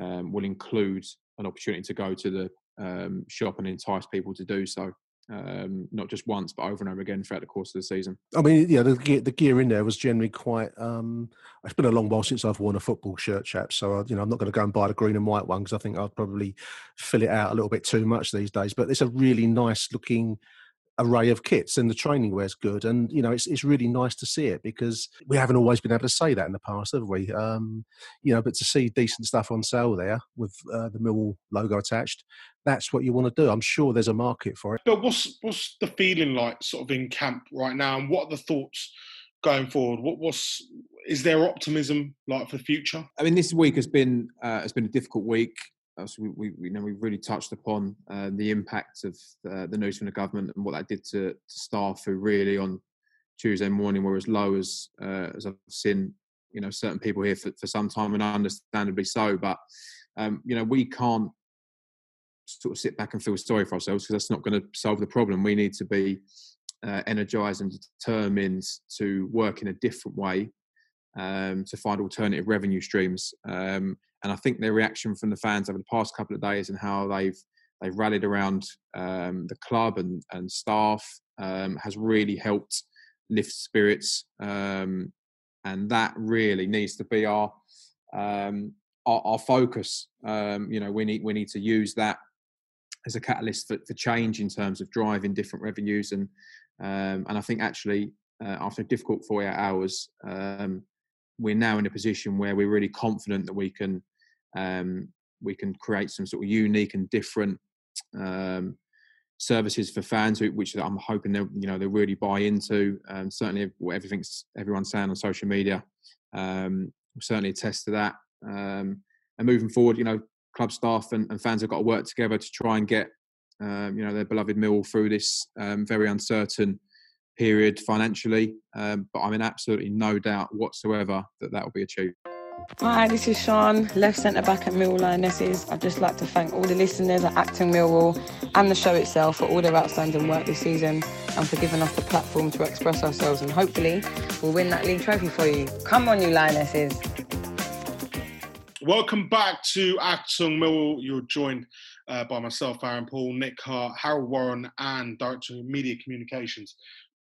um, 0.00 0.32
will 0.32 0.44
include 0.44 1.04
an 1.38 1.46
opportunity 1.46 1.82
to 1.82 1.94
go 1.94 2.14
to 2.14 2.30
the 2.30 2.50
um, 2.78 3.24
shop 3.28 3.58
and 3.58 3.66
entice 3.66 4.06
people 4.06 4.34
to 4.34 4.44
do 4.44 4.66
so 4.66 4.90
um, 5.28 5.88
not 5.90 6.08
just 6.08 6.26
once, 6.26 6.52
but 6.52 6.64
over 6.64 6.84
and 6.84 6.88
over 6.88 7.00
again 7.00 7.22
throughout 7.22 7.40
the 7.40 7.46
course 7.46 7.74
of 7.74 7.80
the 7.80 7.82
season. 7.82 8.16
I 8.36 8.42
mean, 8.42 8.68
yeah, 8.68 8.82
the 8.82 8.96
gear, 8.96 9.20
the 9.20 9.32
gear 9.32 9.60
in 9.60 9.68
there 9.68 9.84
was 9.84 9.96
generally 9.96 10.28
quite. 10.28 10.70
Um, 10.76 11.30
it's 11.64 11.74
been 11.74 11.84
a 11.84 11.90
long 11.90 12.08
while 12.08 12.22
since 12.22 12.44
I've 12.44 12.60
worn 12.60 12.76
a 12.76 12.80
football 12.80 13.16
shirt, 13.16 13.44
chap. 13.44 13.72
So 13.72 14.04
you 14.06 14.14
know, 14.14 14.22
I'm 14.22 14.28
not 14.28 14.38
going 14.38 14.50
to 14.50 14.56
go 14.56 14.62
and 14.62 14.72
buy 14.72 14.88
the 14.88 14.94
green 14.94 15.16
and 15.16 15.26
white 15.26 15.46
one 15.46 15.64
because 15.64 15.72
I 15.72 15.82
think 15.82 15.98
I'd 15.98 16.14
probably 16.14 16.54
fill 16.96 17.22
it 17.22 17.28
out 17.30 17.52
a 17.52 17.54
little 17.54 17.68
bit 17.68 17.84
too 17.84 18.06
much 18.06 18.30
these 18.30 18.50
days. 18.50 18.72
But 18.72 18.90
it's 18.90 19.02
a 19.02 19.08
really 19.08 19.46
nice 19.46 19.92
looking 19.92 20.38
array 20.98 21.28
of 21.28 21.42
kits 21.42 21.76
and 21.76 21.90
the 21.90 21.94
training 21.94 22.30
wear's 22.30 22.54
good 22.54 22.84
and 22.84 23.12
you 23.12 23.20
know 23.20 23.32
it's, 23.32 23.46
it's 23.46 23.64
really 23.64 23.86
nice 23.86 24.14
to 24.14 24.24
see 24.24 24.46
it 24.46 24.62
because 24.62 25.08
we 25.26 25.36
haven't 25.36 25.56
always 25.56 25.80
been 25.80 25.92
able 25.92 26.00
to 26.00 26.08
say 26.08 26.32
that 26.32 26.46
in 26.46 26.52
the 26.52 26.58
past 26.58 26.92
have 26.92 27.08
we? 27.08 27.30
Um, 27.32 27.84
you 28.22 28.34
know 28.34 28.42
but 28.42 28.54
to 28.54 28.64
see 28.64 28.88
decent 28.88 29.26
stuff 29.26 29.50
on 29.50 29.62
sale 29.62 29.94
there 29.94 30.20
with 30.36 30.54
uh, 30.72 30.88
the 30.88 30.98
Millwall 30.98 31.36
logo 31.52 31.78
attached 31.78 32.24
that's 32.66 32.92
what 32.92 33.04
you 33.04 33.12
want 33.12 33.34
to 33.34 33.42
do. 33.42 33.48
I'm 33.48 33.62
sure 33.62 33.94
there's 33.94 34.08
a 34.08 34.12
market 34.14 34.58
for 34.58 34.74
it. 34.74 34.82
But 34.84 35.00
what's 35.00 35.38
what's 35.40 35.76
the 35.80 35.86
feeling 35.86 36.34
like 36.34 36.62
sort 36.62 36.82
of 36.82 36.94
in 36.94 37.08
camp 37.08 37.44
right 37.52 37.76
now 37.76 37.96
and 37.96 38.10
what 38.10 38.26
are 38.26 38.30
the 38.30 38.36
thoughts 38.36 38.92
going 39.42 39.68
forward? 39.68 40.00
What 40.00 40.18
was 40.18 40.60
is 41.06 41.22
there 41.22 41.44
optimism 41.44 42.14
like 42.26 42.50
for 42.50 42.58
the 42.58 42.64
future? 42.64 43.08
I 43.18 43.22
mean 43.22 43.36
this 43.36 43.54
week 43.54 43.76
has 43.76 43.86
been 43.86 44.28
uh, 44.42 44.60
has 44.60 44.72
been 44.72 44.84
a 44.84 44.88
difficult 44.88 45.24
week. 45.24 45.56
so 45.56 45.75
we, 46.18 46.28
we, 46.36 46.52
you 46.60 46.70
know 46.70 46.82
we've 46.82 47.02
really 47.02 47.18
touched 47.18 47.52
upon 47.52 47.96
uh, 48.10 48.30
the 48.34 48.50
impact 48.50 49.04
of 49.04 49.16
uh, 49.50 49.66
the 49.66 49.92
from 49.96 50.06
the 50.06 50.12
government 50.12 50.52
and 50.54 50.64
what 50.64 50.72
that 50.72 50.88
did 50.88 51.04
to, 51.04 51.32
to, 51.32 51.36
staff 51.46 52.02
who 52.04 52.14
really 52.14 52.58
on 52.58 52.80
Tuesday 53.38 53.68
morning 53.68 54.02
were 54.02 54.16
as 54.16 54.28
low 54.28 54.54
as 54.54 54.88
uh, 55.02 55.30
as 55.36 55.46
I've 55.46 55.54
seen 55.68 56.12
you 56.52 56.60
know 56.60 56.70
certain 56.70 56.98
people 56.98 57.22
here 57.22 57.36
for, 57.36 57.52
for 57.58 57.66
some 57.66 57.88
time 57.88 58.14
and 58.14 58.22
understandably 58.22 59.04
so. 59.04 59.36
But 59.36 59.58
um, 60.16 60.42
you 60.44 60.56
know 60.56 60.64
we 60.64 60.84
can't 60.84 61.30
sort 62.46 62.72
of 62.72 62.78
sit 62.78 62.96
back 62.96 63.12
and 63.12 63.22
feel 63.22 63.36
sorry 63.36 63.64
for 63.64 63.74
ourselves 63.74 64.04
because 64.04 64.14
that's 64.14 64.30
not 64.30 64.42
going 64.42 64.60
to 64.60 64.66
solve 64.74 65.00
the 65.00 65.06
problem. 65.06 65.42
We 65.42 65.54
need 65.54 65.72
to 65.74 65.84
be 65.84 66.20
uh, 66.86 67.02
energized 67.06 67.60
and 67.60 67.72
determined 68.00 68.64
to 68.98 69.28
work 69.32 69.62
in 69.62 69.68
a 69.68 69.72
different 69.72 70.16
way 70.16 70.50
um, 71.16 71.64
to 71.64 71.76
find 71.76 72.00
alternative 72.00 72.46
revenue 72.48 72.80
streams. 72.80 73.34
Um, 73.48 73.96
and 74.26 74.32
I 74.32 74.36
think 74.36 74.58
their 74.58 74.72
reaction 74.72 75.14
from 75.14 75.30
the 75.30 75.36
fans 75.36 75.70
over 75.70 75.78
the 75.78 75.84
past 75.88 76.16
couple 76.16 76.34
of 76.34 76.42
days 76.42 76.68
and 76.68 76.76
how 76.76 77.06
they've 77.06 77.38
they've 77.80 77.96
rallied 77.96 78.24
around 78.24 78.66
um, 78.96 79.46
the 79.46 79.54
club 79.60 79.98
and 79.98 80.20
and 80.32 80.50
staff 80.50 81.06
um, 81.38 81.76
has 81.76 81.96
really 81.96 82.34
helped 82.34 82.82
lift 83.30 83.52
spirits, 83.52 84.24
um, 84.42 85.12
and 85.64 85.88
that 85.90 86.12
really 86.16 86.66
needs 86.66 86.96
to 86.96 87.04
be 87.04 87.24
our 87.24 87.52
um, 88.12 88.72
our, 89.06 89.22
our, 89.24 89.38
focus. 89.38 90.08
Um, 90.26 90.72
you 90.72 90.80
know, 90.80 90.90
we 90.90 91.04
need 91.04 91.22
we 91.22 91.32
need 91.32 91.48
to 91.50 91.60
use 91.60 91.94
that 91.94 92.18
as 93.06 93.14
a 93.14 93.20
catalyst 93.20 93.68
for, 93.68 93.78
for 93.86 93.94
change 93.94 94.40
in 94.40 94.48
terms 94.48 94.80
of 94.80 94.90
driving 94.90 95.34
different 95.34 95.62
revenues 95.62 96.10
and 96.10 96.28
um, 96.82 97.26
and 97.28 97.38
I 97.38 97.40
think 97.42 97.62
actually 97.62 98.10
uh, 98.44 98.56
after 98.58 98.82
a 98.82 98.84
difficult 98.84 99.24
48 99.24 99.50
hours, 99.50 100.08
we're 101.38 101.54
now 101.54 101.78
in 101.78 101.86
a 101.86 101.90
position 101.90 102.38
where 102.38 102.56
we're 102.56 102.68
really 102.68 102.88
confident 102.88 103.46
that 103.46 103.52
we 103.52 103.70
can 103.70 104.02
um, 104.56 105.08
we 105.42 105.54
can 105.54 105.74
create 105.74 106.10
some 106.10 106.26
sort 106.26 106.44
of 106.44 106.50
unique 106.50 106.94
and 106.94 107.08
different 107.10 107.58
um, 108.18 108.76
services 109.38 109.90
for 109.90 110.02
fans, 110.02 110.40
which 110.40 110.74
I'm 110.76 110.96
hoping 110.96 111.32
they 111.32 111.40
you 111.40 111.66
know 111.66 111.78
they 111.78 111.86
really 111.86 112.14
buy 112.14 112.40
into. 112.40 112.98
Um, 113.08 113.30
certainly, 113.30 113.70
everything's 113.92 114.46
everyone's 114.58 114.90
saying 114.90 115.10
on 115.10 115.16
social 115.16 115.48
media 115.48 115.84
um, 116.36 116.92
certainly 117.20 117.50
attest 117.50 117.84
to 117.86 117.90
that. 117.92 118.14
Um, 118.46 119.02
and 119.38 119.46
moving 119.46 119.68
forward, 119.68 119.98
you 119.98 120.04
know, 120.04 120.20
club 120.54 120.72
staff 120.72 121.12
and, 121.12 121.30
and, 121.30 121.40
fans 121.40 121.60
have 121.60 121.70
got 121.70 121.78
to 121.78 121.82
work 121.82 122.06
together 122.06 122.38
to 122.38 122.50
try 122.50 122.78
and 122.78 122.88
get 122.88 123.08
um, 123.60 123.96
you 123.96 124.04
know 124.04 124.12
their 124.12 124.24
beloved 124.24 124.56
Millwall 124.56 124.86
through 124.86 125.08
this 125.08 125.48
um, 125.58 125.86
very 125.86 126.08
uncertain 126.08 126.78
period 127.38 127.80
financially. 127.80 128.54
Um, 128.74 129.08
but 129.12 129.20
I'm 129.20 129.34
in 129.34 129.42
absolutely 129.42 129.90
no 129.90 130.18
doubt 130.18 130.48
whatsoever 130.52 131.24
that 131.40 131.52
that 131.52 131.64
will 131.64 131.72
be 131.72 131.82
achieved. 131.82 132.16
Hi, 132.80 133.06
this 133.06 133.28
is 133.28 133.38
Sean, 133.38 133.90
left 133.94 134.18
centre 134.18 134.40
back 134.40 134.66
at 134.66 134.72
Millwall 134.72 135.00
Lionesses. 135.00 135.68
I'd 135.68 135.80
just 135.82 136.00
like 136.00 136.16
to 136.16 136.26
thank 136.26 136.54
all 136.54 136.62
the 136.62 136.74
listeners 136.74 137.22
at 137.22 137.34
Achtung 137.34 137.72
Millwall 137.72 138.18
and 138.54 138.70
the 138.70 138.74
show 138.74 138.94
itself 138.94 139.36
for 139.36 139.44
all 139.46 139.60
their 139.60 139.74
outstanding 139.74 140.26
work 140.26 140.46
this 140.46 140.60
season 140.60 141.02
and 141.36 141.48
for 141.48 141.56
giving 141.56 141.82
us 141.82 141.94
the 141.94 142.02
platform 142.02 142.50
to 142.52 142.62
express 142.62 143.04
ourselves. 143.04 143.42
And 143.42 143.50
hopefully, 143.50 144.02
we'll 144.42 144.52
win 144.52 144.70
that 144.70 144.86
league 144.86 145.02
trophy 145.02 145.28
for 145.28 145.46
you. 145.46 145.66
Come 145.84 146.08
on, 146.08 146.22
you 146.22 146.28
Lionesses. 146.28 146.98
Welcome 148.82 149.28
back 149.28 149.62
to 149.72 149.96
Achtung 149.96 150.58
Millwall. 150.58 150.98
You're 151.00 151.22
joined 151.22 151.66
uh, 152.08 152.24
by 152.24 152.38
myself, 152.38 152.82
Aaron 152.82 153.06
Paul, 153.06 153.32
Nick 153.34 153.60
Hart, 153.60 153.98
Harold 153.98 154.30
Warren, 154.30 154.70
and 154.78 155.18
Director 155.18 155.54
of 155.54 155.66
Media 155.66 155.96
Communications, 156.02 156.76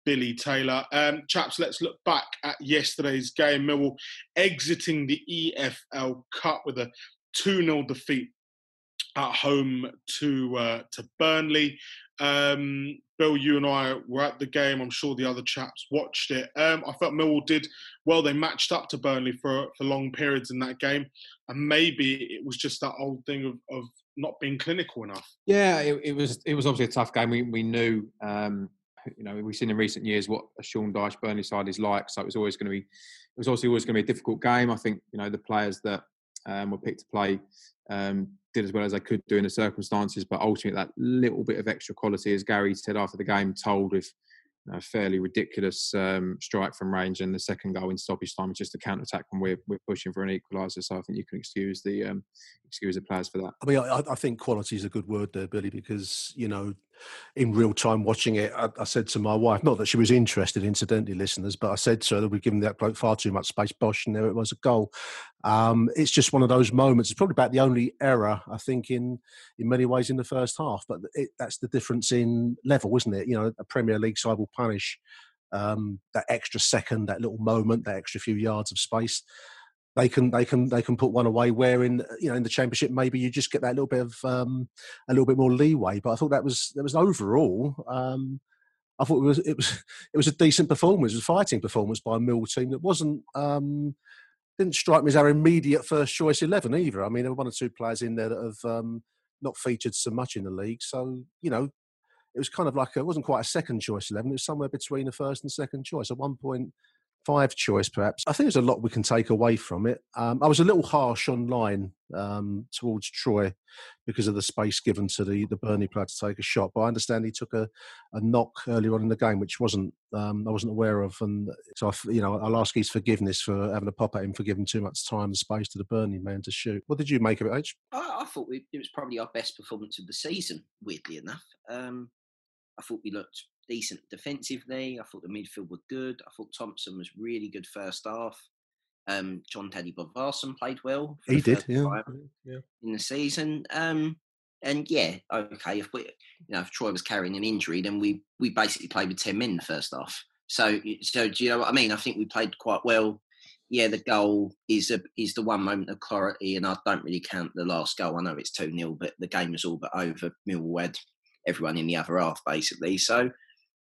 Billy 0.05 0.33
Taylor. 0.33 0.85
Um, 0.91 1.23
chaps, 1.27 1.59
let's 1.59 1.81
look 1.81 1.97
back 2.05 2.25
at 2.43 2.55
yesterday's 2.61 3.31
game. 3.31 3.63
Millwall 3.63 3.95
exiting 4.35 5.07
the 5.07 5.21
EFL 5.29 6.23
Cup 6.33 6.63
with 6.65 6.77
a 6.77 6.91
2 7.33 7.63
0 7.63 7.83
defeat 7.83 8.29
at 9.15 9.33
home 9.33 9.89
to 10.19 10.57
uh, 10.57 10.81
to 10.91 11.07
Burnley. 11.19 11.77
Um, 12.19 12.97
Bill, 13.17 13.37
you 13.37 13.57
and 13.57 13.65
I 13.65 13.95
were 14.07 14.23
at 14.23 14.39
the 14.39 14.45
game. 14.45 14.81
I'm 14.81 14.89
sure 14.89 15.15
the 15.15 15.29
other 15.29 15.41
chaps 15.41 15.87
watched 15.89 16.31
it. 16.31 16.49
Um, 16.55 16.83
I 16.85 16.93
felt 16.93 17.13
Millwall 17.13 17.45
did 17.45 17.67
well. 18.05 18.21
They 18.21 18.33
matched 18.33 18.71
up 18.71 18.89
to 18.89 18.97
Burnley 18.97 19.33
for 19.41 19.67
for 19.77 19.83
long 19.83 20.11
periods 20.11 20.51
in 20.51 20.59
that 20.59 20.79
game, 20.79 21.05
and 21.47 21.67
maybe 21.67 22.25
it 22.31 22.45
was 22.45 22.57
just 22.57 22.81
that 22.81 22.93
old 22.99 23.25
thing 23.25 23.45
of, 23.45 23.53
of 23.75 23.85
not 24.17 24.39
being 24.39 24.57
clinical 24.57 25.03
enough. 25.03 25.29
Yeah, 25.45 25.79
it, 25.79 25.99
it 26.03 26.13
was. 26.13 26.39
It 26.45 26.55
was 26.55 26.65
obviously 26.65 26.85
a 26.85 26.93
tough 26.93 27.13
game. 27.13 27.29
We 27.29 27.43
we 27.43 27.63
knew 27.63 28.07
um, 28.21 28.69
you 29.17 29.23
know, 29.23 29.35
we've 29.35 29.55
seen 29.55 29.69
in 29.69 29.77
recent 29.77 30.05
years 30.05 30.27
what 30.27 30.45
a 30.59 30.63
Sean 30.63 30.93
Dyche 30.93 31.19
Burnley 31.21 31.43
side 31.43 31.69
is 31.69 31.79
like. 31.79 32.09
So 32.09 32.21
it 32.21 32.25
was 32.25 32.35
always 32.35 32.57
going 32.57 32.65
to 32.65 32.71
be, 32.71 32.79
it 32.79 33.37
was 33.37 33.47
also 33.47 33.67
always 33.67 33.85
going 33.85 33.95
to 33.95 34.01
be 34.01 34.05
a 34.05 34.13
difficult 34.13 34.41
game. 34.41 34.71
I 34.71 34.75
think, 34.75 35.01
you 35.11 35.17
know, 35.17 35.29
the 35.29 35.37
players 35.37 35.81
that 35.83 36.03
um, 36.45 36.71
were 36.71 36.77
picked 36.77 36.99
to 37.01 37.05
play 37.11 37.39
um, 37.89 38.27
did 38.53 38.65
as 38.65 38.73
well 38.73 38.85
as 38.85 38.93
they 38.93 38.99
could 38.99 39.21
do 39.27 39.37
in 39.37 39.43
the 39.43 39.49
circumstances, 39.49 40.23
but 40.23 40.41
ultimately 40.41 40.77
that 40.77 40.91
little 40.97 41.43
bit 41.43 41.59
of 41.59 41.67
extra 41.67 41.93
quality, 41.93 42.33
as 42.33 42.43
Gary 42.43 42.73
said 42.73 42.97
after 42.97 43.17
the 43.17 43.23
game, 43.23 43.53
told 43.53 43.91
with 43.91 44.11
a 44.73 44.81
fairly 44.81 45.19
ridiculous 45.19 45.93
um, 45.93 46.37
strike 46.41 46.73
from 46.73 46.93
range 46.93 47.21
and 47.21 47.33
the 47.33 47.39
second 47.39 47.73
goal 47.73 47.91
in 47.91 47.97
stoppage 47.97 48.35
time 48.35 48.49
is 48.51 48.57
just 48.57 48.73
a 48.73 48.79
counter 48.79 49.03
attack 49.03 49.25
when 49.29 49.39
we're, 49.39 49.57
we're 49.67 49.77
pushing 49.87 50.11
for 50.11 50.23
an 50.23 50.29
equaliser. 50.29 50.83
So 50.83 50.97
I 50.97 51.01
think 51.01 51.17
you 51.17 51.25
can 51.25 51.37
excuse 51.37 51.81
the 51.83 52.03
um, 52.05 52.23
excuse 52.75 52.99
players 53.07 53.29
for 53.29 53.37
that. 53.39 53.53
I 53.61 53.65
mean, 53.65 53.79
I, 53.79 54.03
I 54.11 54.15
think 54.15 54.39
quality 54.39 54.75
is 54.75 54.83
a 54.83 54.89
good 54.89 55.07
word 55.07 55.31
there, 55.33 55.47
Billy, 55.47 55.69
because 55.69 56.33
you 56.35 56.47
know 56.47 56.73
in 57.35 57.53
real 57.53 57.73
time 57.73 58.03
watching 58.03 58.35
it, 58.35 58.53
I, 58.55 58.69
I, 58.79 58.85
said 58.85 59.07
to 59.09 59.19
my 59.19 59.35
wife, 59.35 59.63
not 59.63 59.77
that 59.77 59.87
she 59.87 59.97
was 59.97 60.11
interested, 60.11 60.63
incidentally, 60.63 61.13
listeners, 61.13 61.57
but 61.57 61.71
I 61.71 61.75
said 61.75 62.01
to 62.01 62.15
her 62.15 62.21
that 62.21 62.29
we'd 62.29 62.41
given 62.41 62.61
that 62.61 62.77
bloke 62.77 62.95
far 62.95 63.15
too 63.15 63.33
much 63.33 63.47
space. 63.47 63.71
Bosh, 63.73 64.05
and 64.05 64.15
there 64.15 64.27
it 64.27 64.35
was 64.35 64.51
a 64.51 64.57
goal. 64.57 64.91
Um, 65.43 65.89
it's 65.95 66.11
just 66.11 66.33
one 66.33 66.41
of 66.41 66.49
those 66.49 66.71
moments. 66.71 67.11
It's 67.11 67.17
probably 67.17 67.33
about 67.33 67.51
the 67.51 67.59
only 67.59 67.93
error 68.01 68.41
I 68.49 68.57
think 68.57 68.89
in 68.89 69.19
in 69.57 69.69
many 69.69 69.85
ways 69.85 70.09
in 70.09 70.17
the 70.17 70.23
first 70.23 70.55
half, 70.57 70.85
but 70.87 70.99
it, 71.13 71.29
that's 71.39 71.57
the 71.57 71.67
difference 71.67 72.11
in 72.11 72.57
level, 72.65 72.95
isn't 72.97 73.13
it? 73.13 73.27
You 73.27 73.35
know, 73.35 73.51
a 73.57 73.63
Premier 73.63 73.99
League 73.99 74.17
side 74.17 74.37
will 74.37 74.49
punish 74.55 74.99
um, 75.51 75.99
that 76.13 76.25
extra 76.29 76.59
second, 76.59 77.07
that 77.07 77.21
little 77.21 77.37
moment, 77.37 77.85
that 77.85 77.95
extra 77.95 78.19
few 78.19 78.35
yards 78.35 78.71
of 78.71 78.79
space 78.79 79.23
they 79.95 80.09
can 80.09 80.29
they 80.31 80.43
can 80.43 80.69
they 80.69 80.81
can 80.81 80.97
put 80.97 81.11
one 81.11 81.25
away. 81.25 81.51
Where 81.51 81.83
in 81.83 82.03
you 82.19 82.29
know 82.29 82.35
in 82.35 82.43
the 82.43 82.49
championship 82.49 82.91
maybe 82.91 83.19
you 83.19 83.29
just 83.29 83.51
get 83.51 83.61
that 83.61 83.75
little 83.75 83.87
bit 83.87 84.01
of 84.01 84.15
um, 84.23 84.67
a 85.07 85.13
little 85.13 85.25
bit 85.25 85.37
more 85.37 85.53
leeway. 85.53 85.99
But 85.99 86.11
I 86.11 86.15
thought 86.15 86.31
that 86.31 86.43
was 86.43 86.71
that 86.75 86.83
was 86.83 86.95
overall. 86.95 87.75
Um, 87.87 88.41
I 88.99 89.05
thought 89.05 89.17
it 89.17 89.27
was 89.27 89.39
it 89.39 89.55
was 89.55 89.83
it 90.13 90.17
was 90.17 90.27
a 90.27 90.35
decent 90.35 90.69
performance, 90.69 91.13
it 91.13 91.17
was 91.17 91.23
a 91.23 91.25
fighting 91.25 91.61
performance 91.61 91.99
by 91.99 92.17
a 92.17 92.19
Mill 92.19 92.45
team 92.45 92.71
that 92.71 92.81
wasn't 92.81 93.23
um, 93.35 93.95
didn't 94.57 94.75
strike 94.75 95.03
me 95.03 95.09
as 95.09 95.15
our 95.15 95.29
immediate 95.29 95.85
first 95.85 96.13
choice 96.13 96.41
eleven 96.41 96.75
either. 96.75 97.03
I 97.03 97.09
mean, 97.09 97.23
there 97.23 97.31
were 97.31 97.37
one 97.37 97.47
or 97.47 97.51
two 97.51 97.69
players 97.69 98.01
in 98.01 98.15
there 98.15 98.29
that 98.29 98.53
have 98.63 98.69
um, 98.79 99.03
not 99.41 99.57
featured 99.57 99.95
so 99.95 100.11
much 100.11 100.35
in 100.35 100.43
the 100.43 100.51
league, 100.51 100.81
so 100.81 101.23
you 101.41 101.49
know. 101.49 101.69
It 102.33 102.39
was 102.39 102.49
kind 102.49 102.67
of 102.67 102.75
like 102.75 102.97
a, 102.97 102.99
it 102.99 103.05
wasn't 103.05 103.23
quite 103.23 103.39
a 103.39 103.45
second 103.45 103.79
choice 103.79 104.11
eleven. 104.11 104.29
It 104.29 104.33
was 104.33 104.43
somewhere 104.43 104.67
between 104.67 105.07
a 105.07 105.11
first 105.13 105.45
and 105.45 105.49
second 105.49 105.85
choice. 105.85 106.11
At 106.11 106.17
one 106.17 106.35
point, 106.35 106.73
five 107.25 107.55
choice, 107.55 107.89
perhaps. 107.89 108.23
I 108.27 108.33
think 108.33 108.45
there's 108.45 108.55
a 108.55 108.61
lot 108.61 108.81
we 108.81 108.89
can 108.89 109.03
take 109.03 109.29
away 109.29 109.55
from 109.55 109.87
it. 109.87 110.01
Um, 110.15 110.41
I 110.41 110.47
was 110.47 110.59
a 110.59 110.63
little 110.63 110.83
harsh 110.83 111.27
online 111.27 111.91
um, 112.13 112.67
towards 112.71 113.09
Troy 113.09 113.53
because 114.05 114.27
of 114.27 114.35
the 114.35 114.41
space 114.41 114.79
given 114.79 115.07
to 115.07 115.25
the, 115.25 115.45
the 115.45 115.57
Burnley 115.57 115.87
player 115.87 116.05
to 116.05 116.27
take 116.27 116.39
a 116.39 116.43
shot, 116.43 116.71
but 116.73 116.81
I 116.81 116.87
understand 116.87 117.25
he 117.25 117.31
took 117.31 117.53
a, 117.53 117.67
a 118.13 118.21
knock 118.21 118.51
earlier 118.67 118.93
on 118.93 119.01
in 119.01 119.09
the 119.09 119.15
game, 119.15 119.39
which 119.39 119.59
wasn't 119.59 119.93
um, 120.13 120.47
I 120.47 120.51
wasn't 120.51 120.71
aware 120.71 121.01
of, 121.01 121.15
and 121.21 121.49
so 121.75 121.89
I, 121.89 121.93
you 122.05 122.21
know 122.21 122.39
I'll 122.39 122.57
ask 122.57 122.73
his 122.73 122.89
forgiveness 122.89 123.41
for 123.41 123.73
having 123.73 123.89
a 123.89 123.91
pop 123.91 124.15
at 124.15 124.23
him 124.23 124.33
for 124.33 124.43
giving 124.43 124.65
too 124.65 124.81
much 124.81 125.07
time 125.09 125.25
and 125.25 125.37
space 125.37 125.67
to 125.69 125.77
the 125.77 125.83
Burnley 125.85 126.19
man 126.19 126.41
to 126.43 126.51
shoot. 126.51 126.83
What 126.87 126.99
did 126.99 127.09
you 127.09 127.19
make 127.19 127.41
of 127.41 127.47
it, 127.47 127.55
H? 127.55 127.75
I, 127.91 128.19
I 128.21 128.25
thought 128.25 128.47
it 128.51 128.77
was 128.77 128.89
probably 128.89 129.19
our 129.19 129.29
best 129.33 129.57
performance 129.57 129.99
of 129.99 130.07
the 130.07 130.13
season. 130.13 130.63
Weirdly 130.83 131.17
enough, 131.17 131.43
um, 131.69 132.09
I 132.79 132.81
thought 132.81 133.01
we 133.03 133.11
looked 133.11 133.43
decent 133.67 134.01
defensively. 134.09 134.99
I 134.99 135.03
thought 135.03 135.23
the 135.23 135.29
midfield 135.29 135.69
were 135.69 135.79
good. 135.89 136.21
I 136.25 136.31
thought 136.35 136.53
Thompson 136.57 136.97
was 136.97 137.11
really 137.17 137.49
good 137.49 137.65
first 137.67 138.05
half. 138.05 138.39
Um, 139.07 139.43
Jon 139.51 139.69
Dadi 139.69 139.93
Bodvarsson 139.93 140.57
played 140.57 140.79
well. 140.83 141.19
He 141.27 141.41
did, 141.41 141.63
yeah. 141.67 142.01
yeah. 142.43 142.59
In 142.83 142.91
the 142.91 142.99
season. 142.99 143.63
Um, 143.71 144.17
and 144.63 144.89
yeah, 144.89 145.17
okay, 145.31 145.79
if 145.79 145.89
we, 145.93 146.01
you 146.01 146.09
know, 146.49 146.61
if 146.61 146.71
Troy 146.71 146.91
was 146.91 147.03
carrying 147.03 147.35
an 147.35 147.43
injury, 147.43 147.81
then 147.81 147.99
we 147.99 148.23
we 148.39 148.49
basically 148.49 148.87
played 148.87 149.09
with 149.09 149.21
ten 149.21 149.37
men 149.37 149.51
in 149.51 149.57
the 149.57 149.61
first 149.61 149.93
half. 149.95 150.23
So, 150.47 150.79
so 151.01 151.29
do 151.29 151.43
you 151.43 151.51
know 151.51 151.59
what 151.59 151.69
I 151.69 151.71
mean? 151.71 151.91
I 151.91 151.97
think 151.97 152.17
we 152.17 152.25
played 152.25 152.57
quite 152.57 152.81
well. 152.83 153.21
Yeah, 153.69 153.87
the 153.87 153.97
goal 153.97 154.53
is 154.67 154.91
a, 154.91 155.01
is 155.17 155.33
the 155.33 155.41
one 155.41 155.61
moment 155.61 155.89
of 155.89 155.99
clarity, 155.99 156.55
and 156.55 156.65
I 156.65 156.77
don't 156.85 157.03
really 157.03 157.19
count 157.19 157.51
the 157.55 157.65
last 157.65 157.97
goal. 157.97 158.17
I 158.17 158.23
know 158.23 158.37
it's 158.37 158.51
two 158.51 158.75
0 158.75 158.97
but 158.99 159.13
the 159.19 159.27
game 159.27 159.51
was 159.51 159.65
all 159.65 159.77
but 159.77 159.95
over. 159.95 160.31
Millwall 160.49 160.81
had 160.81 160.97
everyone 161.47 161.77
in 161.77 161.87
the 161.87 161.95
other 161.95 162.17
half 162.17 162.41
basically. 162.45 162.97
So 162.97 163.31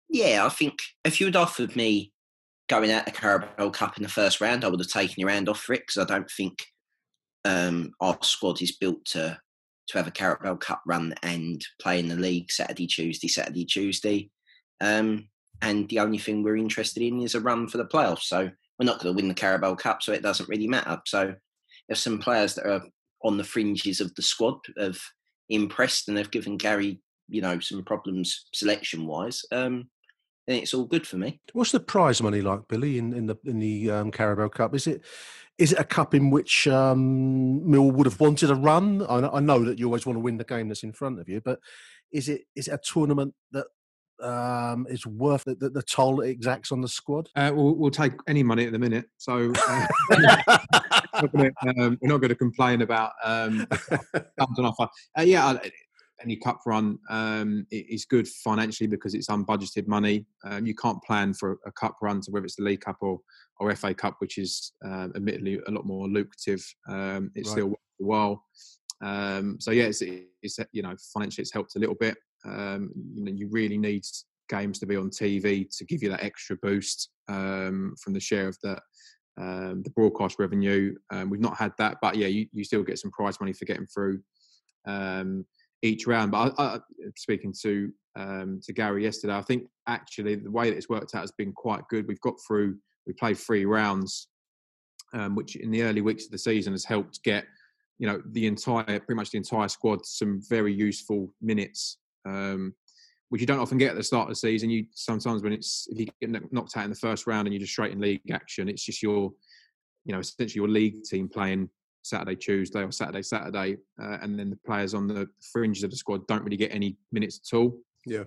yeah, 0.09 0.45
I 0.45 0.49
think 0.49 0.75
if 1.05 1.21
you 1.21 1.27
had 1.27 1.37
offered 1.37 1.77
me 1.77 2.13
going 2.69 2.91
out 2.91 3.05
the 3.05 3.11
Carabao 3.11 3.71
Cup 3.71 3.97
in 3.97 4.03
the 4.03 4.09
first 4.09 4.41
round, 4.41 4.65
I 4.65 4.69
would 4.69 4.81
have 4.81 4.89
taken 4.89 5.17
your 5.19 5.31
hand 5.31 5.49
off 5.49 5.61
for 5.61 5.75
it 5.75 5.83
because 5.87 6.03
I 6.03 6.13
don't 6.13 6.31
think 6.31 6.65
um, 7.45 7.93
our 8.01 8.17
squad 8.23 8.63
is 8.63 8.77
built 8.77 9.05
to 9.07 9.39
to 9.87 9.99
have 9.99 10.07
a 10.07 10.13
Carabao 10.13 10.57
Cup 10.57 10.81
run 10.87 11.15
and 11.23 11.63
play 11.81 11.99
in 11.99 12.09
the 12.09 12.17
league 12.17 12.51
Saturday, 12.51 12.87
Tuesday, 12.87 13.29
Saturday, 13.29 13.67
Tuesday. 13.67 14.31
Um, 14.81 15.29
and 15.61 15.87
the 15.91 16.01
only 16.01 16.17
thing 16.17 16.43
we're 16.43 16.57
interested 16.57 17.03
in 17.03 17.21
is 17.21 17.35
a 17.35 17.41
run 17.41 17.69
for 17.69 17.77
the 17.77 17.85
playoffs. 17.85 18.23
So 18.23 18.51
we're 18.79 18.87
not 18.87 18.99
going 19.01 19.15
to 19.15 19.17
win 19.17 19.29
the 19.29 19.35
Carabao 19.35 19.75
Cup, 19.75 20.03
so 20.03 20.13
it 20.13 20.23
doesn't 20.23 20.49
really 20.49 20.67
matter. 20.67 20.99
So 21.07 21.35
there's 21.87 22.03
some 22.03 22.19
players 22.19 22.55
that 22.55 22.67
are 22.67 22.83
on 23.23 23.37
the 23.37 23.45
fringes 23.45 24.01
of 24.01 24.15
the 24.15 24.23
squad 24.23 24.59
have 24.79 24.99
impressed 25.49 26.09
and 26.09 26.17
have 26.19 26.31
given 26.31 26.57
Gary, 26.57 27.01
you 27.29 27.41
know, 27.41 27.59
some 27.61 27.83
problems 27.85 28.47
selection 28.53 29.07
wise. 29.07 29.45
Um, 29.53 29.89
then 30.47 30.57
it's 30.57 30.75
all 30.75 30.85
good 30.85 31.07
for 31.07 31.17
me. 31.17 31.41
What's 31.53 31.73
the 31.73 31.81
prize 31.81 32.21
money 32.21 32.43
like, 32.43 32.69
Billy, 32.69 32.99
in, 32.99 33.15
in 33.15 33.27
the 33.27 33.37
in 33.47 33.59
the 33.59 33.91
um, 33.91 34.11
Carabao 34.11 34.49
Cup? 34.49 34.75
Is 34.75 34.87
it 34.87 35.03
is 35.59 35.73
it 35.73 35.79
a 35.79 35.85
cup 35.85 36.15
in 36.15 36.31
which 36.31 36.67
um, 36.67 37.69
Mill 37.69 37.91
would 37.91 38.07
have 38.07 38.21
wanted 38.21 38.51
a 38.51 38.55
run? 38.55 39.03
I, 39.03 39.37
I, 39.37 39.41
know 39.41 39.65
that 39.65 39.79
you 39.79 39.87
always 39.87 40.05
want 40.05 40.17
to 40.17 40.21
win 40.21 40.37
the 40.37 40.45
game 40.45 40.69
that's 40.69 40.83
in 40.83 40.93
front 40.93 41.21
of 41.21 41.29
you, 41.29 41.41
but 41.41 41.61
is 42.13 42.29
it 42.29 42.43
is 42.57 42.69
it 42.69 42.75
a 42.75 42.79
tournament 42.79 43.35
that 43.53 43.67
um, 44.23 44.87
is 44.89 45.07
worth 45.07 45.45
the, 45.45 45.55
the, 45.55 45.71
the, 45.71 45.83
toll 45.83 46.21
it 46.21 46.29
exacts 46.29 46.73
on 46.73 46.81
the 46.81 46.89
squad? 46.89 47.29
Uh, 47.37 47.53
we'll, 47.55 47.75
we'll, 47.75 47.91
take 47.91 48.13
any 48.29 48.43
money 48.43 48.67
at 48.67 48.73
the 48.73 48.79
minute, 48.79 49.07
so 49.17 49.53
uh, 49.69 49.87
we're 51.33 51.51
not 52.03 52.19
going 52.19 52.29
to 52.29 52.35
complain 52.35 52.83
about 52.83 53.13
um, 53.25 53.67
comes 53.67 54.59
on 54.59 54.65
offer. 54.67 54.89
Uh, 55.19 55.23
yeah, 55.23 55.59
any 56.25 56.37
cup 56.37 56.61
run 56.67 56.99
um, 57.11 57.67
is 57.71 58.05
good 58.05 58.27
financially 58.29 58.87
because 58.87 59.15
it's 59.15 59.29
unbudgeted 59.29 59.87
money. 59.87 60.27
Um, 60.45 60.67
you 60.67 60.75
can't 60.75 61.03
plan 61.03 61.35
for 61.35 61.59
a 61.67 61.73
cup 61.73 61.97
run, 62.03 62.23
so 62.23 62.33
whether 62.33 62.47
it's 62.47 62.57
the 62.57 62.63
League 62.63 62.81
Cup 62.81 62.97
or, 63.01 63.21
or 63.61 63.75
FA 63.77 63.95
Cup, 63.95 64.17
which 64.19 64.39
is 64.39 64.73
uh, 64.85 65.09
admittedly 65.15 65.61
a 65.67 65.71
lot 65.71 65.87
more 65.87 66.09
lucrative. 66.09 66.65
Um, 66.89 67.31
it's 67.35 67.49
right. 67.51 67.53
still 67.55 67.75
worthwhile. 68.01 68.45
Um, 69.03 69.59
so 69.61 69.71
yeah, 69.71 69.85
it's, 69.85 70.03
it's, 70.03 70.59
you 70.73 70.83
know 70.83 70.95
financially 71.13 71.43
it's 71.43 71.53
helped 71.53 71.77
a 71.77 71.79
little 71.79 71.97
bit. 71.97 72.17
Um, 72.45 72.91
you 73.15 73.25
know, 73.25 73.33
you 73.33 73.49
really 73.51 73.79
need 73.79 74.05
games 74.49 74.79
to 74.79 74.87
be 74.87 74.97
on 74.97 75.11
TV 75.11 75.67
to 75.77 75.85
give 75.85 76.03
you 76.03 76.11
that 76.11 76.23
extra 76.23 76.57
boost 76.57 77.11
um, 77.29 77.95
from 78.03 78.13
the 78.13 78.21
share 78.21 78.49
of 78.49 78.59
the 78.63 78.79
um, 79.37 79.83
the 79.83 79.91
broadcast 79.91 80.39
revenue. 80.39 80.95
Um, 81.11 81.29
we've 81.29 81.41
not 81.41 81.57
had 81.57 81.73
that, 81.79 81.97
but 82.01 82.15
yeah, 82.17 82.29
you, 82.29 82.47
you 82.53 82.63
still 82.63 82.83
get 82.83 82.99
some 82.99 83.11
prize 83.11 83.41
money 83.41 83.53
for 83.53 83.65
getting 83.65 83.87
through 83.87 84.21
um, 84.87 85.45
each 85.85 86.07
round. 86.07 86.33
But 86.33 86.55
I, 86.59 86.65
I, 86.65 86.79
speaking 87.17 87.55
to 87.63 87.93
um, 88.17 88.61
to 88.65 88.73
Gary 88.73 89.05
yesterday, 89.05 89.35
I 89.35 89.43
think 89.43 89.65
actually 89.87 90.37
the 90.37 90.51
way 90.51 90.71
that 90.71 90.77
it's 90.77 90.89
worked 90.89 91.15
out 91.15 91.23
has 91.23 91.33
been 91.33 91.53
quite 91.53 91.83
good. 91.89 92.07
We've 92.07 92.21
got 92.21 92.35
through, 92.47 92.77
we 93.07 93.13
played 93.13 93.39
three 93.39 93.65
rounds, 93.65 94.29
um, 95.13 95.35
which 95.35 95.57
in 95.57 95.71
the 95.71 95.83
early 95.83 96.01
weeks 96.01 96.25
of 96.25 96.31
the 96.31 96.39
season 96.39 96.73
has 96.73 96.85
helped 96.85 97.23
get 97.23 97.45
you 97.99 98.09
know 98.09 98.21
the 98.33 98.47
entire 98.47 98.85
pretty 98.85 99.15
much 99.15 99.31
the 99.31 99.39
entire 99.39 99.69
squad 99.69 100.05
some 100.05 100.43
very 100.49 100.75
useful 100.75 101.33
minutes 101.41 101.99
um, 102.27 102.75
which 103.29 103.41
you 103.41 103.47
don't 103.47 103.59
often 103.59 103.79
get 103.79 103.91
at 103.91 103.97
the 103.97 104.03
start 104.03 104.29
of 104.29 104.29
the 104.29 104.37
season. 104.37 104.71
You 104.71 104.87
sometimes 104.93 105.43
when 105.43 105.53
it's 105.53 105.89
if 105.91 105.99
you 105.99 106.07
get 106.21 106.53
knocked 106.53 106.77
out 106.77 106.85
in 106.85 106.91
the 106.91 106.97
first 106.97 107.27
round 107.27 107.47
and 107.47 107.55
you're 107.55 107.61
just 107.61 107.73
straight 107.73 107.93
in 107.93 108.01
league 108.01 108.31
action, 108.31 108.69
it's 108.69 108.85
just 108.85 109.03
your, 109.03 109.33
you 110.05 110.13
know, 110.13 110.21
essentially 110.21 110.61
your 110.61 110.69
league 110.69 111.03
team 111.05 111.29
playing 111.29 111.69
Saturday, 112.05 112.37
Tuesday, 112.37 112.83
or 112.83 112.93
Saturday, 112.93 113.23
Saturday, 113.23 113.77
uh, 114.01 114.19
and 114.23 114.39
then 114.39 114.51
the 114.51 114.59
players 114.65 114.95
on 114.95 115.07
the 115.07 115.29
fringes 115.53 115.83
of 115.83 115.91
the 115.91 115.97
squad 115.97 116.27
don't 116.27 116.45
really 116.45 116.57
get 116.57 116.73
any 116.73 116.97
minutes 117.13 117.41
at 117.43 117.57
all. 117.57 117.77
Yeah, 118.07 118.25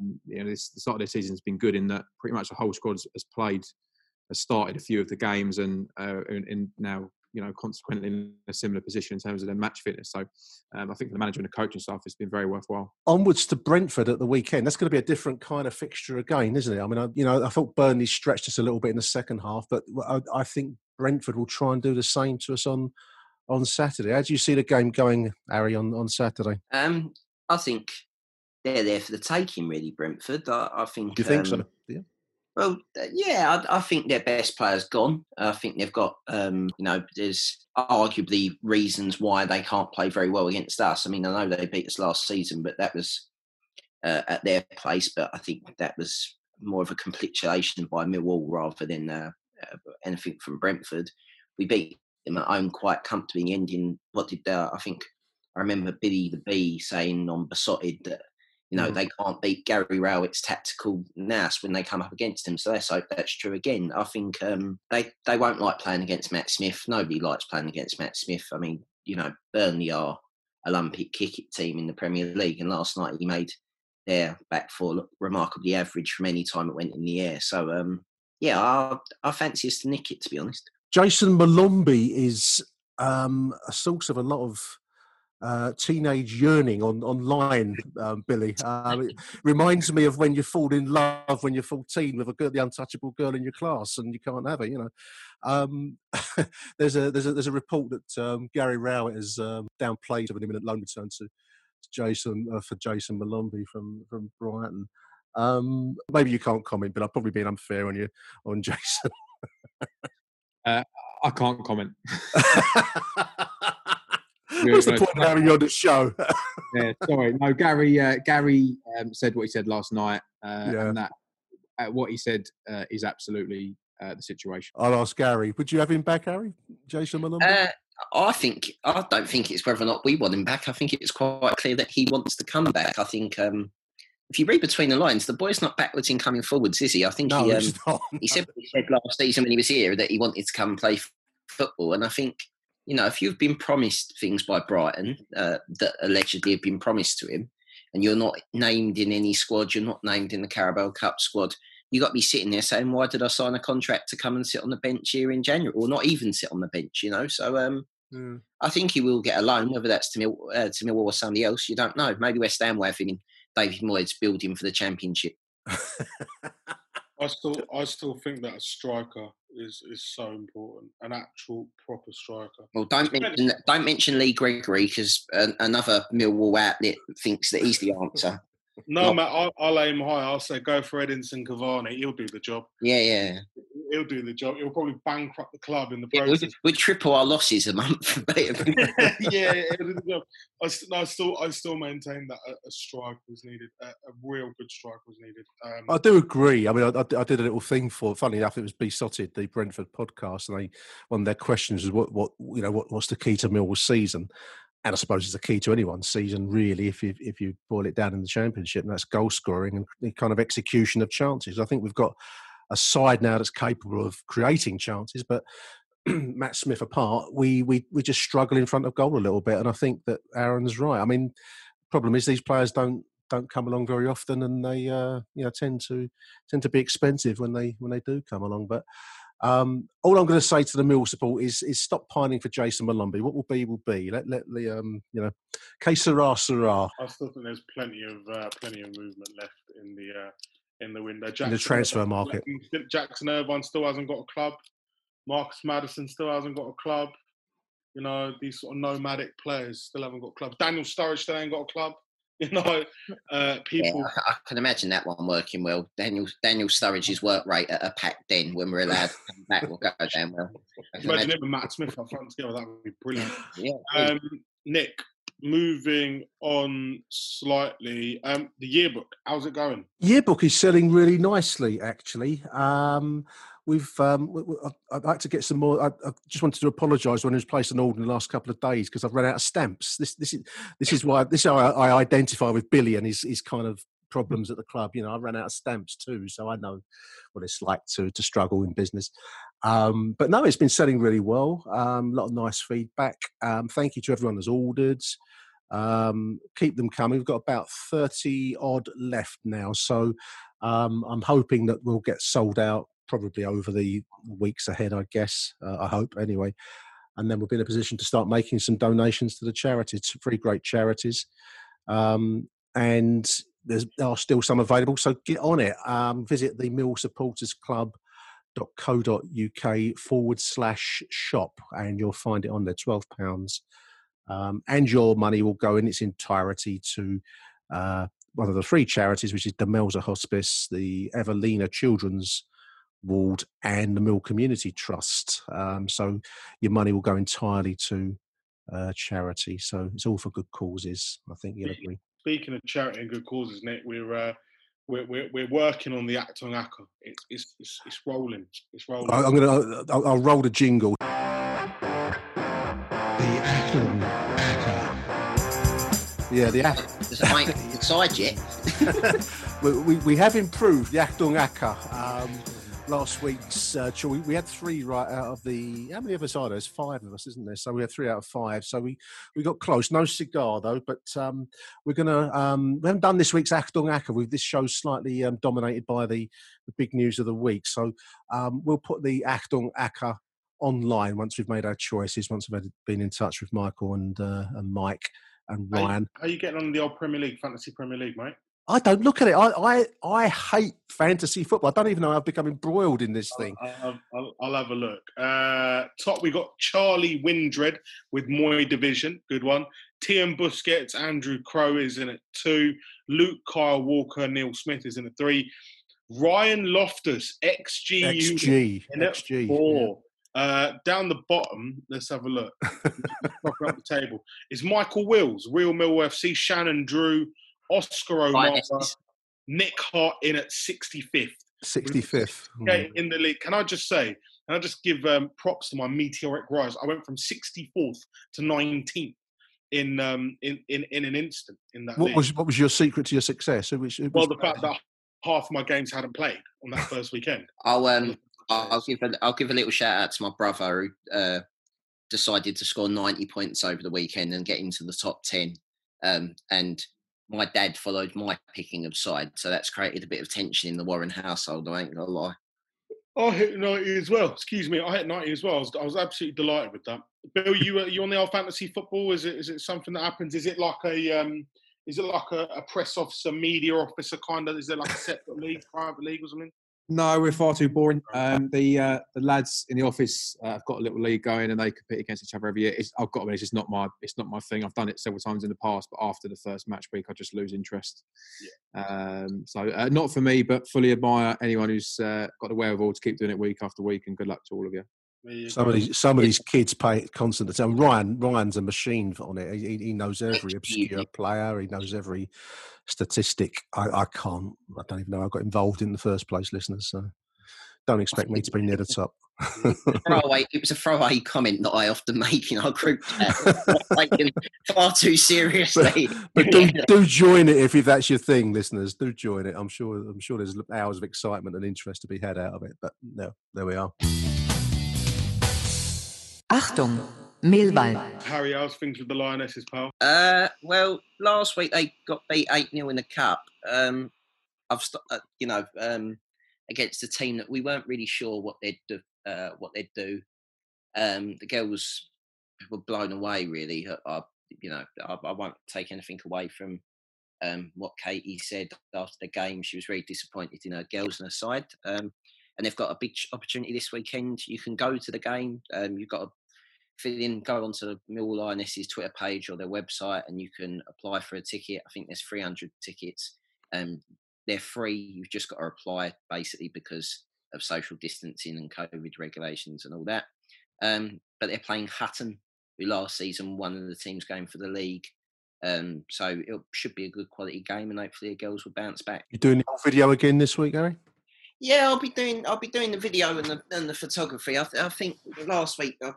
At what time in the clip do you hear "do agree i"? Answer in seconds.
195.98-196.72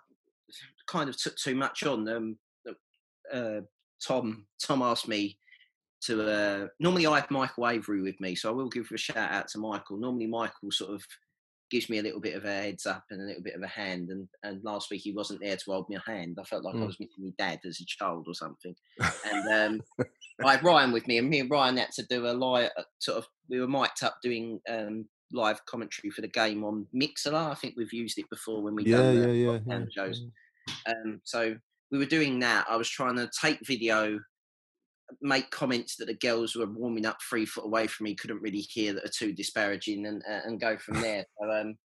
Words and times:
kind 0.88 1.10
of 1.10 1.18
took 1.18 1.36
too 1.38 1.56
much 1.56 1.84
on. 1.84 2.08
Um, 2.10 2.38
uh, 3.32 3.62
Tom 4.06 4.46
Tom 4.62 4.82
asked 4.82 5.08
me 5.08 5.38
to. 6.04 6.30
Uh, 6.30 6.68
normally 6.80 7.08
I 7.08 7.20
have 7.20 7.32
Michael 7.32 7.68
Avery 7.68 8.02
with 8.02 8.20
me, 8.20 8.36
so 8.36 8.50
I 8.50 8.54
will 8.54 8.70
give 8.70 8.90
a 8.94 8.98
shout 8.98 9.32
out 9.32 9.48
to 9.50 9.60
Michael. 9.60 9.98
Normally 9.98 10.28
Michael 10.28 10.72
sort 10.72 10.94
of 10.94 11.04
gives 11.70 11.90
me 11.90 12.00
a 12.00 12.02
little 12.02 12.20
bit 12.20 12.36
of 12.36 12.46
a 12.46 12.52
heads 12.52 12.86
up 12.86 13.04
and 13.12 13.22
a 13.22 13.26
little 13.26 13.44
bit 13.44 13.56
of 13.56 13.62
a 13.62 13.68
hand. 13.68 14.10
And 14.10 14.28
and 14.44 14.64
last 14.64 14.90
week 14.92 15.02
he 15.04 15.14
wasn't 15.14 15.42
there 15.42 15.56
to 15.56 15.72
hold 15.72 15.88
me 15.90 15.96
a 15.96 16.12
hand. 16.12 16.38
I 16.40 16.44
felt 16.44 16.64
like 16.64 16.76
mm. 16.76 16.84
I 16.84 16.86
was 16.86 17.00
missing 17.00 17.24
my 17.24 17.32
dad 17.38 17.60
as 17.66 17.80
a 17.80 17.86
child 17.86 18.26
or 18.28 18.34
something. 18.34 18.76
And 19.26 19.80
um, 20.00 20.06
I 20.44 20.56
had 20.56 20.64
Ryan 20.64 20.92
with 20.92 21.08
me, 21.08 21.18
and 21.18 21.30
me 21.30 21.40
and 21.40 21.50
Ryan 21.50 21.78
had 21.78 21.92
to 21.92 22.04
do 22.04 22.28
a 22.28 22.34
live 22.34 22.72
sort 23.00 23.20
of. 23.20 23.28
We 23.50 23.60
were 23.62 23.68
mic'd 23.68 24.04
up 24.04 24.18
doing 24.22 24.60
um, 24.70 25.06
live 25.32 25.64
commentary 25.66 26.10
for 26.10 26.22
the 26.22 26.28
game 26.28 26.64
on 26.64 26.88
Mixlr. 26.94 27.34
I 27.34 27.56
think 27.56 27.76
we've 27.78 27.94
used 27.94 28.18
it 28.18 28.30
before 28.30 28.62
when 28.62 28.76
we 28.76 28.86
yeah, 28.86 28.98
done 28.98 29.22
the 29.22 29.34
yeah, 29.34 29.60
yeah, 29.66 29.84
shows. 29.92 30.24
Um, 30.88 31.22
so 31.24 31.56
we 31.92 31.98
were 31.98 32.06
doing 32.06 32.40
that. 32.40 32.66
I 32.70 32.76
was 32.76 32.90
trying 32.90 33.16
to 33.16 33.30
take 33.40 33.60
video, 33.66 34.20
make 35.22 35.50
comments 35.52 35.96
that 35.98 36.06
the 36.06 36.14
girls 36.16 36.56
were 36.56 36.68
warming 36.68 37.06
up 37.06 37.18
three 37.28 37.46
foot 37.46 37.66
away 37.66 37.88
from 37.88 38.06
me 38.06 38.16
couldn't 38.16 38.42
really 38.42 38.62
hear 38.62 38.94
that 38.94 39.06
are 39.06 39.12
too 39.18 39.34
disparaging, 39.34 40.06
and 40.06 40.22
uh, 40.30 40.42
and 40.46 40.60
go 40.60 40.78
from 40.78 41.02
there. 41.02 41.26
So, 41.40 41.52
um, 41.52 41.76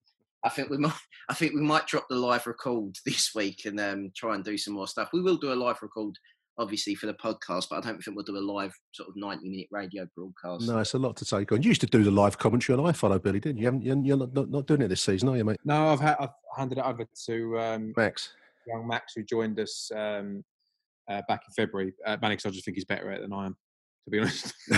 I 0.44 0.48
think 0.50 0.70
we 0.70 0.76
might. 0.78 0.92
I 1.28 1.34
think 1.34 1.54
we 1.54 1.62
might 1.62 1.86
drop 1.86 2.06
the 2.08 2.16
live 2.16 2.46
record 2.46 2.96
this 3.06 3.34
week 3.34 3.64
and 3.64 3.80
um, 3.80 4.12
try 4.14 4.34
and 4.34 4.44
do 4.44 4.58
some 4.58 4.74
more 4.74 4.88
stuff. 4.88 5.10
We 5.12 5.22
will 5.22 5.36
do 5.36 5.52
a 5.52 5.54
live 5.54 5.82
record 5.82 6.16
obviously 6.58 6.94
for 6.94 7.06
the 7.06 7.14
podcast, 7.14 7.68
but 7.70 7.76
I 7.76 7.80
don't 7.80 8.02
think 8.02 8.16
we'll 8.16 8.24
do 8.24 8.36
a 8.36 8.38
live 8.38 8.74
sort 8.92 9.08
of 9.08 9.16
ninety 9.16 9.48
minute 9.48 9.68
radio 9.70 10.06
broadcast. 10.16 10.66
No, 10.68 10.78
it's 10.78 10.94
a 10.94 10.98
lot 10.98 11.16
to 11.16 11.24
take 11.24 11.52
on. 11.52 11.62
You 11.62 11.68
used 11.68 11.80
to 11.82 11.86
do 11.86 12.02
the 12.02 12.10
live 12.10 12.38
commentary 12.38 12.78
on 12.78 12.84
iFollow, 12.84 13.22
Billy, 13.22 13.40
didn't 13.40 13.58
you? 13.58 13.62
you 13.62 13.90
haven't, 13.90 14.04
you're 14.04 14.16
not, 14.16 14.34
not, 14.34 14.50
not 14.50 14.66
doing 14.66 14.82
it 14.82 14.88
this 14.88 15.02
season, 15.02 15.28
are 15.28 15.36
you, 15.36 15.44
mate? 15.44 15.58
No, 15.64 15.88
I've, 15.88 16.00
ha- 16.00 16.16
I've 16.18 16.30
handed 16.56 16.78
it 16.78 16.84
over 16.84 17.06
to 17.26 17.58
um, 17.58 17.94
Max, 17.96 18.32
young 18.66 18.86
Max, 18.86 19.14
who 19.14 19.22
joined 19.22 19.58
us 19.58 19.90
um, 19.94 20.44
uh, 21.08 21.22
back 21.28 21.42
in 21.46 21.52
February. 21.54 21.92
Uh, 22.06 22.16
I 22.22 22.34
just 22.36 22.64
think 22.64 22.76
he's 22.76 22.84
better 22.84 23.10
at 23.10 23.18
it 23.18 23.22
than 23.22 23.32
I 23.32 23.46
am, 23.46 23.56
to 24.04 24.10
be 24.10 24.20
honest. 24.20 24.54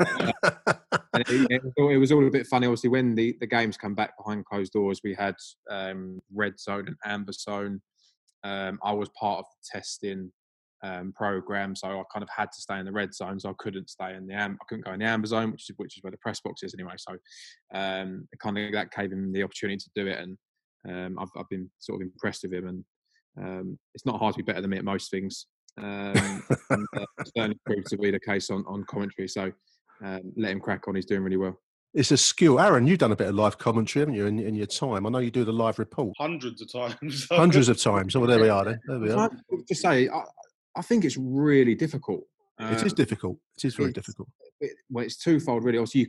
it, 0.00 1.50
it, 1.50 1.62
it, 1.76 1.98
was 1.98 2.12
all 2.12 2.26
a 2.26 2.30
bit 2.30 2.46
funny. 2.46 2.66
Obviously, 2.66 2.90
when 2.90 3.14
the, 3.14 3.36
the 3.40 3.46
games 3.46 3.76
come 3.76 3.94
back 3.94 4.16
behind 4.16 4.44
closed 4.44 4.72
doors, 4.72 5.00
we 5.02 5.14
had 5.14 5.36
um, 5.70 6.20
red 6.32 6.58
zone 6.58 6.86
and 6.86 6.96
amber 7.04 7.32
zone. 7.32 7.80
Um, 8.42 8.78
I 8.82 8.92
was 8.92 9.10
part 9.10 9.40
of 9.40 9.44
the 9.46 9.78
testing 9.78 10.32
um, 10.82 11.12
program, 11.14 11.76
so 11.76 11.88
I 11.88 12.02
kind 12.12 12.22
of 12.22 12.28
had 12.34 12.50
to 12.52 12.60
stay 12.60 12.78
in 12.78 12.86
the 12.86 12.92
red 12.92 13.14
zone. 13.14 13.38
So 13.38 13.50
I 13.50 13.54
couldn't 13.58 13.90
stay 13.90 14.14
in 14.14 14.26
the 14.26 14.34
am- 14.34 14.58
I 14.60 14.64
couldn't 14.68 14.84
go 14.84 14.92
in 14.92 15.00
the 15.00 15.06
amber 15.06 15.26
zone, 15.26 15.52
which 15.52 15.68
is 15.68 15.76
which 15.76 15.96
is 15.96 16.02
where 16.02 16.10
the 16.10 16.18
press 16.18 16.40
box 16.40 16.62
is 16.62 16.74
anyway. 16.74 16.94
So 16.96 17.12
um, 17.74 18.28
kind 18.42 18.58
of 18.58 18.72
that 18.72 18.92
gave 18.92 19.12
him 19.12 19.32
the 19.32 19.42
opportunity 19.42 19.78
to 19.78 19.90
do 19.94 20.06
it, 20.08 20.18
and 20.18 20.38
um, 20.88 21.18
I've, 21.18 21.30
I've 21.36 21.48
been 21.48 21.70
sort 21.78 22.00
of 22.00 22.06
impressed 22.06 22.42
with 22.42 22.54
him. 22.54 22.68
And 22.68 22.84
um, 23.38 23.78
it's 23.94 24.06
not 24.06 24.18
hard 24.18 24.34
to 24.34 24.38
be 24.38 24.44
better 24.44 24.60
than 24.60 24.70
me 24.70 24.78
at 24.78 24.84
most 24.84 25.10
things. 25.10 25.46
Um, 25.78 26.42
and, 26.70 26.86
uh, 26.96 27.04
certainly 27.36 27.58
proved 27.64 27.86
to 27.88 27.98
be 27.98 28.10
the 28.10 28.20
case 28.20 28.50
on 28.50 28.64
on 28.66 28.84
commentary. 28.84 29.28
So 29.28 29.52
um, 30.04 30.32
let 30.36 30.52
him 30.52 30.60
crack 30.60 30.88
on. 30.88 30.94
He's 30.94 31.06
doing 31.06 31.22
really 31.22 31.36
well. 31.36 31.58
It's 31.92 32.12
a 32.12 32.16
skill. 32.16 32.60
Aaron, 32.60 32.86
you've 32.86 33.00
done 33.00 33.10
a 33.10 33.16
bit 33.16 33.28
of 33.28 33.34
live 33.34 33.58
commentary, 33.58 34.02
haven't 34.02 34.14
you, 34.14 34.26
in, 34.26 34.38
in 34.38 34.54
your 34.54 34.66
time? 34.66 35.06
I 35.06 35.10
know 35.10 35.18
you 35.18 35.32
do 35.32 35.44
the 35.44 35.52
live 35.52 35.80
report. 35.80 36.14
Hundreds 36.18 36.62
of 36.62 36.70
times. 36.70 37.26
Hundreds 37.30 37.68
of 37.68 37.82
times. 37.82 38.14
Oh, 38.14 38.20
well, 38.20 38.28
there 38.28 38.40
we 38.40 38.48
are 38.48 38.64
then. 38.64 38.80
There 38.86 38.98
we 39.00 39.10
are. 39.10 39.28
To 39.28 39.74
say, 39.74 40.08
I, 40.08 40.22
I 40.76 40.82
think 40.82 41.04
it's 41.04 41.16
really 41.16 41.74
difficult. 41.74 42.24
it 42.58 42.84
is 42.84 42.92
difficult. 42.92 43.38
It 43.56 43.64
is 43.64 43.74
very 43.74 43.90
it's, 43.90 43.94
difficult. 43.94 44.28
It, 44.60 44.72
well, 44.90 45.04
it's 45.04 45.16
twofold, 45.16 45.64
really. 45.64 45.78
Also, 45.78 45.98
you, 45.98 46.06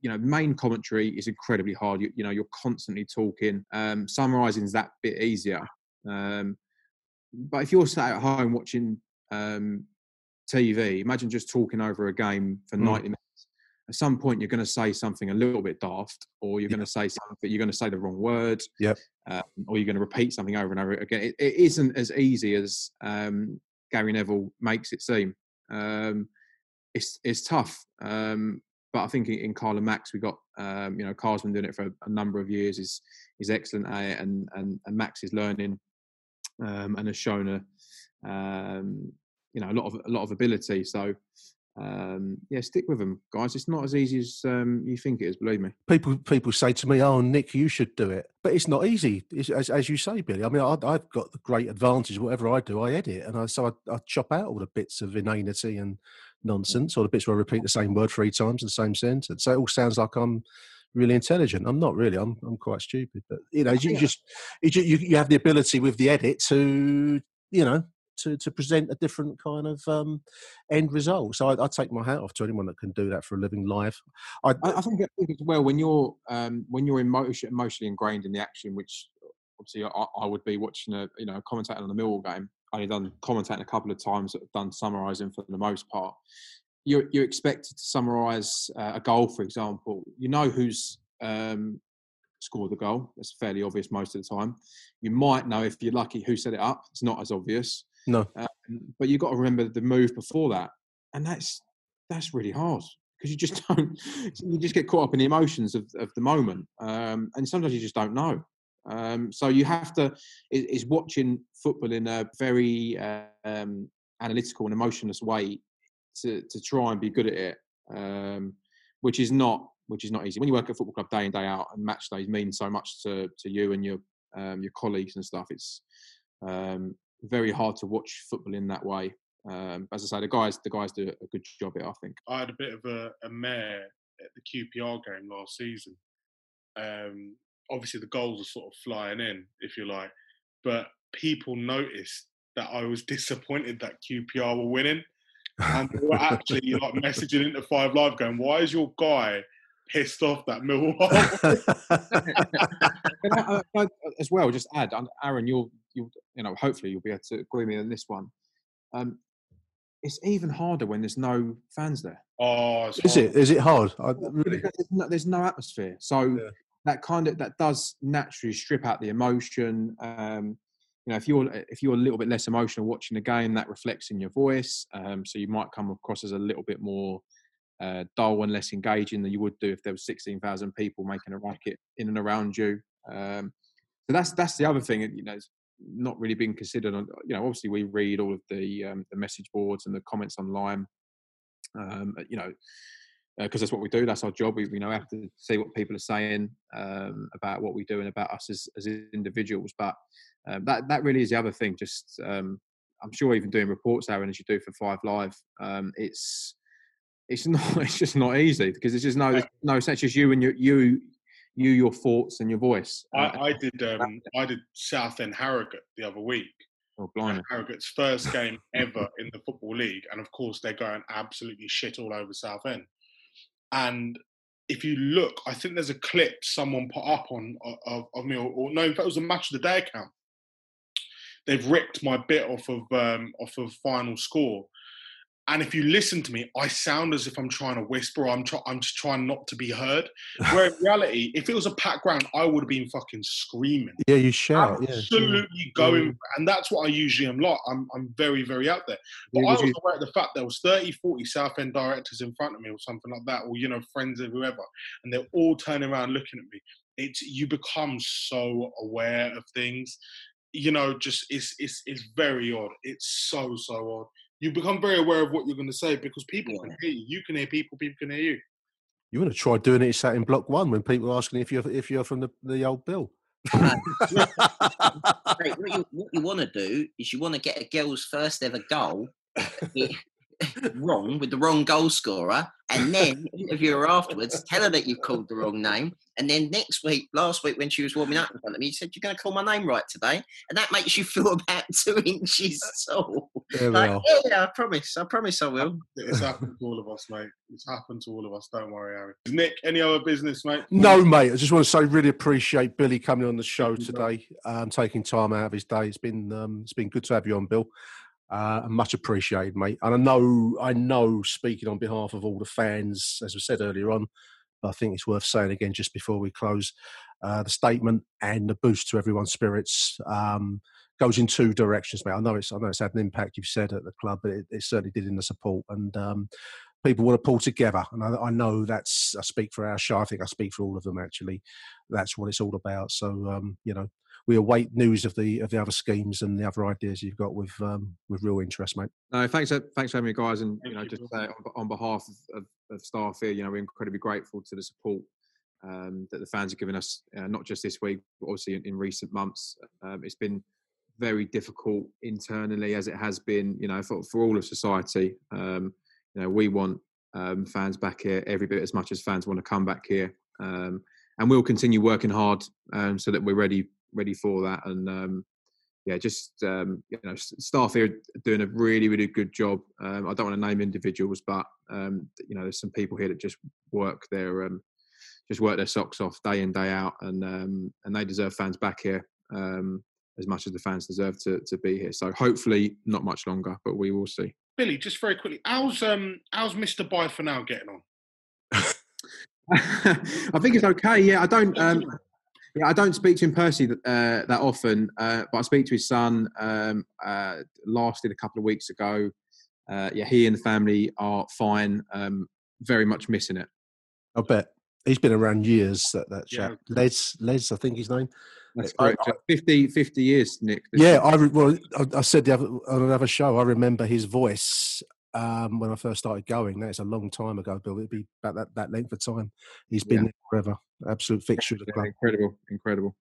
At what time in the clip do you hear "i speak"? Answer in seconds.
329.16-329.52, 330.20-330.52, 395.38-395.64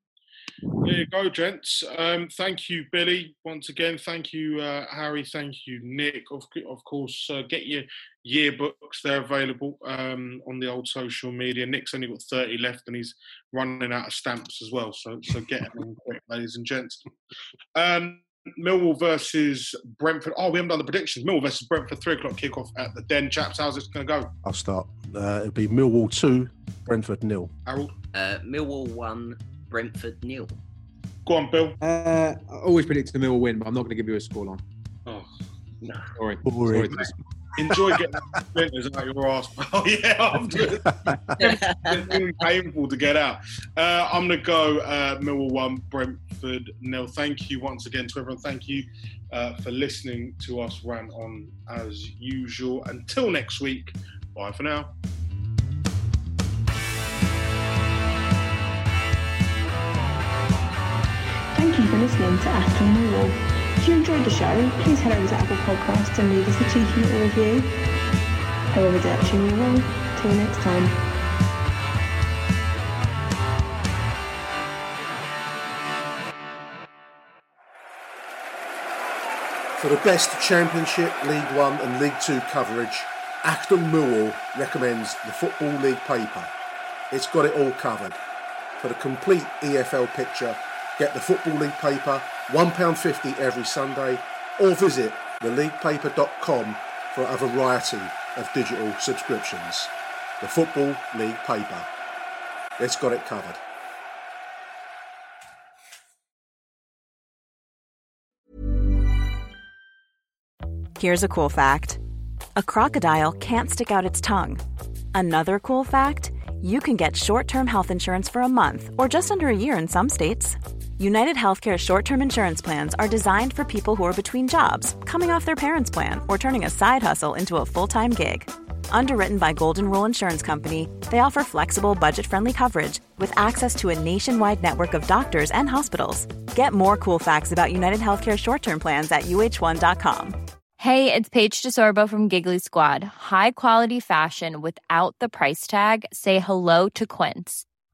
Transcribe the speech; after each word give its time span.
There 0.62 0.94
you 0.94 1.06
go, 1.06 1.30
gents. 1.30 1.84
Um, 1.98 2.28
thank 2.28 2.70
you, 2.70 2.86
Billy, 2.92 3.36
once 3.46 3.70
again. 3.70 3.98
Thank 3.98 4.34
you, 4.34 4.60
uh, 4.60 4.86
Harry. 4.90 5.24
Thank 5.24 5.68
you, 5.68 5.80
Nick. 5.84 6.26
Of, 6.32 6.46
of 6.68 6.84
course, 6.84 7.30
uh, 7.32 7.44
get 7.44 7.68
your 7.68 7.84
yearbooks. 8.28 9.02
They're 9.04 9.22
available 9.22 9.78
um, 9.86 10.42
on 10.48 10.60
the 10.60 10.68
old 10.68 10.88
social 10.88 11.32
media. 11.32 11.66
Nick's 11.66 11.94
only 11.94 12.08
got 12.08 12.22
30 12.24 12.58
left 12.58 12.84
and 12.88 12.96
he's 12.96 13.16
running 13.54 13.94
out 13.94 14.08
of 14.08 14.14
stamps 14.14 14.62
as 14.62 14.72
well. 14.72 14.94
So, 14.94 15.20
so 15.24 15.42
get 15.42 15.74
them 15.76 15.96
quick, 16.06 16.22
ladies 16.28 16.56
and 16.56 16.66
gents. 16.66 17.04
Um, 17.76 18.22
Millwall 18.60 18.98
versus 19.00 19.76
Brentford. 20.00 20.34
Oh, 20.38 20.50
we 20.50 20.58
haven't 20.58 20.70
done 20.70 20.80
the 20.80 20.84
predictions. 20.84 21.26
Millwall 21.26 21.44
versus 21.44 21.68
Brentford, 21.68 22.00
three 22.02 22.14
o'clock 22.14 22.34
kickoff 22.34 22.70
at 22.78 22.94
the 22.96 23.02
Den. 23.04 23.30
Chaps, 23.30 23.60
how's 23.60 23.78
it 23.78 23.86
going 23.94 24.06
to 24.08 24.22
go? 24.22 24.32
I'll 24.46 24.54
start. 24.54 24.88
Uh, 25.16 25.40
it'll 25.42 25.52
be 25.52 25.68
Millwall 25.68 26.10
two, 26.12 26.50
Brentford 26.86 27.24
nil. 27.24 27.50
Harold? 27.68 27.92
Uh, 28.14 28.40
Millwall 28.44 28.88
one, 28.90 29.38
Brentford 29.70 30.24
nil. 30.24 30.48
Go 31.28 31.36
on, 31.36 31.52
Bill. 31.52 31.74
Uh, 31.82 32.34
I 32.52 32.56
always 32.56 32.86
predict 32.86 33.14
the 33.14 33.20
Millwall 33.20 33.40
win, 33.40 33.60
but 33.60 33.68
I'm 33.68 33.74
not 33.74 33.82
going 33.82 33.90
to 33.90 33.96
give 33.96 34.08
you 34.08 34.16
a 34.16 34.20
scoreline. 34.20 34.60
Oh, 35.06 35.24
no. 35.82 35.94
Sorry. 36.18 36.36
Boring. 36.38 36.76
Sorry 36.76 36.90
to 36.90 36.96
this- 36.96 37.12
Enjoy 37.58 37.90
getting 37.98 38.20
splinters 38.40 38.90
out 38.96 39.06
your 39.06 39.28
ass. 39.28 39.48
Oh 39.74 39.86
yeah, 39.86 40.16
I'm 40.20 40.50
it's 41.40 42.08
been 42.08 42.34
painful 42.42 42.88
to 42.88 42.98
get 42.98 43.16
out. 43.16 43.40
Uh, 43.78 44.10
I'm 44.12 44.28
gonna 44.28 44.38
go 44.38 44.80
uh, 44.80 45.18
Millwall 45.20 45.52
one, 45.52 45.76
Brentford 45.90 46.72
nil. 46.82 47.08
Thank 47.08 47.50
you 47.50 47.60
once 47.60 47.86
again 47.86 48.08
to 48.10 48.20
everyone. 48.20 48.42
Thank 48.42 48.68
you 48.68 48.84
uh, 49.32 49.56
for 49.56 49.72
listening 49.72 50.36
to 50.46 50.62
us 50.62 50.84
rant 50.84 51.12
on 51.14 51.48
as 51.70 52.12
usual. 52.20 52.84
Until 52.86 53.30
next 53.30 53.62
week, 53.62 53.94
bye 54.36 54.52
for 54.52 54.64
now. 54.64 54.94
Thank 61.56 61.78
you 61.78 61.86
for 61.88 61.98
listening 61.98 62.38
to 62.40 62.46
Achtung 62.46 62.96
Millwall. 62.96 63.61
If 63.82 63.88
you 63.88 63.96
enjoyed 63.96 64.24
the 64.24 64.30
show, 64.30 64.70
please 64.82 65.00
head 65.00 65.18
over 65.18 65.28
to 65.28 65.34
Apple 65.34 65.56
Podcasts 65.56 66.20
and 66.20 66.30
leave 66.30 66.48
us 66.48 66.56
a 66.56 66.66
cheeky 66.66 67.02
little 67.02 67.22
review. 67.22 67.62
Arrivederci 68.76 69.40
Millwall. 69.42 70.22
Till 70.22 70.32
next 70.36 70.58
time. 70.60 70.88
For 79.80 79.90
the 79.90 80.00
best 80.04 80.40
Championship, 80.48 81.12
League 81.26 81.58
One 81.58 81.74
and 81.82 82.00
League 82.00 82.14
Two 82.22 82.40
coverage, 82.52 83.00
Achtung 83.42 83.90
Millwall 83.90 84.32
recommends 84.60 85.16
the 85.26 85.32
Football 85.32 85.74
League 85.80 86.02
paper. 86.02 86.48
It's 87.12 87.26
got 87.26 87.46
it 87.46 87.56
all 87.56 87.72
covered. 87.72 88.14
For 88.80 88.90
the 88.90 88.94
complete 88.94 89.48
EFL 89.62 90.08
picture, 90.14 90.56
get 91.00 91.16
the 91.16 91.20
Football 91.20 91.56
League 91.56 91.80
paper, 91.80 92.22
£1.50 92.52 93.40
every 93.40 93.66
Sunday, 93.66 94.20
or 94.60 94.76
visit 94.76 95.12
theleaguepaper.com 95.42 96.76
for 97.16 97.24
a 97.24 97.38
variety 97.38 98.00
of 98.38 98.50
digital 98.54 98.94
subscriptions. 99.00 99.88
The 100.42 100.48
Football 100.48 100.96
League 101.18 101.38
paper. 101.46 101.86
It's 102.80 102.96
got 102.96 103.14
it 103.14 103.26
covered. 103.26 103.56
Here's 111.00 111.24
a 111.24 111.28
cool 111.28 111.50
fact 111.50 112.00
a 112.56 112.62
crocodile 112.62 113.32
can't 113.34 113.72
stick 113.72 113.92
out 113.92 114.06
its 114.06 114.22
tongue. 114.22 114.60
Another 115.16 115.58
cool 115.58 115.84
fact 115.84 116.32
you 116.62 116.80
can 116.80 116.96
get 116.96 117.16
short 117.16 117.48
term 117.48 117.66
health 117.66 117.92
insurance 117.92 118.30
for 118.30 118.42
a 118.42 118.50
month 118.50 118.90
or 118.98 119.08
just 119.08 119.32
under 119.32 119.48
a 119.48 119.56
year 119.56 119.78
in 119.78 119.88
some 119.88 120.10
states. 120.10 120.58
United 121.02 121.36
Healthcare 121.36 121.80
short 121.80 122.06
term 122.06 122.22
insurance 122.22 122.62
plans 122.62 122.94
are 123.00 123.08
designed 123.08 123.54
for 123.54 123.64
people 123.64 123.96
who 123.96 124.04
are 124.04 124.14
between 124.14 124.48
jobs, 124.48 124.96
coming 125.06 125.32
off 125.32 125.46
their 125.46 125.56
parents' 125.56 125.90
plan, 125.90 126.22
or 126.30 126.38
turning 126.38 126.64
a 126.64 126.70
side 126.70 127.02
hustle 127.02 127.34
into 127.34 127.56
a 127.58 127.66
full 127.66 127.88
time 127.88 128.12
gig. 128.12 128.48
Underwritten 128.92 129.40
by 129.40 129.52
Golden 129.52 129.90
Rule 129.90 130.06
Insurance 130.06 130.44
Company, 130.44 130.88
they 131.10 131.18
offer 131.18 131.44
flexible, 131.44 131.96
budget 131.96 132.28
friendly 132.28 132.54
coverage 132.54 133.00
with 133.18 133.34
access 133.36 133.74
to 133.76 133.90
a 133.90 133.98
nationwide 133.98 134.62
network 134.62 134.94
of 134.94 135.08
doctors 135.08 135.50
and 135.52 135.68
hospitals. 135.68 136.28
Get 136.56 136.72
more 136.72 136.98
cool 136.98 137.18
facts 137.18 137.52
about 137.52 137.72
United 137.72 138.00
Healthcare 138.00 138.38
short 138.38 138.62
term 138.62 138.80
plans 138.80 139.12
at 139.12 139.24
uh1.com. 139.24 140.36
Hey, 140.78 141.14
it's 141.14 141.30
Paige 141.30 141.64
DeSorbo 141.64 142.08
from 142.08 142.28
Giggly 142.28 142.60
Squad. 142.60 143.04
High 143.32 143.52
quality 143.52 144.00
fashion 144.00 144.62
without 144.62 145.16
the 145.20 145.30
price 145.30 145.66
tag. 145.66 146.06
Say 146.14 146.38
hello 146.38 146.90
to 146.90 147.08
Quince. 147.08 147.66